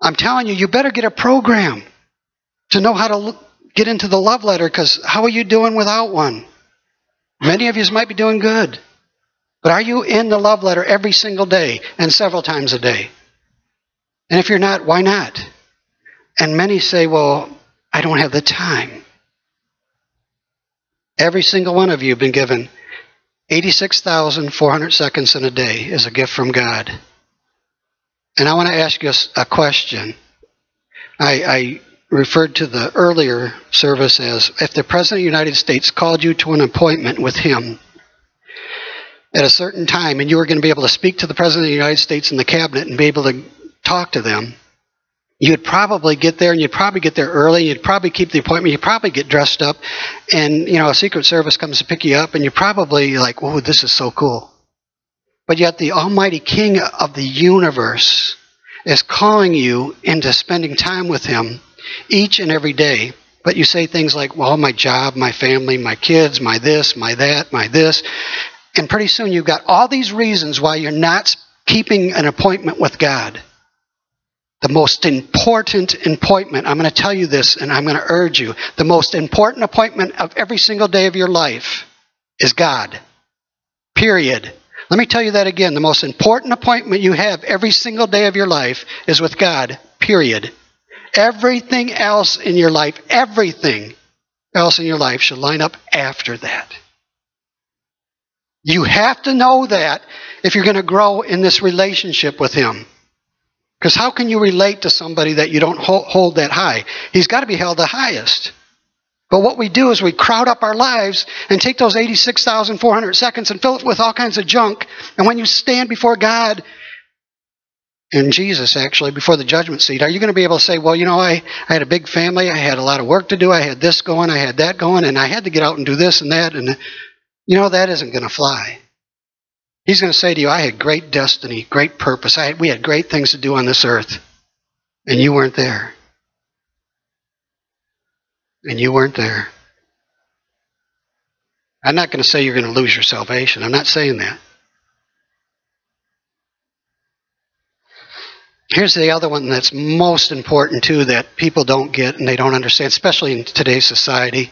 I'm 0.00 0.14
telling 0.14 0.46
you, 0.46 0.54
you 0.54 0.68
better 0.68 0.92
get 0.92 1.04
a 1.04 1.10
program 1.10 1.82
to 2.70 2.80
know 2.80 2.94
how 2.94 3.08
to 3.08 3.38
get 3.74 3.88
into 3.88 4.06
the 4.06 4.20
love 4.20 4.44
letter. 4.44 4.68
Because 4.68 5.00
how 5.04 5.24
are 5.24 5.28
you 5.28 5.42
doing 5.42 5.74
without 5.74 6.12
one? 6.12 6.46
Many 7.42 7.66
of 7.66 7.76
you 7.76 7.84
might 7.90 8.06
be 8.06 8.14
doing 8.14 8.38
good, 8.38 8.78
but 9.62 9.72
are 9.72 9.82
you 9.82 10.02
in 10.02 10.28
the 10.28 10.38
love 10.38 10.62
letter 10.62 10.84
every 10.84 11.12
single 11.12 11.46
day 11.46 11.80
and 11.98 12.12
several 12.12 12.42
times 12.42 12.72
a 12.72 12.78
day? 12.78 13.10
And 14.30 14.38
if 14.40 14.48
you're 14.48 14.58
not, 14.58 14.86
why 14.86 15.02
not? 15.02 15.38
And 16.38 16.56
many 16.56 16.78
say, 16.78 17.06
well, 17.06 17.54
I 17.92 18.00
don't 18.00 18.18
have 18.18 18.32
the 18.32 18.40
time. 18.40 19.04
Every 21.18 21.42
single 21.42 21.74
one 21.74 21.90
of 21.90 22.02
you 22.02 22.10
have 22.10 22.18
been 22.18 22.32
given 22.32 22.70
86,400 23.50 24.92
seconds 24.92 25.34
in 25.34 25.44
a 25.44 25.50
day 25.50 25.90
as 25.90 26.06
a 26.06 26.10
gift 26.10 26.32
from 26.32 26.52
God. 26.52 26.90
And 28.38 28.48
I 28.48 28.54
want 28.54 28.68
to 28.68 28.74
ask 28.74 29.02
you 29.02 29.10
a 29.36 29.44
question. 29.44 30.14
I, 31.18 31.42
I 31.44 31.80
referred 32.10 32.54
to 32.56 32.66
the 32.66 32.92
earlier 32.94 33.52
service 33.70 34.20
as 34.20 34.50
if 34.60 34.72
the 34.72 34.84
President 34.84 35.18
of 35.18 35.20
the 35.20 35.36
United 35.36 35.56
States 35.56 35.90
called 35.90 36.24
you 36.24 36.32
to 36.34 36.54
an 36.54 36.60
appointment 36.60 37.18
with 37.18 37.36
him 37.36 37.78
at 39.34 39.44
a 39.44 39.50
certain 39.50 39.86
time 39.86 40.20
and 40.20 40.28
you 40.28 40.36
were 40.36 40.46
going 40.46 40.58
to 40.58 40.62
be 40.62 40.70
able 40.70 40.82
to 40.82 40.88
speak 40.88 41.18
to 41.18 41.26
the 41.26 41.34
President 41.34 41.66
of 41.66 41.68
the 41.68 41.74
United 41.74 41.98
States 41.98 42.30
and 42.30 42.40
the 42.40 42.44
cabinet 42.44 42.88
and 42.88 42.98
be 42.98 43.06
able 43.06 43.24
to 43.24 43.44
talk 43.84 44.12
to 44.12 44.22
them, 44.22 44.54
you'd 45.40 45.64
probably 45.64 46.16
get 46.16 46.38
there 46.38 46.52
and 46.52 46.60
you'd 46.60 46.70
probably 46.70 47.00
get 47.00 47.16
there 47.16 47.30
early 47.30 47.64
you'd 47.64 47.82
probably 47.82 48.10
keep 48.10 48.30
the 48.30 48.38
appointment 48.38 48.70
you'd 48.70 48.82
probably 48.82 49.10
get 49.10 49.28
dressed 49.28 49.62
up 49.62 49.76
and 50.32 50.68
you 50.68 50.78
know 50.78 50.90
a 50.90 50.94
secret 50.94 51.24
service 51.24 51.56
comes 51.56 51.78
to 51.78 51.84
pick 51.84 52.04
you 52.04 52.14
up 52.14 52.34
and 52.34 52.44
you're 52.44 52.52
probably 52.52 53.16
like 53.16 53.42
oh 53.42 53.58
this 53.58 53.82
is 53.82 53.90
so 53.90 54.10
cool 54.10 54.50
but 55.48 55.58
yet 55.58 55.78
the 55.78 55.92
almighty 55.92 56.38
king 56.38 56.78
of 56.78 57.14
the 57.14 57.24
universe 57.24 58.36
is 58.84 59.02
calling 59.02 59.54
you 59.54 59.96
into 60.02 60.32
spending 60.32 60.76
time 60.76 61.08
with 61.08 61.24
him 61.24 61.60
each 62.08 62.38
and 62.38 62.52
every 62.52 62.74
day 62.74 63.12
but 63.42 63.56
you 63.56 63.64
say 63.64 63.86
things 63.86 64.14
like, 64.14 64.36
well, 64.36 64.56
my 64.56 64.72
job, 64.72 65.16
my 65.16 65.32
family, 65.32 65.78
my 65.78 65.94
kids, 65.94 66.40
my 66.40 66.58
this, 66.58 66.94
my 66.94 67.14
that, 67.14 67.52
my 67.52 67.68
this. 67.68 68.02
And 68.76 68.88
pretty 68.88 69.08
soon 69.08 69.32
you've 69.32 69.44
got 69.44 69.62
all 69.66 69.88
these 69.88 70.12
reasons 70.12 70.60
why 70.60 70.76
you're 70.76 70.92
not 70.92 71.36
keeping 71.66 72.12
an 72.12 72.26
appointment 72.26 72.78
with 72.78 72.98
God. 72.98 73.40
The 74.62 74.68
most 74.68 75.06
important 75.06 75.94
appointment, 76.06 76.66
I'm 76.66 76.78
going 76.78 76.88
to 76.88 76.94
tell 76.94 77.14
you 77.14 77.26
this 77.26 77.56
and 77.56 77.72
I'm 77.72 77.84
going 77.84 77.96
to 77.96 78.04
urge 78.06 78.38
you. 78.38 78.54
The 78.76 78.84
most 78.84 79.14
important 79.14 79.64
appointment 79.64 80.20
of 80.20 80.36
every 80.36 80.58
single 80.58 80.88
day 80.88 81.06
of 81.06 81.16
your 81.16 81.28
life 81.28 81.84
is 82.38 82.52
God. 82.52 82.98
Period. 83.94 84.52
Let 84.90 84.98
me 84.98 85.06
tell 85.06 85.22
you 85.22 85.32
that 85.32 85.46
again. 85.46 85.74
The 85.74 85.80
most 85.80 86.04
important 86.04 86.52
appointment 86.52 87.00
you 87.00 87.12
have 87.12 87.42
every 87.44 87.70
single 87.70 88.06
day 88.06 88.26
of 88.26 88.36
your 88.36 88.46
life 88.46 88.84
is 89.06 89.20
with 89.20 89.38
God. 89.38 89.78
Period. 89.98 90.52
Everything 91.14 91.92
else 91.92 92.36
in 92.36 92.56
your 92.56 92.70
life, 92.70 92.96
everything 93.08 93.94
else 94.54 94.78
in 94.78 94.86
your 94.86 94.98
life 94.98 95.20
should 95.20 95.38
line 95.38 95.60
up 95.60 95.76
after 95.92 96.36
that. 96.38 96.74
You 98.62 98.84
have 98.84 99.22
to 99.22 99.34
know 99.34 99.66
that 99.66 100.02
if 100.44 100.54
you're 100.54 100.64
going 100.64 100.76
to 100.76 100.82
grow 100.82 101.22
in 101.22 101.40
this 101.40 101.62
relationship 101.62 102.40
with 102.40 102.52
Him. 102.52 102.86
Because 103.78 103.94
how 103.94 104.10
can 104.10 104.28
you 104.28 104.40
relate 104.40 104.82
to 104.82 104.90
somebody 104.90 105.34
that 105.34 105.50
you 105.50 105.58
don't 105.58 105.78
hold 105.78 106.36
that 106.36 106.50
high? 106.50 106.84
He's 107.12 107.26
got 107.26 107.40
to 107.40 107.46
be 107.46 107.56
held 107.56 107.78
the 107.78 107.86
highest. 107.86 108.52
But 109.30 109.40
what 109.40 109.56
we 109.56 109.68
do 109.68 109.90
is 109.90 110.02
we 110.02 110.12
crowd 110.12 110.48
up 110.48 110.62
our 110.62 110.74
lives 110.74 111.24
and 111.48 111.60
take 111.60 111.78
those 111.78 111.96
86,400 111.96 113.14
seconds 113.14 113.50
and 113.50 113.62
fill 113.62 113.76
it 113.76 113.86
with 113.86 114.00
all 114.00 114.12
kinds 114.12 114.36
of 114.38 114.46
junk. 114.46 114.86
And 115.16 115.26
when 115.26 115.38
you 115.38 115.46
stand 115.46 115.88
before 115.88 116.16
God 116.16 116.62
and 118.12 118.32
Jesus, 118.32 118.76
actually, 118.76 119.12
before 119.12 119.36
the 119.36 119.44
judgment 119.44 119.82
seat, 119.82 120.02
are 120.02 120.10
you 120.10 120.18
going 120.18 120.28
to 120.28 120.34
be 120.34 120.42
able 120.42 120.58
to 120.58 120.64
say, 120.64 120.78
well, 120.78 120.96
you 120.96 121.04
know, 121.04 121.18
I, 121.18 121.42
I 121.68 121.72
had 121.72 121.82
a 121.82 121.86
big 121.86 122.08
family, 122.08 122.50
I 122.50 122.56
had 122.56 122.78
a 122.78 122.82
lot 122.82 123.00
of 123.00 123.06
work 123.06 123.28
to 123.28 123.36
do, 123.36 123.52
I 123.52 123.60
had 123.60 123.80
this 123.80 124.02
going, 124.02 124.30
I 124.30 124.38
had 124.38 124.56
that 124.56 124.78
going, 124.78 125.04
and 125.04 125.16
I 125.16 125.28
had 125.28 125.44
to 125.44 125.50
get 125.50 125.62
out 125.62 125.76
and 125.76 125.86
do 125.86 125.94
this 125.94 126.20
and 126.20 126.32
that, 126.32 126.54
and 126.54 126.76
you 127.50 127.56
know, 127.56 127.68
that 127.68 127.88
isn't 127.88 128.12
going 128.12 128.22
to 128.22 128.28
fly. 128.28 128.78
He's 129.84 130.00
going 130.00 130.12
to 130.12 130.16
say 130.16 130.32
to 130.32 130.40
you, 130.40 130.48
I 130.48 130.60
had 130.60 130.78
great 130.78 131.10
destiny, 131.10 131.66
great 131.68 131.98
purpose. 131.98 132.38
I 132.38 132.44
had, 132.44 132.60
we 132.60 132.68
had 132.68 132.80
great 132.80 133.10
things 133.10 133.32
to 133.32 133.38
do 133.38 133.56
on 133.56 133.66
this 133.66 133.84
earth, 133.84 134.20
and 135.04 135.18
you 135.18 135.32
weren't 135.32 135.56
there. 135.56 135.92
And 138.62 138.78
you 138.78 138.92
weren't 138.92 139.16
there. 139.16 139.48
I'm 141.84 141.96
not 141.96 142.12
going 142.12 142.22
to 142.22 142.28
say 142.28 142.44
you're 142.44 142.54
going 142.54 142.72
to 142.72 142.80
lose 142.80 142.94
your 142.94 143.02
salvation. 143.02 143.64
I'm 143.64 143.72
not 143.72 143.88
saying 143.88 144.18
that. 144.18 144.38
Here's 148.68 148.94
the 148.94 149.10
other 149.10 149.28
one 149.28 149.48
that's 149.48 149.72
most 149.72 150.30
important, 150.30 150.84
too, 150.84 151.06
that 151.06 151.34
people 151.34 151.64
don't 151.64 151.90
get 151.90 152.16
and 152.16 152.28
they 152.28 152.36
don't 152.36 152.54
understand, 152.54 152.92
especially 152.92 153.36
in 153.36 153.44
today's 153.44 153.86
society. 153.86 154.50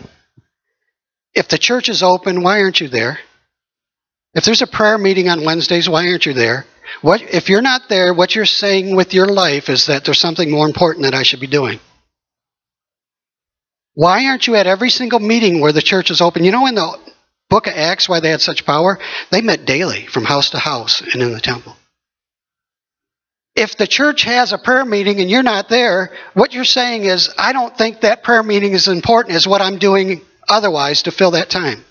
If 1.39 1.47
the 1.47 1.57
church 1.57 1.89
is 1.89 2.03
open, 2.03 2.43
why 2.43 2.62
aren't 2.62 2.80
you 2.80 2.89
there? 2.89 3.20
If 4.34 4.45
there's 4.45 4.61
a 4.61 4.66
prayer 4.66 4.99
meeting 4.99 5.28
on 5.28 5.45
Wednesdays, 5.45 5.89
why 5.89 6.09
aren't 6.09 6.26
you 6.26 6.32
there? 6.32 6.66
What 7.01 7.22
if 7.22 7.49
you're 7.49 7.62
not 7.62 7.89
there, 7.89 8.12
what 8.12 8.34
you're 8.34 8.45
saying 8.45 8.97
with 8.97 9.14
your 9.14 9.26
life 9.28 9.68
is 9.68 9.86
that 9.86 10.05
there's 10.05 10.18
something 10.18 10.51
more 10.51 10.66
important 10.66 11.05
that 11.05 11.14
I 11.14 11.22
should 11.22 11.39
be 11.39 11.47
doing. 11.47 11.78
Why 13.95 14.26
aren't 14.26 14.49
you 14.49 14.57
at 14.57 14.66
every 14.66 14.91
single 14.91 15.20
meeting 15.20 15.61
where 15.61 15.70
the 15.70 15.80
church 15.80 16.11
is 16.11 16.20
open? 16.20 16.43
You 16.43 16.51
know 16.51 16.66
in 16.66 16.74
the 16.74 16.99
book 17.49 17.68
of 17.68 17.74
Acts 17.74 18.09
why 18.09 18.18
they 18.18 18.30
had 18.30 18.41
such 18.41 18.66
power? 18.66 18.99
They 19.30 19.41
met 19.41 19.64
daily 19.64 20.09
from 20.09 20.24
house 20.24 20.51
to 20.51 20.59
house 20.59 21.03
and 21.03 21.22
in 21.22 21.32
the 21.32 21.41
temple. 21.41 21.76
If 23.55 23.76
the 23.76 23.86
church 23.86 24.24
has 24.24 24.53
a 24.53 24.59
prayer 24.59 24.84
meeting 24.84 25.20
and 25.20 25.30
you're 25.30 25.45
not 25.45 25.68
there, 25.68 26.11
what 26.34 26.53
you're 26.53 26.64
saying 26.64 27.05
is, 27.05 27.32
I 27.39 27.53
don't 27.53 27.78
think 27.78 28.01
that 28.01 28.24
prayer 28.24 28.43
meeting 28.43 28.72
is 28.72 28.89
important 28.89 29.36
as 29.36 29.47
what 29.47 29.62
I'm 29.62 29.78
doing 29.78 30.22
otherwise 30.49 31.03
to 31.03 31.11
fill 31.11 31.32
that 31.32 31.51
time. 31.51 31.84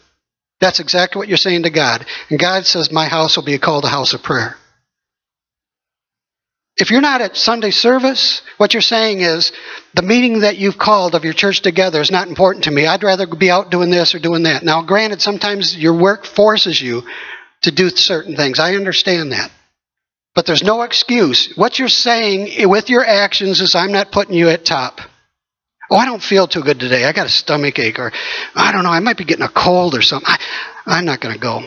That's 0.60 0.80
exactly 0.80 1.20
what 1.20 1.28
you're 1.28 1.38
saying 1.38 1.64
to 1.64 1.70
God. 1.70 2.06
And 2.30 2.40
God 2.40 2.66
says, 2.66 2.92
My 2.92 3.08
house 3.08 3.36
will 3.36 3.44
be 3.44 3.58
called 3.60 3.86
a 3.86 3.90
house 3.90 4.14
of 4.14 4.24
prayer. 4.24 4.56
If 6.78 6.92
you're 6.92 7.02
not 7.02 7.22
at 7.22 7.36
Sunday 7.36 7.72
service, 7.72 8.44
what 8.58 8.74
you're 8.74 8.82
saying 8.82 9.22
is, 9.22 9.52
the 9.96 10.04
meeting 10.04 10.42
that 10.42 10.58
you've 10.58 10.78
called 10.78 11.16
of 11.16 11.24
your 11.24 11.34
church 11.34 11.62
together 11.62 12.00
is 12.00 12.12
not 12.12 12.28
important 12.28 12.66
to 12.66 12.72
me. 12.72 12.86
I'd 12.86 13.04
rather 13.04 13.26
be 13.26 13.50
out 13.50 13.72
doing 13.72 13.90
this 13.90 14.14
or 14.14 14.20
doing 14.20 14.44
that. 14.44 14.64
Now, 14.64 14.84
granted, 14.84 15.22
sometimes 15.22 15.76
your 15.76 15.98
work 15.98 16.26
forces 16.26 16.80
you 16.80 17.04
to 17.64 17.72
do 17.72 17.90
certain 17.90 18.36
things. 18.36 18.60
I 18.60 18.76
understand 18.76 19.32
that. 19.32 19.52
But 20.36 20.46
there's 20.46 20.64
no 20.64 20.84
excuse. 20.84 21.52
What 21.56 21.80
you're 21.80 21.88
saying 21.88 22.70
with 22.70 22.92
your 22.92 23.04
actions 23.04 23.60
is, 23.60 23.74
I'm 23.74 23.92
not 23.92 24.12
putting 24.12 24.36
you 24.36 24.50
at 24.50 24.64
top. 24.64 25.02
Oh, 25.90 25.96
I 25.96 26.06
don't 26.06 26.22
feel 26.22 26.48
too 26.48 26.64
good 26.64 26.80
today. 26.80 27.06
I 27.06 27.14
got 27.14 27.28
a 27.28 27.30
stomach 27.30 27.80
ache, 27.80 28.00
or 28.00 28.12
I 28.56 28.72
don't 28.72 28.84
know, 28.84 28.92
I 28.92 29.00
might 29.00 29.18
be 29.18 29.26
getting 29.26 29.46
a 29.46 29.50
cold 29.50 29.96
or 29.96 30.02
something. 30.02 30.28
I, 30.28 30.38
I'm 30.86 31.06
not 31.06 31.22
going 31.22 31.34
to 31.34 31.40
go. 31.40 31.64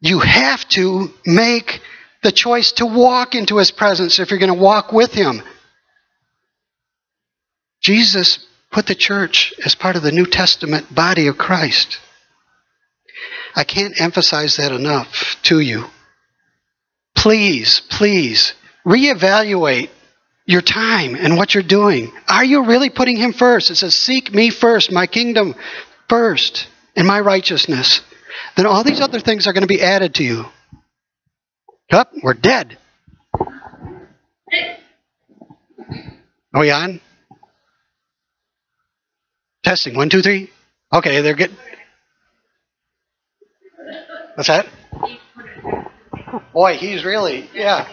You 0.00 0.20
have 0.20 0.68
to 0.70 1.08
make 1.24 1.80
the 2.22 2.32
choice 2.32 2.72
to 2.72 2.86
walk 2.86 3.34
into 3.34 3.56
his 3.56 3.70
presence 3.70 4.18
if 4.18 4.30
you're 4.30 4.38
going 4.38 4.54
to 4.54 4.62
walk 4.62 4.92
with 4.92 5.12
him. 5.12 5.42
Jesus 7.80 8.46
put 8.70 8.86
the 8.86 8.94
church 8.94 9.54
as 9.64 9.74
part 9.74 9.96
of 9.96 10.02
the 10.02 10.12
New 10.12 10.26
Testament 10.26 10.94
body 10.94 11.28
of 11.28 11.38
Christ. 11.38 11.98
I 13.54 13.64
can't 13.64 14.00
emphasize 14.00 14.56
that 14.56 14.72
enough 14.72 15.36
to 15.44 15.58
you. 15.58 15.86
Please, 17.16 17.80
please 17.88 18.54
reevaluate 18.86 19.90
your 20.48 20.62
time 20.62 21.14
and 21.14 21.36
what 21.36 21.52
you're 21.54 21.62
doing. 21.62 22.10
Are 22.26 22.44
you 22.44 22.64
really 22.64 22.88
putting 22.88 23.16
Him 23.16 23.34
first? 23.34 23.70
It 23.70 23.76
says, 23.76 23.94
Seek 23.94 24.32
me 24.32 24.48
first, 24.50 24.90
my 24.90 25.06
kingdom 25.06 25.54
first, 26.08 26.68
and 26.96 27.06
my 27.06 27.20
righteousness. 27.20 28.00
Then 28.56 28.64
all 28.66 28.82
these 28.82 29.00
other 29.00 29.20
things 29.20 29.46
are 29.46 29.52
going 29.52 29.62
to 29.62 29.68
be 29.68 29.82
added 29.82 30.14
to 30.16 30.24
you. 30.24 30.46
Up, 31.92 32.10
we're 32.22 32.34
dead. 32.34 32.78
Are 36.54 36.60
we 36.60 36.70
on? 36.70 37.00
Testing. 39.62 39.96
One, 39.96 40.08
two, 40.08 40.22
three. 40.22 40.50
Okay, 40.92 41.20
they're 41.20 41.36
good. 41.36 41.54
What's 44.34 44.48
that? 44.48 44.66
Boy, 46.54 46.76
he's 46.78 47.04
really, 47.04 47.50
yeah. 47.52 47.86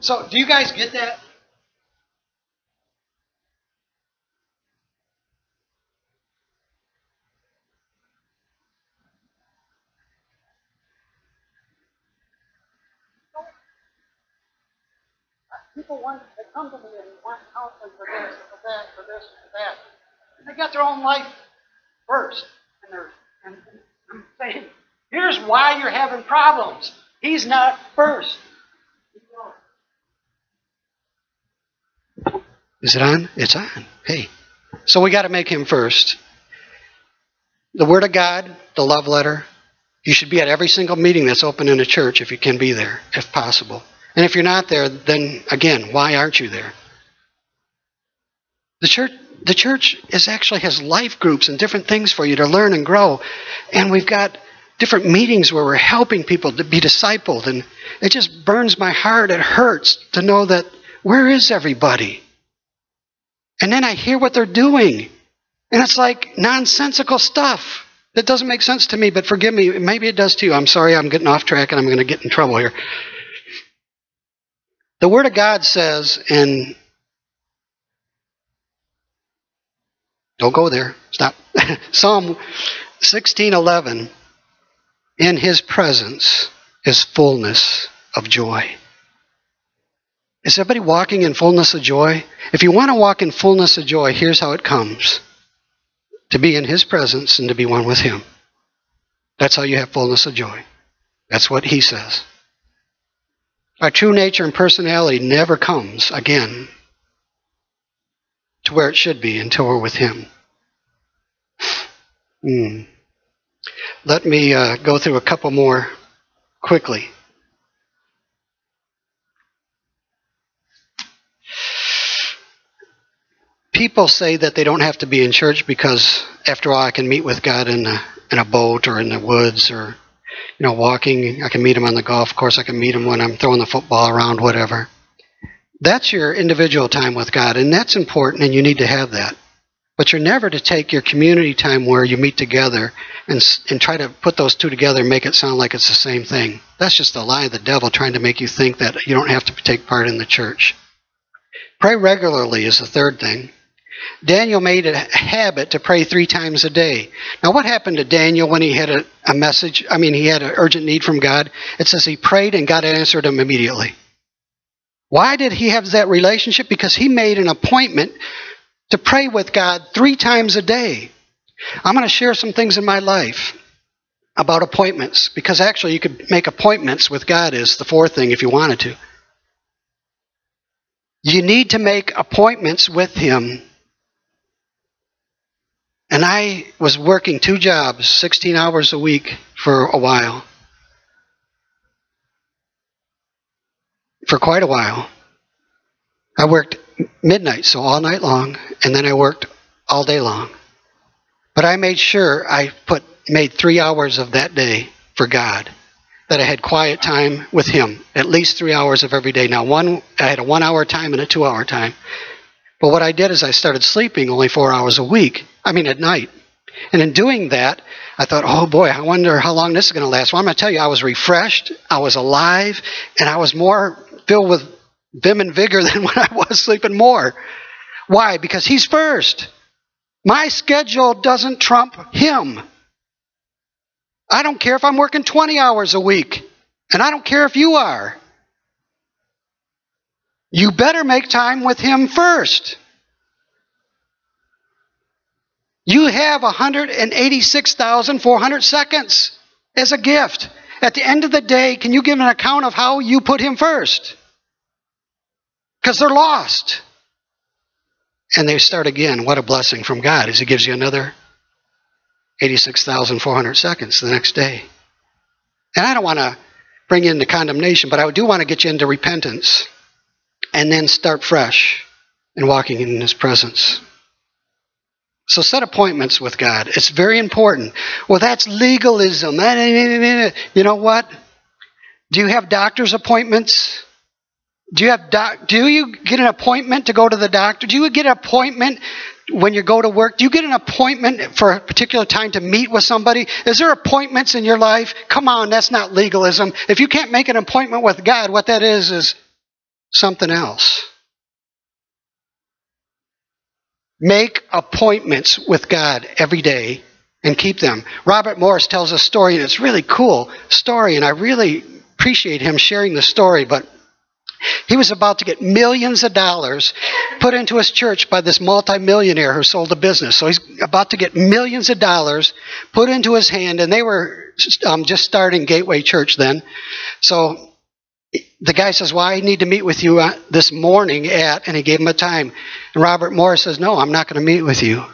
So, 0.00 0.26
do 0.30 0.38
you 0.38 0.46
guys 0.46 0.72
get 0.72 0.92
that? 0.92 1.20
People 15.76 16.00
want 16.02 16.22
to 16.22 16.42
come 16.54 16.70
to 16.70 16.78
me 16.78 16.88
and 16.96 17.12
want 17.22 17.38
counseling 17.52 17.92
for 17.98 18.06
this, 18.08 18.34
for 18.48 18.58
that, 18.64 18.84
for 18.96 19.02
this, 19.02 19.24
for 19.28 19.50
that. 19.52 19.76
And 20.40 20.48
they 20.48 20.56
got 20.56 20.72
their 20.72 20.82
own 20.82 21.04
life 21.04 21.30
first. 22.08 22.44
And 22.82 22.92
they're 22.92 23.10
and 23.44 23.56
I'm 24.12 24.24
saying, 24.40 24.64
here's 25.10 25.38
why 25.38 25.78
you're 25.78 25.90
having 25.90 26.24
problems. 26.24 26.92
He's 27.20 27.46
not 27.46 27.78
first. 27.94 28.36
Is 32.82 32.96
it 32.96 33.02
on? 33.02 33.28
It's 33.36 33.54
on. 33.54 33.86
Hey. 34.04 34.28
So 34.84 35.00
we 35.00 35.10
got 35.10 35.22
to 35.22 35.28
make 35.28 35.48
him 35.48 35.64
first. 35.64 36.16
The 37.74 37.84
Word 37.84 38.04
of 38.04 38.12
God, 38.12 38.50
the 38.74 38.82
love 38.82 39.06
letter. 39.06 39.44
You 40.04 40.12
should 40.12 40.30
be 40.30 40.40
at 40.40 40.48
every 40.48 40.68
single 40.68 40.96
meeting 40.96 41.26
that's 41.26 41.44
open 41.44 41.68
in 41.68 41.80
a 41.80 41.84
church 41.84 42.20
if 42.20 42.30
you 42.30 42.38
can 42.38 42.58
be 42.58 42.72
there, 42.72 43.00
if 43.12 43.32
possible. 43.32 43.82
And 44.16 44.24
if 44.24 44.34
you're 44.34 44.44
not 44.44 44.68
there, 44.68 44.88
then 44.88 45.44
again, 45.50 45.92
why 45.92 46.16
aren't 46.16 46.40
you 46.40 46.48
there? 46.48 46.72
The 48.80 48.88
church, 48.88 49.10
the 49.44 49.54
church 49.54 49.96
is 50.08 50.26
actually 50.26 50.60
has 50.60 50.80
life 50.80 51.18
groups 51.20 51.48
and 51.48 51.58
different 51.58 51.86
things 51.86 52.12
for 52.12 52.24
you 52.24 52.36
to 52.36 52.46
learn 52.46 52.72
and 52.72 52.84
grow. 52.84 53.20
And 53.72 53.90
we've 53.90 54.06
got 54.06 54.38
different 54.78 55.06
meetings 55.06 55.52
where 55.52 55.64
we're 55.64 55.76
helping 55.76 56.24
people 56.24 56.52
to 56.52 56.64
be 56.64 56.80
discipled. 56.80 57.46
And 57.46 57.64
it 58.00 58.10
just 58.10 58.44
burns 58.44 58.78
my 58.78 58.90
heart. 58.90 59.30
It 59.30 59.40
hurts 59.40 59.98
to 60.12 60.22
know 60.22 60.46
that 60.46 60.64
where 61.02 61.28
is 61.28 61.50
everybody? 61.50 62.22
And 63.60 63.72
then 63.72 63.84
I 63.84 63.94
hear 63.94 64.18
what 64.18 64.34
they're 64.34 64.46
doing. 64.46 65.10
And 65.70 65.82
it's 65.82 65.98
like 65.98 66.38
nonsensical 66.38 67.18
stuff 67.18 67.84
that 68.14 68.26
doesn't 68.26 68.48
make 68.48 68.62
sense 68.62 68.88
to 68.88 68.96
me, 68.96 69.10
but 69.10 69.26
forgive 69.26 69.52
me, 69.52 69.78
maybe 69.78 70.08
it 70.08 70.16
does 70.16 70.36
to 70.36 70.46
you. 70.46 70.54
I'm 70.54 70.66
sorry 70.66 70.96
I'm 70.96 71.10
getting 71.10 71.26
off 71.26 71.44
track 71.44 71.72
and 71.72 71.78
I'm 71.78 71.86
going 71.86 71.98
to 71.98 72.04
get 72.04 72.24
in 72.24 72.30
trouble 72.30 72.56
here. 72.56 72.72
The 75.00 75.08
Word 75.08 75.26
of 75.26 75.34
God 75.34 75.64
says 75.64 76.18
in. 76.30 76.74
Don't 80.38 80.54
go 80.54 80.68
there. 80.68 80.94
Stop. 81.10 81.34
Psalm 81.92 82.36
16:11 83.00 84.10
In 85.18 85.36
his 85.36 85.60
presence 85.60 86.50
is 86.84 87.04
fullness 87.04 87.88
of 88.14 88.28
joy. 88.28 88.76
Is 90.44 90.58
everybody 90.58 90.80
walking 90.80 91.22
in 91.22 91.34
fullness 91.34 91.74
of 91.74 91.82
joy? 91.82 92.24
If 92.52 92.62
you 92.62 92.70
want 92.70 92.90
to 92.90 92.94
walk 92.94 93.20
in 93.20 93.32
fullness 93.32 93.78
of 93.78 93.86
joy, 93.86 94.12
here's 94.12 94.38
how 94.38 94.52
it 94.52 94.62
comes 94.62 95.20
to 96.30 96.38
be 96.38 96.54
in 96.54 96.64
His 96.64 96.84
presence 96.84 97.38
and 97.38 97.48
to 97.48 97.54
be 97.54 97.66
one 97.66 97.84
with 97.84 97.98
Him. 97.98 98.22
That's 99.38 99.56
how 99.56 99.62
you 99.62 99.76
have 99.78 99.90
fullness 99.90 100.26
of 100.26 100.34
joy. 100.34 100.64
That's 101.28 101.50
what 101.50 101.64
He 101.64 101.80
says. 101.80 102.22
Our 103.80 103.90
true 103.90 104.12
nature 104.12 104.44
and 104.44 104.54
personality 104.54 105.18
never 105.18 105.56
comes 105.58 106.10
again 106.10 106.68
to 108.64 108.74
where 108.74 108.88
it 108.88 108.96
should 108.96 109.20
be 109.20 109.38
until 109.38 109.66
we're 109.66 109.80
with 109.80 109.94
Him. 109.94 110.26
Hmm. 112.42 112.82
Let 114.04 114.24
me 114.24 114.54
uh, 114.54 114.76
go 114.76 114.98
through 114.98 115.16
a 115.16 115.20
couple 115.20 115.50
more 115.50 115.88
quickly. 116.62 117.08
People 123.72 124.08
say 124.08 124.38
that 124.38 124.54
they 124.54 124.64
don't 124.64 124.80
have 124.80 124.98
to 124.98 125.06
be 125.06 125.22
in 125.22 125.32
church 125.32 125.66
because, 125.66 126.24
after 126.46 126.72
all, 126.72 126.82
I 126.82 126.92
can 126.92 127.08
meet 127.08 127.24
with 127.24 127.42
God 127.42 127.68
in 127.68 127.84
a, 127.84 128.00
in 128.30 128.38
a 128.38 128.44
boat 128.44 128.88
or 128.88 128.98
in 128.98 129.10
the 129.10 129.20
woods 129.20 129.70
or, 129.70 129.96
you 130.58 130.66
know, 130.66 130.72
walking. 130.72 131.42
I 131.42 131.48
can 131.48 131.62
meet 131.62 131.76
Him 131.76 131.84
on 131.84 131.94
the 131.94 132.02
golf 132.02 132.34
course. 132.34 132.58
I 132.58 132.62
can 132.62 132.78
meet 132.78 132.94
Him 132.94 133.06
when 133.06 133.20
I'm 133.20 133.36
throwing 133.36 133.60
the 133.60 133.66
football 133.66 134.10
around, 134.10 134.40
whatever. 134.40 134.88
That's 135.80 136.12
your 136.12 136.32
individual 136.32 136.88
time 136.88 137.14
with 137.14 137.32
God, 137.32 137.56
and 137.56 137.72
that's 137.72 137.96
important, 137.96 138.42
and 138.42 138.54
you 138.54 138.62
need 138.62 138.78
to 138.78 138.86
have 138.86 139.10
that. 139.12 139.34
But 139.96 140.12
you're 140.12 140.20
never 140.20 140.50
to 140.50 140.60
take 140.60 140.92
your 140.92 141.02
community 141.02 141.54
time 141.54 141.86
where 141.86 142.04
you 142.04 142.18
meet 142.18 142.36
together 142.36 142.92
and, 143.26 143.42
and 143.70 143.80
try 143.80 143.96
to 143.96 144.10
put 144.22 144.36
those 144.36 144.54
two 144.54 144.68
together 144.68 145.00
and 145.00 145.08
make 145.08 145.24
it 145.24 145.34
sound 145.34 145.56
like 145.56 145.72
it's 145.74 145.88
the 145.88 145.94
same 145.94 146.24
thing. 146.24 146.60
That's 146.78 146.94
just 146.94 147.16
a 147.16 147.22
lie 147.22 147.46
of 147.46 147.52
the 147.52 147.58
devil 147.58 147.90
trying 147.90 148.12
to 148.12 148.20
make 148.20 148.40
you 148.40 148.46
think 148.46 148.78
that 148.78 149.06
you 149.06 149.14
don't 149.14 149.30
have 149.30 149.44
to 149.44 149.54
take 149.62 149.86
part 149.86 150.08
in 150.08 150.18
the 150.18 150.26
church. 150.26 150.74
Pray 151.80 151.96
regularly 151.96 152.64
is 152.64 152.78
the 152.78 152.86
third 152.86 153.18
thing. 153.18 153.50
Daniel 154.24 154.60
made 154.60 154.86
a 154.86 154.96
habit 154.96 155.70
to 155.70 155.80
pray 155.80 156.04
three 156.04 156.26
times 156.26 156.64
a 156.64 156.70
day. 156.70 157.10
Now, 157.42 157.52
what 157.52 157.64
happened 157.64 157.98
to 157.98 158.04
Daniel 158.04 158.48
when 158.48 158.62
he 158.62 158.72
had 158.72 158.90
a, 158.90 159.04
a 159.24 159.34
message? 159.34 159.84
I 159.88 159.98
mean, 159.98 160.14
he 160.14 160.26
had 160.26 160.42
an 160.42 160.52
urgent 160.56 160.84
need 160.84 161.04
from 161.04 161.20
God. 161.20 161.50
It 161.78 161.88
says 161.88 162.04
he 162.04 162.16
prayed 162.16 162.54
and 162.54 162.66
God 162.66 162.84
answered 162.84 163.26
him 163.26 163.40
immediately. 163.40 163.94
Why 165.08 165.36
did 165.36 165.52
he 165.52 165.70
have 165.70 165.92
that 165.92 166.08
relationship? 166.08 166.68
Because 166.68 166.94
he 166.94 167.08
made 167.08 167.38
an 167.38 167.48
appointment 167.48 168.12
to 168.90 168.98
pray 168.98 169.28
with 169.28 169.52
God 169.52 169.82
three 169.94 170.16
times 170.16 170.56
a 170.56 170.62
day. 170.62 171.10
I'm 171.84 171.94
going 171.94 172.04
to 172.04 172.08
share 172.08 172.34
some 172.34 172.52
things 172.52 172.78
in 172.78 172.84
my 172.84 172.98
life 172.98 173.56
about 174.36 174.62
appointments 174.62 175.30
because 175.34 175.60
actually 175.60 175.94
you 175.94 176.00
could 176.00 176.30
make 176.30 176.46
appointments 176.46 177.10
with 177.10 177.26
God 177.26 177.54
is 177.54 177.76
the 177.76 177.84
fourth 177.84 178.14
thing 178.14 178.30
if 178.30 178.42
you 178.42 178.50
wanted 178.50 178.80
to. 178.80 178.96
You 181.22 181.42
need 181.42 181.70
to 181.70 181.78
make 181.78 182.16
appointments 182.16 182.88
with 182.88 183.12
him. 183.14 183.62
And 186.10 186.24
I 186.24 186.66
was 186.78 186.98
working 186.98 187.40
two 187.40 187.58
jobs, 187.58 188.08
16 188.08 188.54
hours 188.54 188.92
a 188.92 188.98
week 188.98 189.36
for 189.56 189.86
a 189.86 189.98
while. 189.98 190.44
For 194.28 194.38
quite 194.38 194.62
a 194.62 194.66
while. 194.66 195.08
I 196.38 196.46
worked 196.46 196.76
midnight, 197.22 197.64
so 197.64 197.80
all 197.80 198.00
night 198.00 198.22
long, 198.22 198.56
and 198.84 198.94
then 198.94 199.06
I 199.06 199.14
worked 199.14 199.46
all 199.88 200.04
day 200.04 200.20
long. 200.20 200.50
But 201.54 201.64
I 201.64 201.76
made 201.76 201.98
sure 201.98 202.44
I 202.48 202.70
put 202.86 203.02
made 203.28 203.52
three 203.52 203.80
hours 203.80 204.18
of 204.18 204.32
that 204.32 204.54
day 204.54 204.88
for 205.14 205.26
God. 205.26 205.70
That 206.28 206.40
I 206.40 206.44
had 206.44 206.60
quiet 206.60 207.00
time 207.02 207.46
with 207.52 207.66
Him, 207.66 208.04
at 208.14 208.26
least 208.26 208.58
three 208.58 208.72
hours 208.72 209.04
of 209.04 209.12
every 209.12 209.32
day. 209.32 209.46
Now, 209.46 209.64
one 209.64 210.02
I 210.18 210.24
had 210.24 210.40
a 210.40 210.44
one 210.44 210.62
hour 210.62 210.84
time 210.84 211.12
and 211.12 211.22
a 211.22 211.26
two 211.26 211.44
hour 211.44 211.64
time. 211.64 211.94
But 212.80 212.90
what 212.90 213.02
I 213.02 213.12
did 213.12 213.30
is 213.30 213.42
I 213.42 213.52
started 213.52 213.82
sleeping 213.82 214.28
only 214.28 214.48
four 214.48 214.72
hours 214.72 214.98
a 214.98 215.04
week. 215.04 215.44
I 215.64 215.72
mean, 215.72 215.86
at 215.86 215.98
night. 215.98 216.30
And 216.92 217.00
in 217.00 217.12
doing 217.12 217.50
that, 217.50 217.80
I 218.18 218.26
thought, 218.26 218.44
oh 218.46 218.66
boy, 218.66 218.88
I 218.88 219.00
wonder 219.00 219.38
how 219.38 219.52
long 219.52 219.72
this 219.72 219.86
is 219.86 219.92
going 219.92 220.02
to 220.02 220.08
last. 220.08 220.32
Well, 220.32 220.40
I'm 220.40 220.46
going 220.46 220.54
to 220.54 220.60
tell 220.60 220.70
you, 220.70 220.78
I 220.78 220.88
was 220.88 221.02
refreshed, 221.02 221.72
I 221.88 222.00
was 222.00 222.16
alive, 222.16 222.82
and 223.18 223.28
I 223.28 223.38
was 223.38 223.54
more 223.54 224.06
filled 224.26 224.48
with 224.48 224.62
vim 225.14 225.40
and 225.40 225.54
vigor 225.54 225.82
than 225.82 226.02
when 226.04 226.18
I 226.18 226.28
was 226.34 226.60
sleeping 226.60 226.96
more. 226.96 227.34
Why? 228.08 228.38
Because 228.38 228.66
he's 228.66 228.86
first. 228.86 229.48
My 230.24 230.48
schedule 230.48 231.14
doesn't 231.14 231.60
trump 231.60 231.94
him. 232.12 232.60
I 234.30 234.42
don't 234.42 234.58
care 234.58 234.76
if 234.76 234.84
I'm 234.84 234.96
working 234.96 235.22
20 235.22 235.58
hours 235.58 235.94
a 235.94 236.00
week, 236.00 236.42
and 236.92 237.02
I 237.02 237.10
don't 237.10 237.24
care 237.24 237.46
if 237.46 237.56
you 237.56 237.74
are. 237.74 238.16
You 240.50 240.72
better 240.72 241.04
make 241.04 241.28
time 241.28 241.62
with 241.64 241.78
him 241.78 242.08
first. 242.08 242.76
You 245.84 246.06
have 246.06 246.42
186,400 246.42 248.64
seconds 248.64 249.38
as 249.76 249.92
a 249.92 249.98
gift. 249.98 250.48
At 250.82 250.94
the 250.94 251.06
end 251.06 251.22
of 251.24 251.30
the 251.30 251.40
day, 251.40 251.76
can 251.76 251.92
you 251.92 252.02
give 252.02 252.18
an 252.18 252.26
account 252.26 252.64
of 252.64 252.74
how 252.74 252.98
you 252.98 253.20
put 253.20 253.40
him 253.40 253.56
first? 253.56 254.16
because 255.86 256.00
they're 256.00 256.08
lost. 256.08 256.82
And 258.36 258.48
they 258.48 258.58
start 258.58 258.88
again. 258.88 259.24
What 259.24 259.38
a 259.38 259.42
blessing 259.42 259.84
from 259.84 260.00
God 260.00 260.28
as 260.28 260.40
He 260.40 260.44
gives 260.44 260.66
you 260.66 260.74
another 260.74 261.14
86,400 262.42 263.54
seconds 263.54 264.00
the 264.00 264.10
next 264.10 264.34
day. 264.34 264.62
And 265.76 265.86
I 265.86 265.94
don't 265.94 266.02
want 266.02 266.18
to 266.18 266.36
bring 266.88 267.04
you 267.04 267.12
into 267.12 267.24
condemnation, 267.24 267.88
but 267.88 268.00
I 268.00 268.10
do 268.10 268.24
want 268.24 268.40
to 268.40 268.48
get 268.48 268.64
you 268.64 268.70
into 268.70 268.84
repentance 268.84 269.68
and 270.56 270.72
then 270.72 270.88
start 270.88 271.22
fresh 271.22 271.84
and 272.34 272.48
walking 272.48 272.80
in 272.80 272.98
His 272.98 273.12
presence. 273.12 273.78
So 275.28 275.42
set 275.42 275.62
appointments 275.62 276.18
with 276.18 276.38
God. 276.38 276.68
It's 276.68 276.88
very 276.88 277.18
important. 277.18 277.74
Well, 278.08 278.20
that's 278.20 278.48
legalism. 278.48 279.38
Eh, 279.38 279.44
eh, 279.44 280.26
eh, 280.26 280.30
you 280.54 280.64
know 280.64 280.76
what? 280.76 281.10
Do 282.10 282.20
you 282.20 282.28
have 282.28 282.48
doctor's 282.48 282.94
appointments? 282.94 283.84
Do 284.72 284.84
you 284.84 284.90
have 284.92 285.10
doc- 285.10 285.46
do 285.46 285.66
you 285.66 285.94
get 285.96 286.20
an 286.20 286.26
appointment 286.26 286.86
to 286.86 286.94
go 286.94 287.06
to 287.06 287.16
the 287.16 287.28
doctor? 287.28 287.66
Do 287.66 287.76
you 287.76 287.90
get 287.90 288.06
an 288.06 288.12
appointment 288.12 288.80
when 289.30 289.52
you 289.52 289.62
go 289.62 289.82
to 289.82 289.90
work? 289.90 290.16
Do 290.16 290.24
you 290.24 290.30
get 290.30 290.44
an 290.44 290.52
appointment 290.52 291.36
for 291.36 291.52
a 291.52 291.60
particular 291.60 292.06
time 292.06 292.32
to 292.32 292.40
meet 292.40 292.70
with 292.70 292.84
somebody? 292.84 293.26
Is 293.44 293.58
there 293.58 293.72
appointments 293.72 294.34
in 294.34 294.44
your 294.44 294.58
life? 294.58 294.94
Come 295.08 295.28
on, 295.28 295.50
that's 295.50 295.70
not 295.70 295.92
legalism. 295.92 296.54
If 296.68 296.80
you 296.80 296.88
can't 296.88 297.10
make 297.10 297.28
an 297.28 297.36
appointment 297.36 297.82
with 297.82 298.02
God, 298.04 298.30
what 298.30 298.46
that 298.46 298.62
is 298.62 298.90
is 298.90 299.14
something 299.98 300.30
else. 300.30 300.84
Make 303.98 304.42
appointments 304.52 305.38
with 305.38 305.68
God 305.68 306.06
every 306.18 306.42
day 306.42 306.82
and 307.24 307.36
keep 307.36 307.58
them. 307.58 307.82
Robert 308.04 308.38
Morris 308.38 308.66
tells 308.66 308.92
a 308.92 308.98
story, 308.98 309.34
and 309.34 309.42
it's 309.42 309.58
really 309.58 309.82
cool 309.82 310.30
story, 310.48 310.96
and 310.96 311.04
I 311.04 311.10
really 311.10 311.64
appreciate 311.98 312.42
him 312.42 312.58
sharing 312.58 312.94
the 312.94 313.02
story, 313.02 313.46
but 313.46 313.66
he 314.68 314.76
was 314.76 314.90
about 314.90 315.20
to 315.20 315.24
get 315.24 315.40
millions 315.40 316.04
of 316.04 316.12
dollars 316.12 316.74
put 317.20 317.34
into 317.34 317.56
his 317.56 317.70
church 317.70 318.10
by 318.10 318.20
this 318.20 318.40
multimillionaire 318.40 319.32
who 319.32 319.42
sold 319.42 319.72
a 319.72 319.76
business. 319.76 320.16
So 320.16 320.26
he's 320.26 320.40
about 320.60 320.90
to 320.90 320.96
get 320.96 321.14
millions 321.14 321.70
of 321.70 321.78
dollars 321.78 322.34
put 322.72 322.88
into 322.88 323.14
his 323.14 323.28
hand, 323.28 323.60
and 323.60 323.72
they 323.72 323.82
were 323.82 324.34
um, 324.66 324.84
just 324.84 325.04
starting 325.04 325.46
Gateway 325.46 325.82
Church 325.82 326.16
then. 326.16 326.42
So 327.00 327.45
the 328.40 328.52
guy 328.52 328.70
says, 328.70 328.92
Well, 328.92 329.04
I 329.04 329.20
need 329.20 329.40
to 329.40 329.46
meet 329.46 329.64
with 329.64 329.82
you 329.82 330.00
uh, 330.00 330.18
this 330.30 330.52
morning 330.52 331.06
at, 331.06 331.46
and 331.46 331.56
he 331.56 331.62
gave 331.62 331.80
him 331.80 331.88
a 331.88 331.94
time. 331.94 332.32
And 332.74 332.82
Robert 332.82 333.12
Morris 333.12 333.42
says, 333.42 333.58
No, 333.58 333.76
I'm 333.76 333.92
not 333.92 334.08
going 334.08 334.20
to 334.20 334.26
meet 334.26 334.42
with 334.42 334.62
you 334.62 334.84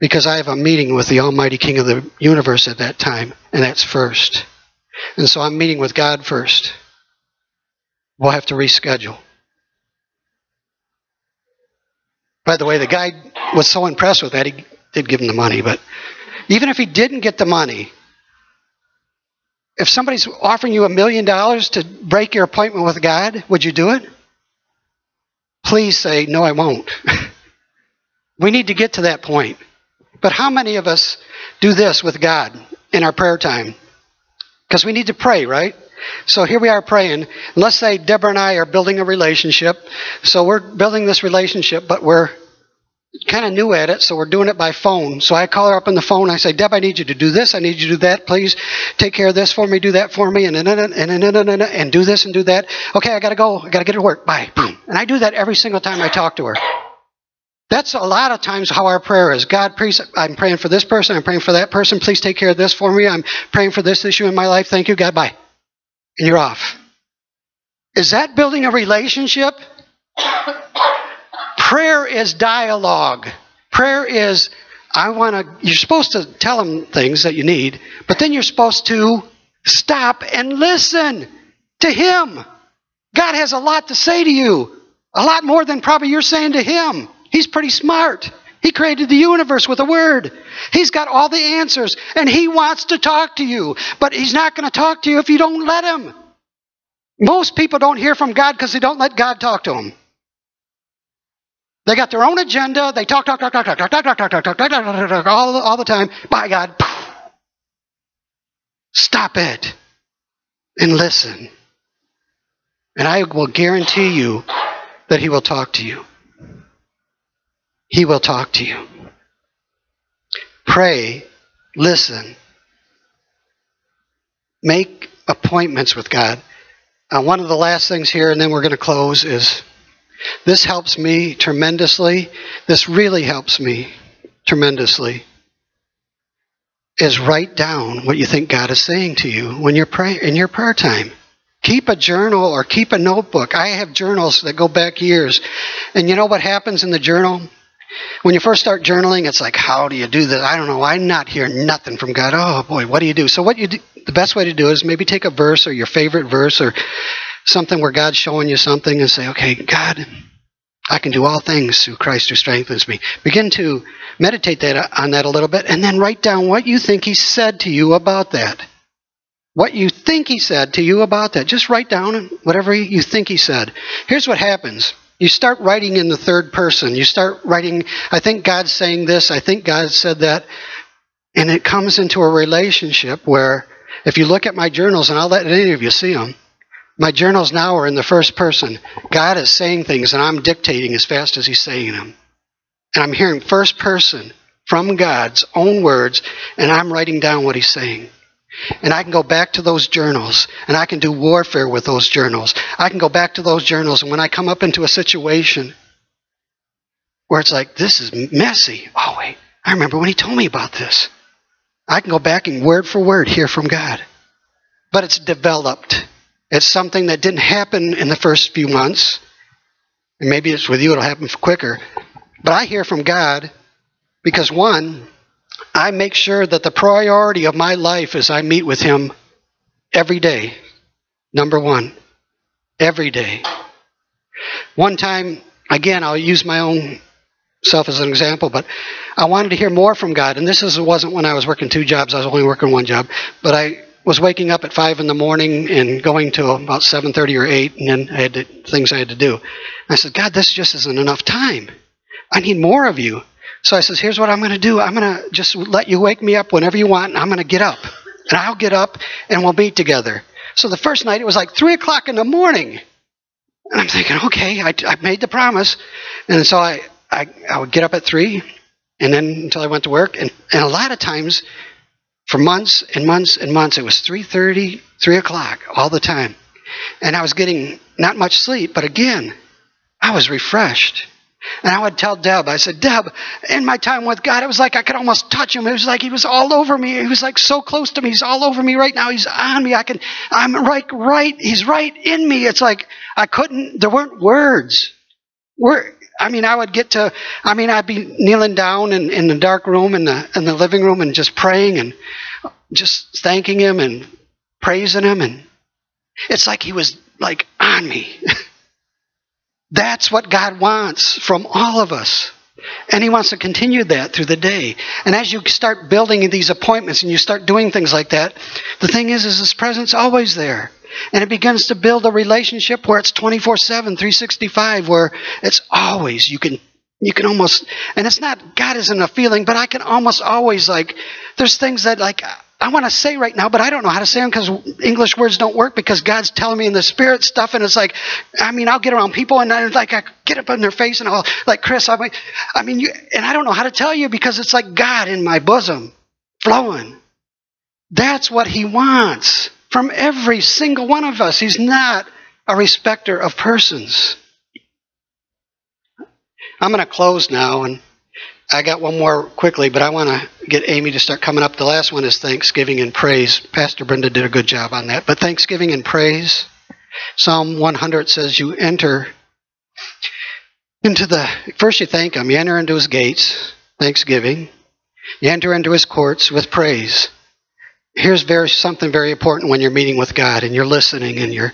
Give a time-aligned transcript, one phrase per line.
[0.00, 3.34] because I have a meeting with the Almighty King of the universe at that time,
[3.52, 4.46] and that's first.
[5.16, 6.72] And so I'm meeting with God first.
[8.18, 9.18] We'll have to reschedule.
[12.44, 13.10] By the way, the guy
[13.54, 15.62] was so impressed with that, he did give him the money.
[15.62, 15.80] But
[16.48, 17.92] even if he didn't get the money,
[19.80, 23.72] if somebody's offering you a million dollars to break your appointment with God, would you
[23.72, 24.06] do it?
[25.64, 26.90] Please say, No, I won't.
[28.38, 29.56] we need to get to that point.
[30.20, 31.16] But how many of us
[31.60, 32.52] do this with God
[32.92, 33.74] in our prayer time?
[34.68, 35.74] Because we need to pray, right?
[36.26, 37.26] So here we are praying.
[37.56, 39.76] Let's say Deborah and I are building a relationship.
[40.22, 42.30] So we're building this relationship, but we're
[43.26, 45.20] kind of new at it, so we're doing it by phone.
[45.20, 46.30] So I call her up on the phone.
[46.30, 47.54] I say, Deb, I need you to do this.
[47.54, 48.26] I need you to do that.
[48.26, 48.56] Please
[48.98, 49.80] take care of this for me.
[49.80, 50.46] Do that for me.
[50.46, 52.66] And and and and, and, and, and do this and do that.
[52.94, 53.58] Okay, I got to go.
[53.58, 54.24] I got to get to work.
[54.26, 54.50] Bye.
[54.54, 54.78] Boom.
[54.86, 56.56] And I do that every single time I talk to her.
[57.68, 59.44] That's a lot of times how our prayer is.
[59.44, 61.16] God, please, I'm praying for this person.
[61.16, 62.00] I'm praying for that person.
[62.00, 63.06] Please take care of this for me.
[63.06, 64.66] I'm praying for this issue in my life.
[64.66, 64.96] Thank you.
[64.96, 65.32] God, bye.
[66.18, 66.76] And you're off.
[67.94, 69.54] Is that building a relationship?
[71.70, 73.28] Prayer is dialogue.
[73.70, 74.50] Prayer is,
[74.92, 78.42] I want to, you're supposed to tell them things that you need, but then you're
[78.42, 79.22] supposed to
[79.64, 81.28] stop and listen
[81.78, 82.44] to Him.
[83.14, 84.80] God has a lot to say to you,
[85.14, 87.08] a lot more than probably you're saying to Him.
[87.30, 88.28] He's pretty smart.
[88.62, 90.32] He created the universe with a word.
[90.72, 94.56] He's got all the answers, and He wants to talk to you, but He's not
[94.56, 96.14] going to talk to you if you don't let Him.
[97.20, 99.92] Most people don't hear from God because they don't let God talk to them.
[101.90, 102.92] They got their own agenda.
[102.94, 105.26] They talk, talk, talk, talk, talk, talk, talk, talk, talk, talk, talk, talk, talk, talk,
[105.26, 106.08] all, all the time.
[106.30, 106.76] By God,
[108.92, 109.74] stop it
[110.78, 111.48] and listen.
[112.96, 114.44] And I will guarantee you
[115.08, 116.04] that He will talk to you.
[117.88, 118.86] He will talk to you.
[120.64, 121.24] Pray,
[121.74, 122.36] listen,
[124.62, 126.40] make appointments with God.
[127.10, 129.64] Uh, one of the last things here, and then we're going to close, is
[130.44, 132.30] this helps me tremendously.
[132.66, 133.92] This really helps me
[134.46, 135.22] tremendously.
[136.98, 140.36] Is write down what you think God is saying to you when you're pray in
[140.36, 141.12] your prayer time.
[141.62, 143.54] Keep a journal or keep a notebook.
[143.54, 145.40] I have journals that go back years.
[145.94, 147.40] And you know what happens in the journal?
[148.22, 150.42] When you first start journaling, it's like, how do you do this?
[150.42, 150.82] I don't know.
[150.82, 152.32] I'm not hearing nothing from God.
[152.34, 153.28] Oh boy, what do you do?
[153.28, 155.72] So what you do, the best way to do is maybe take a verse or
[155.72, 156.72] your favorite verse or
[157.44, 160.06] something where God's showing you something and say, okay, God,
[160.88, 163.00] I can do all things through Christ who strengthens me.
[163.22, 163.82] Begin to
[164.18, 167.04] meditate that, uh, on that a little bit and then write down what you think
[167.04, 168.60] He said to you about that.
[169.54, 171.46] What you think He said to you about that.
[171.46, 173.72] Just write down whatever you think He said.
[174.08, 174.94] Here's what happens.
[175.18, 176.94] You start writing in the third person.
[176.94, 180.44] You start writing, I think God's saying this, I think God said that.
[181.36, 183.66] And it comes into a relationship where
[184.04, 186.34] if you look at my journals, and I'll let any of you see them,
[187.00, 188.78] my journals now are in the first person.
[189.10, 192.14] God is saying things, and I'm dictating as fast as He's saying them.
[192.94, 194.32] And I'm hearing first person
[194.66, 196.20] from God's own words,
[196.58, 198.10] and I'm writing down what He's saying.
[198.82, 202.08] And I can go back to those journals and I can do warfare with those
[202.08, 202.52] journals.
[202.78, 205.72] I can go back to those journals and when I come up into a situation
[207.28, 208.88] where it's like, this is messy.
[208.96, 211.08] Oh, wait, I remember when he told me about this.
[211.86, 214.00] I can go back and word for word hear from God.
[214.90, 216.04] But it's developed.
[216.50, 219.20] It's something that didn't happen in the first few months.
[220.18, 221.78] And maybe it's with you, it'll happen quicker.
[222.42, 223.50] But I hear from God
[224.22, 225.06] because, one,
[225.74, 229.12] I make sure that the priority of my life is I meet with Him
[229.92, 230.54] every day.
[231.32, 231.94] Number one,
[232.78, 233.42] every day.
[234.74, 235.40] One time,
[235.70, 237.00] again, I'll use my own
[237.62, 238.66] self as an example, but
[239.16, 240.38] I wanted to hear more from God.
[240.38, 242.86] And this is, wasn't when I was working two jobs, I was only working one
[242.86, 243.06] job.
[243.42, 247.38] But I was waking up at 5 in the morning and going to about 7.30
[247.38, 249.34] or 8, and then I had to, things I had to do.
[249.34, 249.42] And
[249.90, 251.70] I said, God, this just isn't enough time.
[252.32, 253.22] I need more of you.
[253.62, 254.80] So I says, here's what I'm going to do.
[254.80, 257.38] I'm going to just let you wake me up whenever you want, and I'm going
[257.38, 257.78] to get up.
[258.30, 258.96] And I'll get up,
[259.28, 260.22] and we'll meet together.
[260.54, 262.78] So the first night, it was like 3 o'clock in the morning.
[263.70, 265.76] And I'm thinking, okay, I, I made the promise.
[266.28, 266.80] And so I,
[267.10, 268.42] I, I would get up at 3,
[268.98, 270.16] and then until I went to work.
[270.16, 271.42] And, and a lot of times,
[272.30, 276.36] for months and months and months, it was 3.30, 3 o'clock all the time.
[277.02, 279.34] And I was getting not much sleep, but again,
[280.00, 281.08] I was refreshed.
[281.64, 283.06] And I would tell Deb, I said, Deb,
[283.48, 285.66] in my time with God, it was like I could almost touch him.
[285.66, 287.00] It was like he was all over me.
[287.00, 288.10] He was like so close to me.
[288.10, 289.10] He's all over me right now.
[289.10, 289.74] He's on me.
[289.74, 289.98] I can,
[290.30, 291.34] I'm right, right.
[291.36, 292.46] He's right in me.
[292.46, 294.92] It's like I couldn't, there weren't words.
[295.58, 297.12] Word, I mean, I would get to,
[297.42, 300.54] I mean, I'd be kneeling down in, in the dark room in the, in the
[300.54, 301.94] living room and just praying and
[302.72, 304.06] just thanking him and
[304.60, 305.20] praising him.
[305.22, 305.42] And
[306.28, 308.18] it's like he was like on me.
[309.70, 312.32] That's what God wants from all of us.
[312.90, 314.76] And He wants to continue that through the day.
[315.04, 318.34] And as you start building these appointments and you start doing things like that,
[318.80, 320.70] the thing is, is His presence always there.
[321.12, 325.12] And it begins to build a relationship where it's 24 7, 365, where
[325.42, 326.58] it's always, you can
[327.02, 327.64] you can almost
[327.96, 330.94] and it's not god isn't a feeling but i can almost always like
[331.38, 332.22] there's things that like
[332.62, 334.50] I want to say right now, but I don't know how to say them because
[334.82, 337.94] English words don't work because God's telling me in the spirit stuff, and it's like,
[338.38, 341.00] I mean, I'll get around people and I like I get up in their face
[341.00, 342.10] and I'll like Chris, I mean,
[342.54, 345.08] I mean, you, and I don't know how to tell you because it's like God
[345.08, 345.94] in my bosom,
[346.42, 346.98] flowing.
[347.90, 351.38] That's what He wants from every single one of us.
[351.38, 352.06] He's not
[352.46, 354.16] a respecter of persons.
[356.60, 357.80] I'm going to close now and
[358.52, 361.54] I got one more quickly, but I want to get Amy to start coming up.
[361.54, 363.38] The last one is Thanksgiving and Praise.
[363.52, 365.06] Pastor Brenda did a good job on that.
[365.06, 366.46] But Thanksgiving and Praise,
[367.16, 369.06] Psalm 100 says, You enter
[370.82, 374.48] into the, first you thank Him, you enter into His gates, thanksgiving,
[375.20, 377.08] you enter into His courts with praise
[377.94, 381.52] here's very something very important when you're meeting with God and you're listening and you're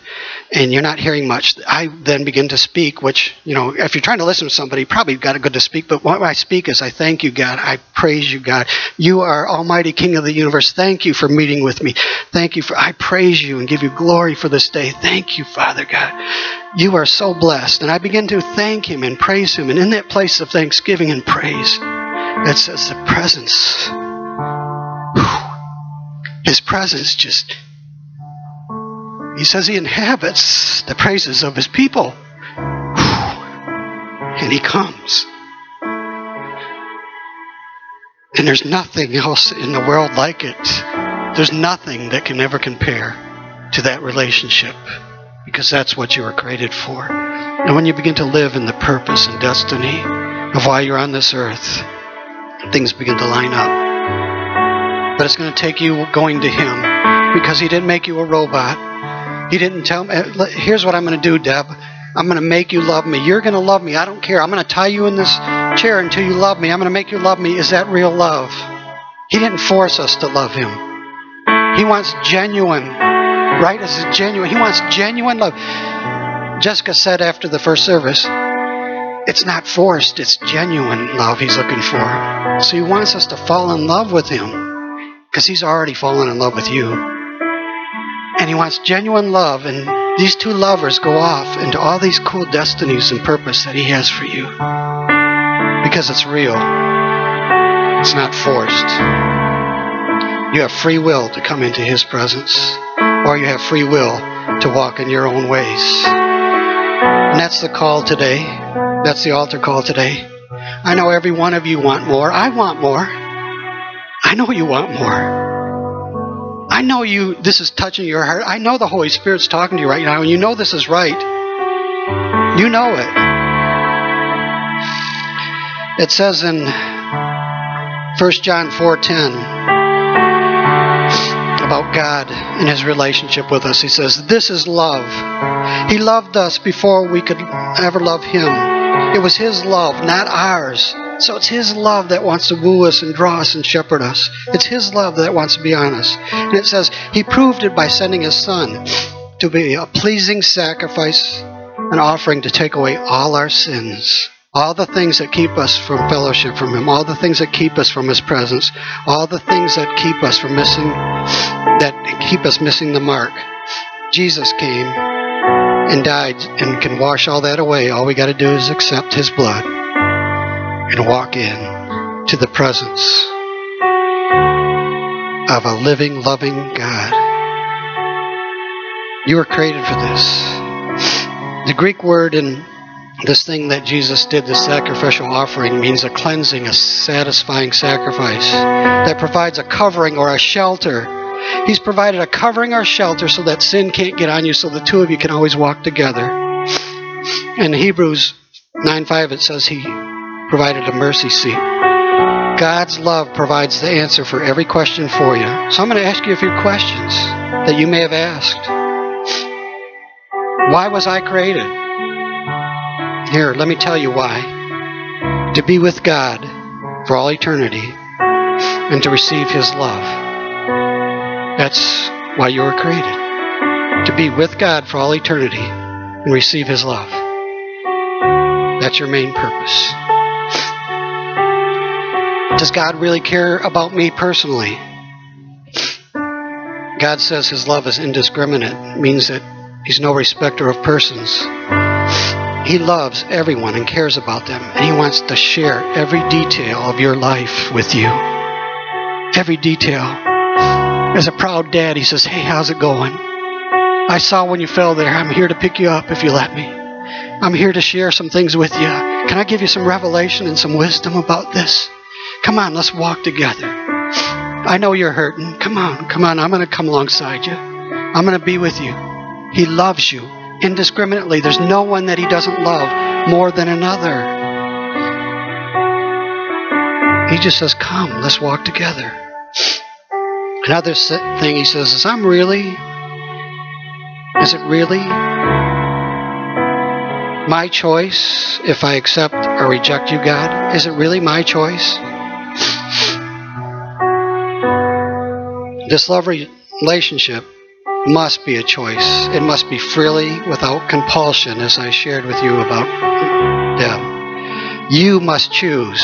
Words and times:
and 0.53 0.73
you're 0.73 0.83
not 0.83 0.99
hearing 0.99 1.27
much. 1.27 1.59
I 1.67 1.89
then 1.89 2.25
begin 2.25 2.49
to 2.49 2.59
speak, 2.59 3.03
which 3.03 3.35
you 3.45 3.55
know, 3.55 3.71
if 3.71 3.95
you're 3.95 4.03
trying 4.03 4.19
to 4.19 4.25
listen 4.25 4.49
to 4.49 4.55
somebody, 4.55 4.85
probably 4.85 5.17
got 5.17 5.37
a 5.37 5.39
good 5.39 5.55
to 5.55 5.61
speak. 5.61 5.89
But 5.89 6.05
what 6.05 6.23
I 6.23 6.35
speak 6.35 6.69
is, 6.69 6.83
I 6.83 6.91
thank 6.91 7.25
you, 7.25 7.31
God. 7.31 7.59
I 7.59 7.79
praise 7.95 8.31
you, 8.31 8.41
God. 8.41 8.67
You 8.97 9.21
are 9.21 9.49
Almighty 9.49 9.93
King 9.93 10.17
of 10.17 10.25
the 10.25 10.33
universe. 10.33 10.73
Thank 10.73 11.05
you 11.05 11.15
for 11.15 11.29
meeting 11.29 11.65
with 11.65 11.83
me. 11.83 11.95
Thank 12.33 12.57
you 12.57 12.63
for. 12.63 12.77
I 12.77 12.93
praise 12.93 13.43
you 13.43 13.59
and 13.59 13.69
give 13.69 13.83
you 13.83 13.91
glory 13.91 14.35
for 14.35 14.49
this 14.49 14.69
day. 14.69 14.91
Thank 14.91 15.39
you, 15.39 15.45
Father 15.45 15.85
God. 15.85 16.13
You 16.77 16.97
are 16.97 17.07
so 17.07 17.33
blessed, 17.33 17.83
and 17.83 17.91
I 17.91 17.99
begin 17.99 18.29
to 18.29 18.41
thank 18.41 18.87
Him 18.87 19.03
and 19.03 19.19
praise 19.19 19.57
Him. 19.57 19.71
And 19.71 19.79
in 19.79 19.91
that 19.91 20.11
place 20.11 20.41
of 20.41 20.51
thanksgiving 20.51 21.11
and 21.11 21.25
praise, 21.25 21.79
it 21.81 22.57
says 22.59 22.91
the 22.91 22.95
presence 23.07 24.06
his 26.47 26.61
presence 26.61 27.17
just, 27.17 27.57
he 29.37 29.45
says 29.45 29.67
he 29.67 29.77
inhabits 29.77 30.83
the 30.83 30.95
praises 30.95 31.43
of 31.43 31.57
his 31.57 31.67
people. 31.67 32.15
And 34.39 34.53
he 34.53 34.61
comes. 34.61 35.27
And 38.39 38.47
there's 38.47 38.65
nothing 38.65 39.17
else 39.17 39.51
in 39.51 39.73
the 39.73 39.81
world 39.81 40.13
like 40.13 40.45
it. 40.45 40.57
There's 41.37 41.53
nothing 41.53 42.11
that 42.11 42.25
can 42.25 42.41
ever 42.41 42.61
compare 42.61 43.17
to 43.73 43.83
that 43.83 44.03
relationship 44.03 44.77
because 45.45 45.69
that's 45.69 45.97
what 45.97 46.17
you 46.17 46.23
were 46.23 46.33
created 46.33 46.73
for. 46.73 47.11
And 47.11 47.75
when 47.75 47.87
you 47.87 47.95
begin 47.95 48.15
to 48.17 48.25
live 48.25 48.55
in 48.55 48.67
the 48.67 48.73
purpose 48.75 49.27
and 49.27 49.41
destiny 49.41 50.01
of 50.57 50.65
why 50.65 50.83
you're 50.83 50.99
on 50.99 51.11
this 51.11 51.35
earth, 51.35 51.83
things 52.73 52.93
begin 52.93 53.19
to 53.19 53.27
line 53.27 53.53
up. 53.53 53.86
But 55.17 55.25
it's 55.25 55.37
going 55.37 55.51
to 55.51 55.59
take 55.59 55.81
you 55.81 56.07
going 56.13 56.43
to 56.43 56.49
Him 56.49 57.33
because 57.33 57.59
He 57.59 57.69
didn't 57.69 57.87
make 57.87 58.07
you 58.07 58.19
a 58.19 58.25
robot. 58.25 59.51
He 59.51 59.57
didn't 59.57 59.85
tell 59.85 60.05
me, 60.05 60.15
eh, 60.15 60.47
here's 60.51 60.85
what 60.85 60.95
I'm 60.95 61.07
going 61.07 61.19
to 61.19 61.29
do, 61.29 61.39
Deb. 61.39 61.67
I'm 62.15 62.27
going 62.27 62.37
to 62.37 62.43
make 62.43 62.73
you 62.73 62.83
love 62.83 63.07
me. 63.07 63.25
You're 63.25 63.41
going 63.41 63.55
to 63.55 63.59
love 63.61 63.83
me. 63.83 63.97
I 63.97 64.05
don't 64.05 64.23
care. 64.23 64.43
I'm 64.43 64.51
going 64.51 64.63
to 64.63 64.69
tie 64.69 64.89
you 64.89 65.07
in 65.07 65.17
this 65.17 65.35
chair 65.81 66.01
until 66.01 66.23
you 66.23 66.35
love 66.35 66.61
me. 66.61 66.71
I'm 66.71 66.79
going 66.79 66.87
to 66.87 66.93
make 66.93 67.13
you 67.13 67.19
love 67.19 67.39
me. 67.39 67.57
Is 67.57 67.71
that 67.71 67.89
real 67.89 68.11
love? 68.11 68.51
He 69.31 69.39
didn't 69.39 69.59
force 69.59 69.99
us 69.99 70.17
to 70.17 70.27
love 70.27 70.53
Him. 70.53 70.69
He 71.77 71.85
wants 71.85 72.13
genuine, 72.23 72.87
right? 72.87 73.79
This 73.81 73.97
is 73.97 74.17
genuine. 74.17 74.51
He 74.51 74.57
wants 74.57 74.81
genuine 74.95 75.39
love. 75.39 75.55
Jessica 76.61 76.93
said 76.93 77.23
after 77.23 77.49
the 77.49 77.59
first 77.59 77.85
service, 77.85 78.27
it's 79.27 79.47
not 79.47 79.67
forced, 79.67 80.21
it's 80.21 80.37
genuine 80.37 81.17
love 81.17 81.39
he's 81.39 81.57
looking 81.57 81.83
for. 81.83 82.59
So 82.61 82.77
he 82.77 82.83
wants 82.83 83.15
us 83.15 83.27
to 83.27 83.37
fall 83.37 83.73
in 83.75 83.87
love 83.87 84.13
with 84.13 84.29
him 84.29 84.76
because 85.37 85.45
he's 85.45 85.63
already 85.63 85.93
fallen 85.93 86.31
in 86.31 86.39
love 86.39 86.55
with 86.55 86.71
you. 86.71 86.91
And 88.39 88.49
he 88.49 88.55
wants 88.55 88.79
genuine 88.79 89.33
love, 89.33 89.67
and 89.67 89.87
these 90.19 90.35
two 90.35 90.49
lovers 90.49 90.99
go 90.99 91.13
off 91.13 91.63
into 91.63 91.79
all 91.79 91.99
these 91.99 92.19
cool 92.19 92.47
destinies 92.47 93.11
and 93.11 93.21
purpose 93.21 93.67
that 93.67 93.75
he 93.75 93.85
has 93.85 94.09
for 94.09 94.25
you. 94.25 94.47
Because 95.85 96.09
it's 96.09 96.25
real, 96.25 96.55
it's 96.55 98.15
not 98.15 98.35
forced. 98.35 98.89
You 100.57 100.63
have 100.63 100.73
free 100.73 100.97
will 100.97 101.29
to 101.29 101.43
come 101.43 101.63
into 101.63 101.83
his 101.83 102.03
presence, 102.03 102.57
or 103.27 103.37
you 103.37 103.45
have 103.45 103.61
free 103.61 103.85
will 103.85 104.17
to 104.61 104.73
walk 104.75 105.01
in 105.01 105.11
your 105.11 105.27
own 105.27 105.51
ways. 105.51 106.05
And 106.07 107.39
that's 107.39 107.61
the 107.61 107.69
call 107.69 108.03
today. 108.05 108.39
That's 109.05 109.23
the 109.23 109.33
altar 109.33 109.59
call 109.59 109.83
today. 109.83 110.27
I 110.51 110.95
know 110.95 111.11
every 111.11 111.31
one 111.31 111.53
of 111.53 111.67
you 111.67 111.79
want 111.79 112.07
more. 112.07 112.33
I 112.33 112.49
want 112.49 112.81
more. 112.81 113.26
I 114.27 114.35
know 114.35 114.51
you 114.51 114.67
want 114.67 114.91
more. 114.91 116.67
I 116.69 116.83
know 116.83 117.05
you, 117.05 117.37
this 117.37 117.61
is 117.61 117.71
touching 117.71 118.07
your 118.09 118.25
heart. 118.25 118.43
I 118.45 118.59
know 118.59 118.77
the 118.77 118.89
Holy 118.89 119.09
Spirit's 119.09 119.47
talking 119.47 119.79
to 119.79 119.83
you 119.83 119.89
right 119.89 120.05
now, 120.05 120.21
and 120.21 120.29
you 120.29 120.37
know 120.37 120.57
this 120.57 120.75
is 120.75 120.89
right. 120.89 121.17
You 122.59 122.69
know 122.69 122.93
it. 122.97 123.09
It 126.03 126.11
says 126.11 126.43
in 126.43 126.67
1 128.19 128.31
John 128.43 128.73
4:10 128.73 129.33
about 131.63 131.95
God 131.95 132.27
and 132.29 132.69
his 132.69 132.85
relationship 132.85 133.49
with 133.49 133.65
us. 133.65 133.81
He 133.81 133.89
says, 133.89 134.27
"This 134.27 134.51
is 134.51 134.67
love. 134.67 135.07
He 135.89 135.99
loved 135.99 136.37
us 136.37 136.59
before 136.59 137.07
we 137.07 137.23
could 137.23 137.41
ever 137.79 138.01
love 138.01 138.25
him. 138.25 138.53
It 139.15 139.23
was 139.23 139.37
his 139.37 139.65
love, 139.65 140.05
not 140.05 140.27
ours." 140.27 140.97
So 141.19 141.37
it's 141.37 141.49
His 141.49 141.75
love 141.75 142.11
that 142.11 142.23
wants 142.25 142.49
to 142.49 142.57
woo 142.57 142.85
us 142.85 143.03
and 143.03 143.15
draw 143.15 143.41
us 143.41 143.55
and 143.55 143.65
shepherd 143.65 144.03
us. 144.03 144.29
It's 144.49 144.67
His 144.67 144.93
love 144.93 145.17
that 145.17 145.33
wants 145.33 145.57
to 145.57 145.63
be 145.63 145.75
on 145.75 145.95
us. 145.95 146.15
And 146.33 146.55
it 146.55 146.67
says 146.67 146.91
He 147.13 147.23
proved 147.23 147.63
it 147.65 147.75
by 147.75 147.89
sending 147.89 148.23
His 148.23 148.37
Son 148.37 148.87
to 149.39 149.51
be 149.51 149.75
a 149.75 149.87
pleasing 149.87 150.43
sacrifice, 150.43 151.41
an 151.41 151.99
offering 151.99 152.43
to 152.43 152.51
take 152.51 152.75
away 152.75 152.97
all 152.97 153.35
our 153.35 153.49
sins. 153.49 154.29
All 154.53 154.73
the 154.73 154.87
things 154.87 155.19
that 155.19 155.33
keep 155.33 155.51
us 155.51 155.77
from 155.87 156.09
fellowship 156.09 156.57
from 156.57 156.75
Him, 156.75 156.89
all 156.89 157.05
the 157.05 157.17
things 157.17 157.39
that 157.39 157.53
keep 157.53 157.79
us 157.79 157.91
from 157.91 158.09
His 158.09 158.21
presence, 158.21 158.71
all 159.07 159.27
the 159.27 159.39
things 159.39 159.77
that 159.77 159.99
keep 159.99 160.23
us 160.23 160.39
from 160.39 160.55
missing, 160.55 160.89
that 160.89 162.29
keep 162.31 162.41
us 162.41 162.61
missing 162.61 162.93
the 162.93 163.01
mark. 163.01 163.33
Jesus 164.13 164.53
came 164.59 164.87
and 164.87 166.05
died 166.05 166.37
and 166.61 166.81
can 166.83 166.99
wash 166.99 167.29
all 167.29 167.43
that 167.43 167.59
away. 167.59 167.91
All 167.91 168.07
we 168.07 168.15
got 168.15 168.27
to 168.27 168.35
do 168.35 168.49
is 168.49 168.71
accept 168.71 169.13
His 169.13 169.31
blood 169.31 169.86
and 170.89 171.07
walk 171.07 171.37
in 171.37 172.27
to 172.27 172.37
the 172.37 172.47
presence 172.47 173.03
of 175.51 175.65
a 175.65 175.75
living, 175.83 176.21
loving 176.21 176.55
God. 176.75 177.13
You 179.27 179.37
were 179.37 179.45
created 179.45 179.85
for 179.85 179.95
this. 179.95 180.43
The 181.67 181.75
Greek 181.77 182.05
word 182.05 182.35
in 182.35 182.65
this 183.25 183.43
thing 183.45 183.69
that 183.69 183.85
Jesus 183.85 184.27
did, 184.27 184.47
the 184.47 184.55
sacrificial 184.55 185.27
offering, 185.27 185.81
means 185.81 186.05
a 186.05 186.11
cleansing, 186.11 186.67
a 186.67 186.73
satisfying 186.73 187.73
sacrifice 187.73 188.51
that 188.53 189.19
provides 189.19 189.59
a 189.59 189.65
covering 189.65 190.17
or 190.17 190.33
a 190.33 190.39
shelter. 190.39 191.05
He's 191.67 191.81
provided 191.81 192.21
a 192.21 192.27
covering 192.29 192.73
or 192.73 192.85
shelter 192.85 193.27
so 193.27 193.43
that 193.43 193.63
sin 193.63 193.91
can't 193.91 194.17
get 194.17 194.29
on 194.29 194.45
you, 194.45 194.53
so 194.53 194.69
the 194.69 194.81
two 194.81 195.01
of 195.01 195.11
you 195.11 195.19
can 195.19 195.33
always 195.33 195.57
walk 195.57 195.83
together. 195.83 196.31
In 197.59 197.73
Hebrews 197.73 198.35
9 198.77 199.05
5, 199.05 199.33
it 199.33 199.41
says 199.41 199.67
he 199.67 199.85
provided 200.49 200.89
a 200.89 200.95
mercy 200.95 201.29
seat. 201.29 201.59
God's 202.59 202.99
love 202.99 203.35
provides 203.35 203.81
the 203.81 203.91
answer 203.91 204.25
for 204.25 204.43
every 204.43 204.65
question 204.65 205.09
for 205.09 205.37
you. 205.37 205.71
So 205.71 205.83
I'm 205.83 205.89
going 205.89 206.03
to 206.03 206.09
ask 206.09 206.25
you 206.27 206.33
a 206.33 206.37
few 206.37 206.51
questions 206.63 207.15
that 207.15 207.79
you 207.79 207.87
may 207.87 208.01
have 208.01 208.13
asked. 208.13 208.67
Why 210.73 210.89
was 210.89 211.07
I 211.07 211.21
created? 211.21 211.67
Here, 213.33 213.55
let 213.55 213.69
me 213.69 213.75
tell 213.75 213.97
you 213.97 214.11
why. 214.11 215.53
To 215.55 215.63
be 215.63 215.79
with 215.79 216.03
God 216.03 216.41
for 217.07 217.17
all 217.17 217.31
eternity 217.31 217.83
and 217.83 219.03
to 219.03 219.11
receive 219.11 219.51
His 219.51 219.75
love. 219.75 220.03
That's 221.59 222.09
why 222.39 222.49
you 222.49 222.63
were 222.63 222.73
created. 222.73 224.07
To 224.07 224.15
be 224.17 224.31
with 224.31 224.59
God 224.59 224.89
for 224.89 224.99
all 224.99 225.15
eternity 225.15 225.59
and 225.59 226.33
receive 226.33 226.67
His 226.67 226.85
love. 226.85 227.11
That's 228.81 228.99
your 228.99 229.09
main 229.09 229.33
purpose. 229.35 230.06
Does 232.59 232.71
God 232.71 232.95
really 232.97 233.21
care 233.21 233.59
about 233.59 233.95
me 233.95 234.11
personally? 234.11 234.79
God 236.99 237.21
says 237.21 237.51
his 237.51 237.69
love 237.69 237.87
is 237.87 237.99
indiscriminate, 237.99 238.99
means 238.99 239.29
that 239.29 239.43
he's 239.85 240.01
no 240.01 240.15
respecter 240.15 240.71
of 240.71 240.83
persons. 240.83 241.39
He 242.67 242.79
loves 242.79 243.27
everyone 243.29 243.75
and 243.75 243.87
cares 243.87 244.17
about 244.17 244.47
them, 244.47 244.63
and 244.63 244.85
he 244.87 244.93
wants 244.93 245.21
to 245.21 245.37
share 245.37 245.85
every 245.95 246.27
detail 246.31 246.79
of 246.79 246.99
your 246.99 247.15
life 247.15 247.71
with 247.75 247.95
you. 247.95 248.09
Every 249.37 249.59
detail. 249.59 250.01
As 250.01 251.29
a 251.29 251.33
proud 251.33 251.71
dad, 251.71 251.99
he 251.99 252.05
says, 252.05 252.25
Hey, 252.25 252.41
how's 252.41 252.71
it 252.71 252.81
going? 252.81 253.13
I 253.13 254.17
saw 254.17 254.51
when 254.51 254.61
you 254.61 254.67
fell 254.67 254.95
there. 254.95 255.09
I'm 255.09 255.29
here 255.29 255.49
to 255.49 255.55
pick 255.55 255.79
you 255.79 255.91
up 255.91 256.11
if 256.11 256.23
you 256.23 256.31
let 256.31 256.55
me. 256.55 256.65
I'm 256.65 257.53
here 257.53 257.73
to 257.73 257.83
share 257.83 258.11
some 258.13 258.31
things 258.31 258.57
with 258.57 258.73
you. 258.73 258.87
Can 259.29 259.37
I 259.37 259.45
give 259.45 259.61
you 259.61 259.67
some 259.67 259.87
revelation 259.87 260.47
and 260.47 260.59
some 260.59 260.75
wisdom 260.75 261.17
about 261.17 261.53
this? 261.53 261.91
Come 262.47 262.61
on, 262.61 262.75
let's 262.75 262.95
walk 262.95 263.25
together. 263.25 263.67
I 263.67 264.79
know 264.79 264.93
you're 264.93 265.11
hurting. 265.11 265.59
Come 265.59 265.77
on, 265.77 266.09
come 266.09 266.25
on. 266.25 266.39
I'm 266.39 266.51
going 266.51 266.65
to 266.65 266.69
come 266.69 266.87
alongside 266.87 267.45
you. 267.45 267.53
I'm 267.53 268.25
going 268.25 268.39
to 268.39 268.47
be 268.47 268.57
with 268.57 268.81
you. 268.81 268.95
He 269.53 269.67
loves 269.67 270.13
you 270.13 270.23
indiscriminately. 270.63 271.41
There's 271.41 271.59
no 271.59 271.83
one 271.83 272.07
that 272.07 272.21
he 272.21 272.27
doesn't 272.29 272.63
love 272.63 273.29
more 273.29 273.51
than 273.51 273.67
another. 273.67 274.23
He 277.35 277.39
just 277.43 277.59
says, 277.59 277.75
Come, 277.75 278.23
let's 278.23 278.41
walk 278.41 278.65
together. 278.65 279.11
Another 280.67 280.95
thing 280.95 281.57
he 281.57 281.65
says 281.65 281.93
is, 281.95 282.07
I'm 282.07 282.25
really, 282.25 282.69
is 284.41 284.55
it 284.55 284.61
really 284.67 285.05
my 287.49 287.69
choice 287.73 288.61
if 288.63 288.85
I 288.85 288.95
accept 288.95 289.35
or 289.35 289.69
reject 289.69 290.13
you, 290.13 290.19
God? 290.19 290.77
Is 290.77 290.87
it 290.87 290.93
really 290.93 291.19
my 291.19 291.43
choice? 291.43 291.99
This 295.89 296.09
love 296.09 296.27
relationship 296.27 297.45
must 298.07 298.45
be 298.45 298.57
a 298.57 298.63
choice. 298.63 299.27
It 299.29 299.43
must 299.43 299.69
be 299.71 299.79
freely 299.79 300.41
without 300.49 300.89
compulsion, 300.91 301.59
as 301.59 301.79
I 301.79 301.91
shared 301.91 302.25
with 302.25 302.43
you 302.43 302.57
about 302.57 302.87
Deb. 303.79 304.93
You 304.93 305.21
must 305.21 305.53
choose 305.53 306.03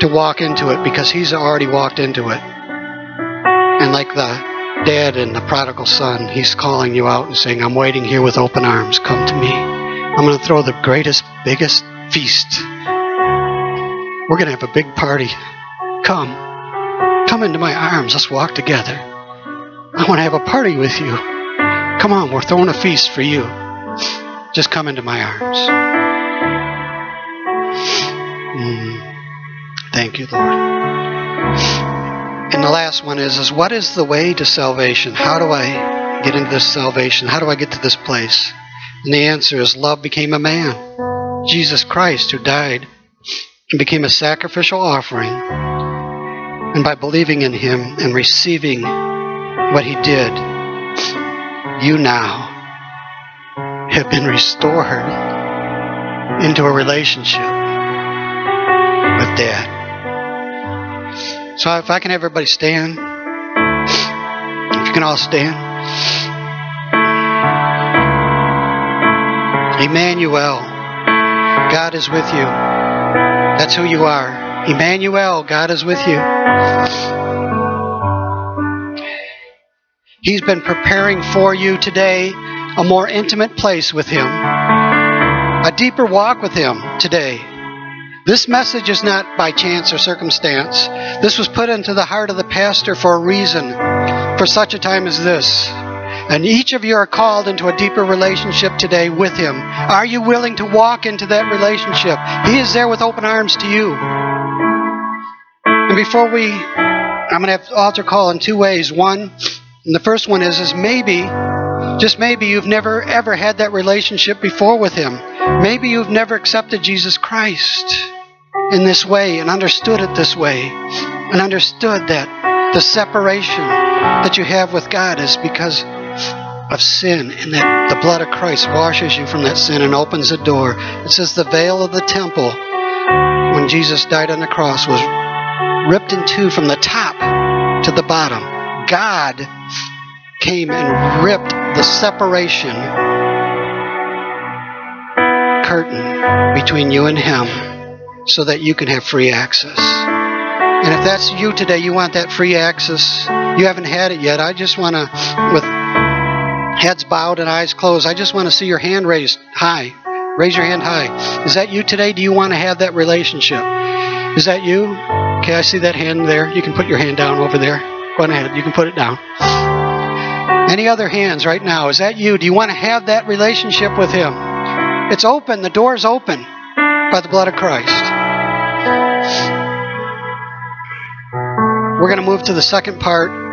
to 0.00 0.08
walk 0.12 0.40
into 0.40 0.70
it 0.70 0.82
because 0.84 1.10
he's 1.10 1.32
already 1.32 1.66
walked 1.66 1.98
into 1.98 2.30
it. 2.30 2.40
And 2.40 3.92
like 3.92 4.08
the 4.08 4.84
dad 4.84 5.16
and 5.16 5.34
the 5.34 5.40
prodigal 5.42 5.86
son, 5.86 6.28
he's 6.28 6.54
calling 6.54 6.94
you 6.94 7.06
out 7.06 7.26
and 7.26 7.36
saying, 7.36 7.62
I'm 7.62 7.74
waiting 7.74 8.04
here 8.04 8.22
with 8.22 8.38
open 8.38 8.64
arms. 8.64 8.98
Come 8.98 9.26
to 9.26 9.34
me. 9.34 9.52
I'm 9.52 10.24
going 10.24 10.38
to 10.38 10.44
throw 10.44 10.62
the 10.62 10.78
greatest, 10.82 11.24
biggest 11.44 11.84
feast. 12.10 12.60
We're 14.28 14.38
going 14.38 14.46
to 14.46 14.56
have 14.56 14.62
a 14.62 14.72
big 14.72 14.94
party. 14.94 15.28
Come. 16.02 17.26
Come 17.28 17.42
into 17.42 17.58
my 17.58 17.74
arms. 17.74 18.14
Let's 18.14 18.30
walk 18.30 18.54
together. 18.54 18.94
I 18.96 20.06
want 20.08 20.18
to 20.18 20.22
have 20.22 20.32
a 20.32 20.40
party 20.40 20.76
with 20.76 20.98
you. 20.98 21.14
Come 22.00 22.10
on, 22.10 22.32
we're 22.32 22.40
throwing 22.40 22.68
a 22.68 22.74
feast 22.74 23.10
for 23.10 23.20
you. 23.20 23.42
Just 24.54 24.70
come 24.70 24.88
into 24.88 25.02
my 25.02 25.22
arms. 25.22 25.58
Mm. 28.56 29.14
Thank 29.92 30.18
you, 30.18 30.26
Lord. 30.32 30.52
And 32.54 32.64
the 32.64 32.70
last 32.70 33.04
one 33.04 33.18
is, 33.18 33.36
is 33.38 33.52
what 33.52 33.72
is 33.72 33.94
the 33.94 34.04
way 34.04 34.32
to 34.32 34.46
salvation? 34.46 35.12
How 35.12 35.38
do 35.38 35.46
I 35.46 36.22
get 36.22 36.34
into 36.34 36.48
this 36.48 36.66
salvation? 36.72 37.28
How 37.28 37.40
do 37.40 37.46
I 37.46 37.56
get 37.56 37.72
to 37.72 37.80
this 37.80 37.96
place? 37.96 38.54
And 39.04 39.12
the 39.12 39.26
answer 39.26 39.60
is 39.60 39.76
love 39.76 40.00
became 40.00 40.32
a 40.32 40.38
man. 40.38 41.44
Jesus 41.46 41.84
Christ, 41.84 42.30
who 42.30 42.38
died 42.38 42.86
and 43.70 43.78
became 43.78 44.04
a 44.04 44.10
sacrificial 44.10 44.80
offering. 44.80 45.32
And 46.74 46.84
by 46.84 46.94
believing 46.94 47.42
in 47.42 47.52
him 47.52 47.80
and 47.98 48.14
receiving 48.14 48.82
what 48.82 49.84
he 49.84 49.94
did, 49.94 50.32
you 51.82 51.98
now 51.98 52.50
have 53.90 54.10
been 54.10 54.26
restored 54.26 55.04
into 56.42 56.64
a 56.64 56.72
relationship 56.72 57.40
with 57.40 59.38
Dad. 59.38 59.70
So 61.56 61.76
if 61.78 61.90
I 61.90 62.00
can 62.00 62.10
have 62.10 62.18
everybody 62.18 62.46
stand, 62.46 62.92
if 62.92 64.86
you 64.88 64.92
can 64.92 65.02
all 65.04 65.16
stand. 65.16 65.54
Immanuel, 69.80 70.60
God 71.70 71.94
is 71.94 72.08
with 72.08 72.26
you. 72.34 72.93
That's 73.58 73.76
who 73.76 73.84
you 73.84 74.04
are. 74.04 74.66
Immanuel, 74.66 75.44
God 75.44 75.70
is 75.70 75.84
with 75.84 75.98
you. 76.08 76.18
He's 80.22 80.40
been 80.40 80.62
preparing 80.62 81.22
for 81.22 81.54
you 81.54 81.78
today 81.78 82.32
a 82.76 82.82
more 82.82 83.06
intimate 83.06 83.56
place 83.56 83.92
with 83.94 84.06
Him, 84.06 84.26
a 84.26 85.72
deeper 85.76 86.04
walk 86.04 86.42
with 86.42 86.52
Him 86.52 86.80
today. 86.98 87.38
This 88.26 88.48
message 88.48 88.88
is 88.88 89.04
not 89.04 89.36
by 89.36 89.52
chance 89.52 89.92
or 89.92 89.98
circumstance. 89.98 90.88
This 91.22 91.38
was 91.38 91.46
put 91.46 91.68
into 91.68 91.92
the 91.92 92.06
heart 92.06 92.30
of 92.30 92.36
the 92.36 92.44
pastor 92.44 92.94
for 92.94 93.14
a 93.14 93.18
reason, 93.18 93.70
for 94.38 94.46
such 94.46 94.72
a 94.72 94.78
time 94.78 95.06
as 95.06 95.22
this. 95.22 95.68
And 96.30 96.44
each 96.46 96.72
of 96.72 96.84
you 96.84 96.96
are 96.96 97.06
called 97.06 97.48
into 97.48 97.68
a 97.68 97.76
deeper 97.76 98.02
relationship 98.04 98.76
today 98.78 99.10
with 99.10 99.36
Him. 99.36 99.54
Are 99.56 100.06
you 100.06 100.22
willing 100.22 100.56
to 100.56 100.64
walk 100.64 101.06
into 101.06 101.26
that 101.26 101.50
relationship? 101.52 102.18
He 102.50 102.58
is 102.58 102.72
there 102.72 102.88
with 102.88 103.02
open 103.02 103.24
arms 103.24 103.56
to 103.56 103.68
you. 103.68 103.94
And 105.64 105.96
before 105.96 106.30
we, 106.30 106.50
I'm 106.50 107.42
going 107.42 107.46
to 107.46 107.64
have 107.64 107.72
altar 107.72 108.02
call 108.02 108.30
in 108.30 108.38
two 108.38 108.56
ways. 108.56 108.90
One, 108.90 109.30
and 109.84 109.94
the 109.94 110.00
first 110.00 110.26
one 110.26 110.42
is, 110.42 110.58
is 110.60 110.74
maybe, 110.74 111.22
just 112.00 112.18
maybe 112.18 112.46
you've 112.46 112.66
never 112.66 113.02
ever 113.02 113.36
had 113.36 113.58
that 113.58 113.72
relationship 113.72 114.40
before 114.40 114.78
with 114.78 114.94
Him. 114.94 115.14
Maybe 115.62 115.88
you've 115.90 116.10
never 116.10 116.34
accepted 116.34 116.82
Jesus 116.82 117.18
Christ 117.18 117.94
in 118.72 118.84
this 118.84 119.04
way 119.04 119.40
and 119.40 119.50
understood 119.50 120.00
it 120.00 120.14
this 120.16 120.34
way 120.34 120.62
and 120.62 121.40
understood 121.40 122.08
that 122.08 122.72
the 122.74 122.80
separation 122.80 123.60
that 123.60 124.38
you 124.38 124.44
have 124.44 124.72
with 124.72 124.88
God 124.90 125.20
is 125.20 125.36
because 125.36 125.84
of 126.74 126.82
sin 126.82 127.30
and 127.30 127.54
that 127.54 127.88
the 127.88 128.00
blood 128.00 128.20
of 128.20 128.28
Christ 128.28 128.66
washes 128.68 129.16
you 129.16 129.26
from 129.26 129.44
that 129.44 129.56
sin 129.56 129.80
and 129.80 129.94
opens 129.94 130.30
the 130.30 130.36
door. 130.38 130.74
It 130.76 131.10
says 131.10 131.34
the 131.34 131.44
veil 131.44 131.84
of 131.84 131.92
the 131.92 132.00
temple 132.00 132.50
when 133.54 133.68
Jesus 133.68 134.04
died 134.06 134.30
on 134.30 134.40
the 134.40 134.48
cross 134.48 134.88
was 134.88 135.00
ripped 135.88 136.12
in 136.12 136.26
two 136.26 136.50
from 136.50 136.66
the 136.66 136.76
top 136.76 137.14
to 137.84 137.92
the 137.92 138.02
bottom. 138.02 138.42
God 138.88 139.38
came 140.40 140.70
and 140.70 141.24
ripped 141.24 141.50
the 141.50 141.82
separation 141.82 142.74
curtain 145.64 146.54
between 146.54 146.90
you 146.90 147.06
and 147.06 147.16
Him 147.16 147.46
so 148.26 148.44
that 148.44 148.60
you 148.60 148.74
can 148.74 148.88
have 148.88 149.04
free 149.04 149.30
access. 149.30 149.78
And 149.78 150.92
if 150.92 151.04
that's 151.04 151.30
you 151.32 151.52
today, 151.54 151.78
you 151.78 151.94
want 151.94 152.14
that 152.14 152.32
free 152.32 152.56
access, 152.56 153.24
you 153.58 153.66
haven't 153.66 153.84
had 153.84 154.12
it 154.12 154.20
yet, 154.20 154.40
I 154.40 154.52
just 154.52 154.76
want 154.76 154.96
to, 154.96 155.08
with 155.54 155.64
heads 156.78 157.04
bowed 157.04 157.38
and 157.38 157.48
eyes 157.48 157.74
closed, 157.74 158.06
I 158.06 158.14
just 158.14 158.34
want 158.34 158.46
to 158.46 158.52
see 158.52 158.66
your 158.66 158.78
hand 158.78 159.06
raised 159.06 159.38
high. 159.54 159.92
Raise 160.36 160.56
your 160.56 160.66
hand 160.66 160.82
high. 160.82 161.44
Is 161.44 161.54
that 161.54 161.70
you 161.70 161.82
today? 161.82 162.12
Do 162.12 162.22
you 162.22 162.32
want 162.32 162.52
to 162.52 162.56
have 162.56 162.78
that 162.78 162.94
relationship? 162.94 163.62
Is 164.36 164.46
that 164.46 164.64
you? 164.64 164.84
Okay, 164.84 165.54
I 165.54 165.62
see 165.62 165.78
that 165.78 165.94
hand 165.94 166.26
there. 166.26 166.52
You 166.52 166.62
can 166.62 166.74
put 166.74 166.86
your 166.86 166.98
hand 166.98 167.16
down 167.16 167.38
over 167.38 167.56
there. 167.56 167.78
Go 168.18 168.24
ahead. 168.24 168.56
You 168.56 168.62
can 168.62 168.72
put 168.72 168.88
it 168.88 168.96
down. 168.96 169.18
Any 170.68 170.88
other 170.88 171.08
hands 171.08 171.46
right 171.46 171.62
now? 171.62 171.88
Is 171.88 171.98
that 171.98 172.16
you? 172.16 172.36
Do 172.36 172.46
you 172.46 172.52
want 172.52 172.70
to 172.70 172.76
have 172.76 173.06
that 173.06 173.28
relationship 173.28 173.96
with 173.96 174.10
Him? 174.10 174.32
It's 175.12 175.24
open. 175.24 175.62
The 175.62 175.70
door 175.70 175.94
is 175.94 176.04
open 176.04 176.42
by 176.42 177.20
the 177.22 177.28
blood 177.28 177.46
of 177.46 177.54
Christ. 177.54 177.94
We're 182.00 182.08
going 182.08 182.18
to 182.18 182.26
move 182.26 182.42
to 182.44 182.52
the 182.52 182.62
second 182.62 182.98
part 183.00 183.43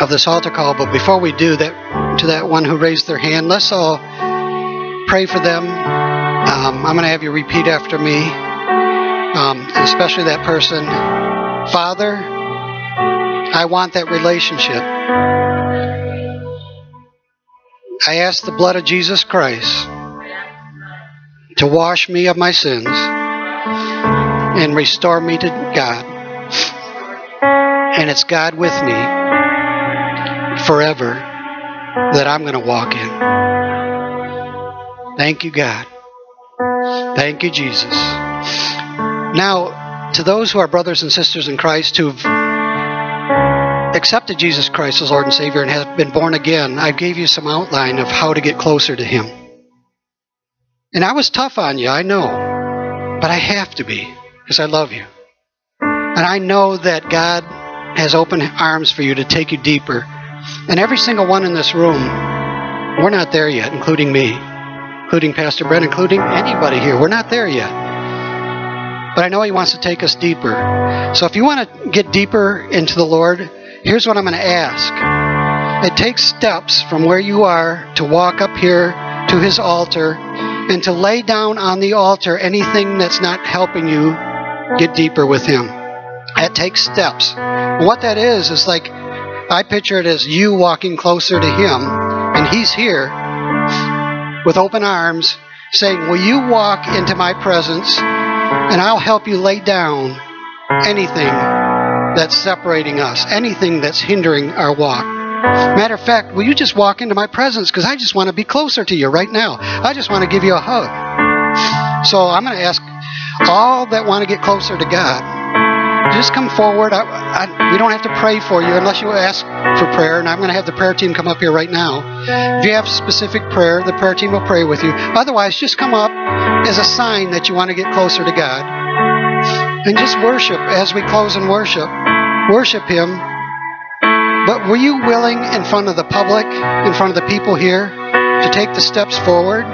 of 0.00 0.08
this 0.08 0.26
altar 0.26 0.50
call, 0.50 0.74
but 0.74 0.92
before 0.92 1.20
we 1.20 1.32
do 1.32 1.56
that, 1.56 2.18
to 2.20 2.28
that 2.28 2.48
one 2.48 2.64
who 2.64 2.76
raised 2.76 3.06
their 3.06 3.18
hand, 3.18 3.48
let's 3.48 3.72
all 3.72 3.98
pray 5.08 5.26
for 5.26 5.40
them. 5.40 5.66
Um, 5.66 6.86
I'm 6.86 6.94
going 6.94 7.02
to 7.04 7.08
have 7.08 7.22
you 7.22 7.32
repeat 7.32 7.66
after 7.66 7.98
me, 7.98 8.22
um, 8.22 9.66
especially 9.82 10.24
that 10.24 10.44
person. 10.44 10.84
Father, 11.72 12.14
I 12.16 13.64
want 13.64 13.94
that 13.94 14.08
relationship. 14.08 14.82
I 18.06 18.18
ask 18.18 18.44
the 18.44 18.52
blood 18.52 18.76
of 18.76 18.84
Jesus 18.84 19.24
Christ 19.24 19.86
to 21.56 21.66
wash 21.66 22.08
me 22.08 22.28
of 22.28 22.36
my 22.36 22.52
sins 22.52 22.86
and 22.86 24.76
restore 24.76 25.20
me 25.20 25.36
to 25.38 25.48
God. 25.74 26.04
And 27.98 28.08
it's 28.08 28.22
God 28.24 28.54
with 28.54 28.72
me 28.84 29.18
forever 30.68 31.14
that 31.14 32.28
I'm 32.28 32.42
going 32.42 32.52
to 32.52 32.60
walk 32.60 32.94
in. 32.94 33.08
Thank 35.16 35.42
you, 35.42 35.50
God. 35.50 35.86
Thank 37.16 37.42
you, 37.42 37.50
Jesus. 37.50 37.92
Now, 39.34 40.12
to 40.12 40.22
those 40.22 40.52
who 40.52 40.58
are 40.58 40.68
brothers 40.68 41.02
and 41.02 41.10
sisters 41.10 41.48
in 41.48 41.56
Christ 41.56 41.96
who've 41.96 42.24
accepted 43.96 44.38
Jesus 44.38 44.68
Christ 44.68 45.02
as 45.02 45.10
Lord 45.10 45.24
and 45.24 45.32
Savior 45.34 45.62
and 45.62 45.70
have 45.70 45.96
been 45.96 46.10
born 46.12 46.34
again, 46.34 46.78
I 46.78 46.92
gave 46.92 47.16
you 47.16 47.26
some 47.26 47.46
outline 47.46 47.98
of 47.98 48.08
how 48.08 48.34
to 48.34 48.40
get 48.40 48.58
closer 48.58 48.94
to 48.94 49.04
Him. 49.04 49.26
And 50.92 51.04
I 51.04 51.12
was 51.12 51.30
tough 51.30 51.58
on 51.58 51.78
you, 51.78 51.88
I 51.88 52.02
know. 52.02 52.26
But 53.20 53.30
I 53.30 53.36
have 53.36 53.74
to 53.76 53.84
be 53.84 54.14
because 54.44 54.60
I 54.60 54.66
love 54.66 54.92
you. 54.92 55.04
And 55.80 56.26
I 56.26 56.38
know 56.38 56.76
that 56.76 57.08
God 57.10 57.44
has 57.98 58.14
open 58.14 58.42
arms 58.42 58.92
for 58.92 59.02
you 59.02 59.14
to 59.16 59.24
take 59.24 59.50
you 59.52 59.58
deeper. 59.58 60.06
And 60.68 60.78
every 60.78 60.96
single 60.96 61.26
one 61.26 61.44
in 61.44 61.54
this 61.54 61.74
room, 61.74 62.00
we're 63.02 63.10
not 63.10 63.32
there 63.32 63.48
yet, 63.48 63.72
including 63.72 64.12
me, 64.12 64.36
including 65.04 65.32
Pastor 65.32 65.64
Brent, 65.64 65.84
including 65.84 66.20
anybody 66.20 66.78
here. 66.78 67.00
We're 67.00 67.08
not 67.08 67.30
there 67.30 67.48
yet. 67.48 67.70
But 69.14 69.24
I 69.24 69.28
know 69.28 69.42
He 69.42 69.50
wants 69.50 69.72
to 69.72 69.80
take 69.80 70.02
us 70.02 70.14
deeper. 70.14 71.12
So 71.14 71.26
if 71.26 71.34
you 71.34 71.44
want 71.44 71.68
to 71.68 71.90
get 71.90 72.12
deeper 72.12 72.68
into 72.70 72.94
the 72.94 73.04
Lord, 73.04 73.40
here's 73.82 74.06
what 74.06 74.16
I'm 74.16 74.24
going 74.24 74.36
to 74.36 74.46
ask. 74.46 74.92
It 75.90 75.96
takes 75.96 76.24
steps 76.24 76.82
from 76.82 77.04
where 77.04 77.20
you 77.20 77.44
are 77.44 77.90
to 77.96 78.04
walk 78.04 78.40
up 78.40 78.56
here 78.56 78.92
to 79.28 79.40
His 79.40 79.58
altar 79.58 80.14
and 80.14 80.82
to 80.82 80.92
lay 80.92 81.22
down 81.22 81.56
on 81.56 81.80
the 81.80 81.94
altar 81.94 82.36
anything 82.36 82.98
that's 82.98 83.20
not 83.20 83.44
helping 83.46 83.88
you 83.88 84.12
get 84.76 84.94
deeper 84.94 85.24
with 85.24 85.46
Him. 85.46 85.66
That 86.36 86.54
takes 86.54 86.84
steps. 86.84 87.34
what 87.34 88.02
that 88.02 88.18
is, 88.18 88.50
is 88.50 88.66
like 88.66 88.86
I 89.50 89.64
picture 89.68 89.98
it 89.98 90.06
as 90.06 90.26
you 90.26 90.54
walking 90.54 90.96
closer 90.96 91.40
to 91.40 91.46
Him, 91.46 91.80
and 91.82 92.48
He's 92.54 92.72
here 92.72 93.10
with 94.44 94.56
open 94.56 94.84
arms 94.84 95.36
saying, 95.72 95.98
Will 96.08 96.16
you 96.16 96.48
walk 96.48 96.86
into 96.96 97.14
my 97.14 97.34
presence? 97.42 97.98
and 98.50 98.80
I'll 98.80 98.98
help 98.98 99.26
you 99.26 99.38
lay 99.38 99.60
down 99.60 100.18
anything 100.84 101.26
that's 102.16 102.36
separating 102.36 102.98
us, 102.98 103.24
anything 103.30 103.80
that's 103.80 104.00
hindering 104.00 104.50
our 104.50 104.74
walk. 104.74 105.04
Matter 105.04 105.94
of 105.94 106.00
fact, 106.00 106.34
will 106.34 106.44
you 106.44 106.54
just 106.54 106.74
walk 106.74 107.00
into 107.00 107.14
my 107.14 107.26
presence? 107.26 107.70
Because 107.70 107.84
I 107.84 107.96
just 107.96 108.14
want 108.14 108.28
to 108.28 108.32
be 108.32 108.44
closer 108.44 108.84
to 108.84 108.94
you 108.94 109.08
right 109.08 109.30
now. 109.30 109.56
I 109.60 109.92
just 109.94 110.10
want 110.10 110.24
to 110.24 110.30
give 110.30 110.44
you 110.44 110.54
a 110.54 110.60
hug. 110.60 112.06
So 112.06 112.26
I'm 112.26 112.44
going 112.44 112.56
to 112.56 112.62
ask 112.62 112.82
all 113.48 113.86
that 113.90 114.06
want 114.06 114.26
to 114.26 114.34
get 114.34 114.42
closer 114.42 114.76
to 114.76 114.84
God 114.84 115.37
just 116.12 116.32
come 116.32 116.48
forward. 116.50 116.92
I, 116.92 117.02
I, 117.02 117.72
we 117.72 117.78
don't 117.78 117.90
have 117.90 118.02
to 118.02 118.14
pray 118.16 118.40
for 118.40 118.62
you 118.62 118.72
unless 118.74 119.00
you 119.00 119.10
ask 119.12 119.44
for 119.78 119.86
prayer, 119.94 120.18
and 120.18 120.28
I'm 120.28 120.38
going 120.38 120.48
to 120.48 120.54
have 120.54 120.66
the 120.66 120.72
prayer 120.72 120.94
team 120.94 121.14
come 121.14 121.28
up 121.28 121.38
here 121.38 121.52
right 121.52 121.70
now. 121.70 122.02
If 122.60 122.64
you 122.64 122.72
have 122.72 122.88
specific 122.88 123.42
prayer, 123.50 123.82
the 123.82 123.92
prayer 123.94 124.14
team 124.14 124.32
will 124.32 124.46
pray 124.46 124.64
with 124.64 124.82
you. 124.82 124.90
Otherwise, 124.92 125.56
just 125.56 125.78
come 125.78 125.94
up 125.94 126.10
as 126.66 126.78
a 126.78 126.84
sign 126.84 127.30
that 127.32 127.48
you 127.48 127.54
want 127.54 127.70
to 127.70 127.74
get 127.74 127.92
closer 127.92 128.24
to 128.24 128.32
God. 128.32 128.64
And 129.86 129.96
just 129.96 130.18
worship 130.18 130.58
as 130.58 130.92
we 130.92 131.02
close 131.02 131.36
and 131.36 131.48
worship. 131.48 131.88
Worship 132.50 132.82
Him. 132.84 133.16
But 134.46 134.68
were 134.68 134.76
you 134.76 135.04
willing 135.04 135.38
in 135.44 135.64
front 135.64 135.88
of 135.88 135.96
the 135.96 136.04
public, 136.04 136.46
in 136.46 136.94
front 136.94 137.10
of 137.10 137.14
the 137.14 137.28
people 137.28 137.54
here, 137.54 137.88
to 137.88 138.50
take 138.52 138.72
the 138.74 138.80
steps 138.80 139.18
forward? 139.18 139.64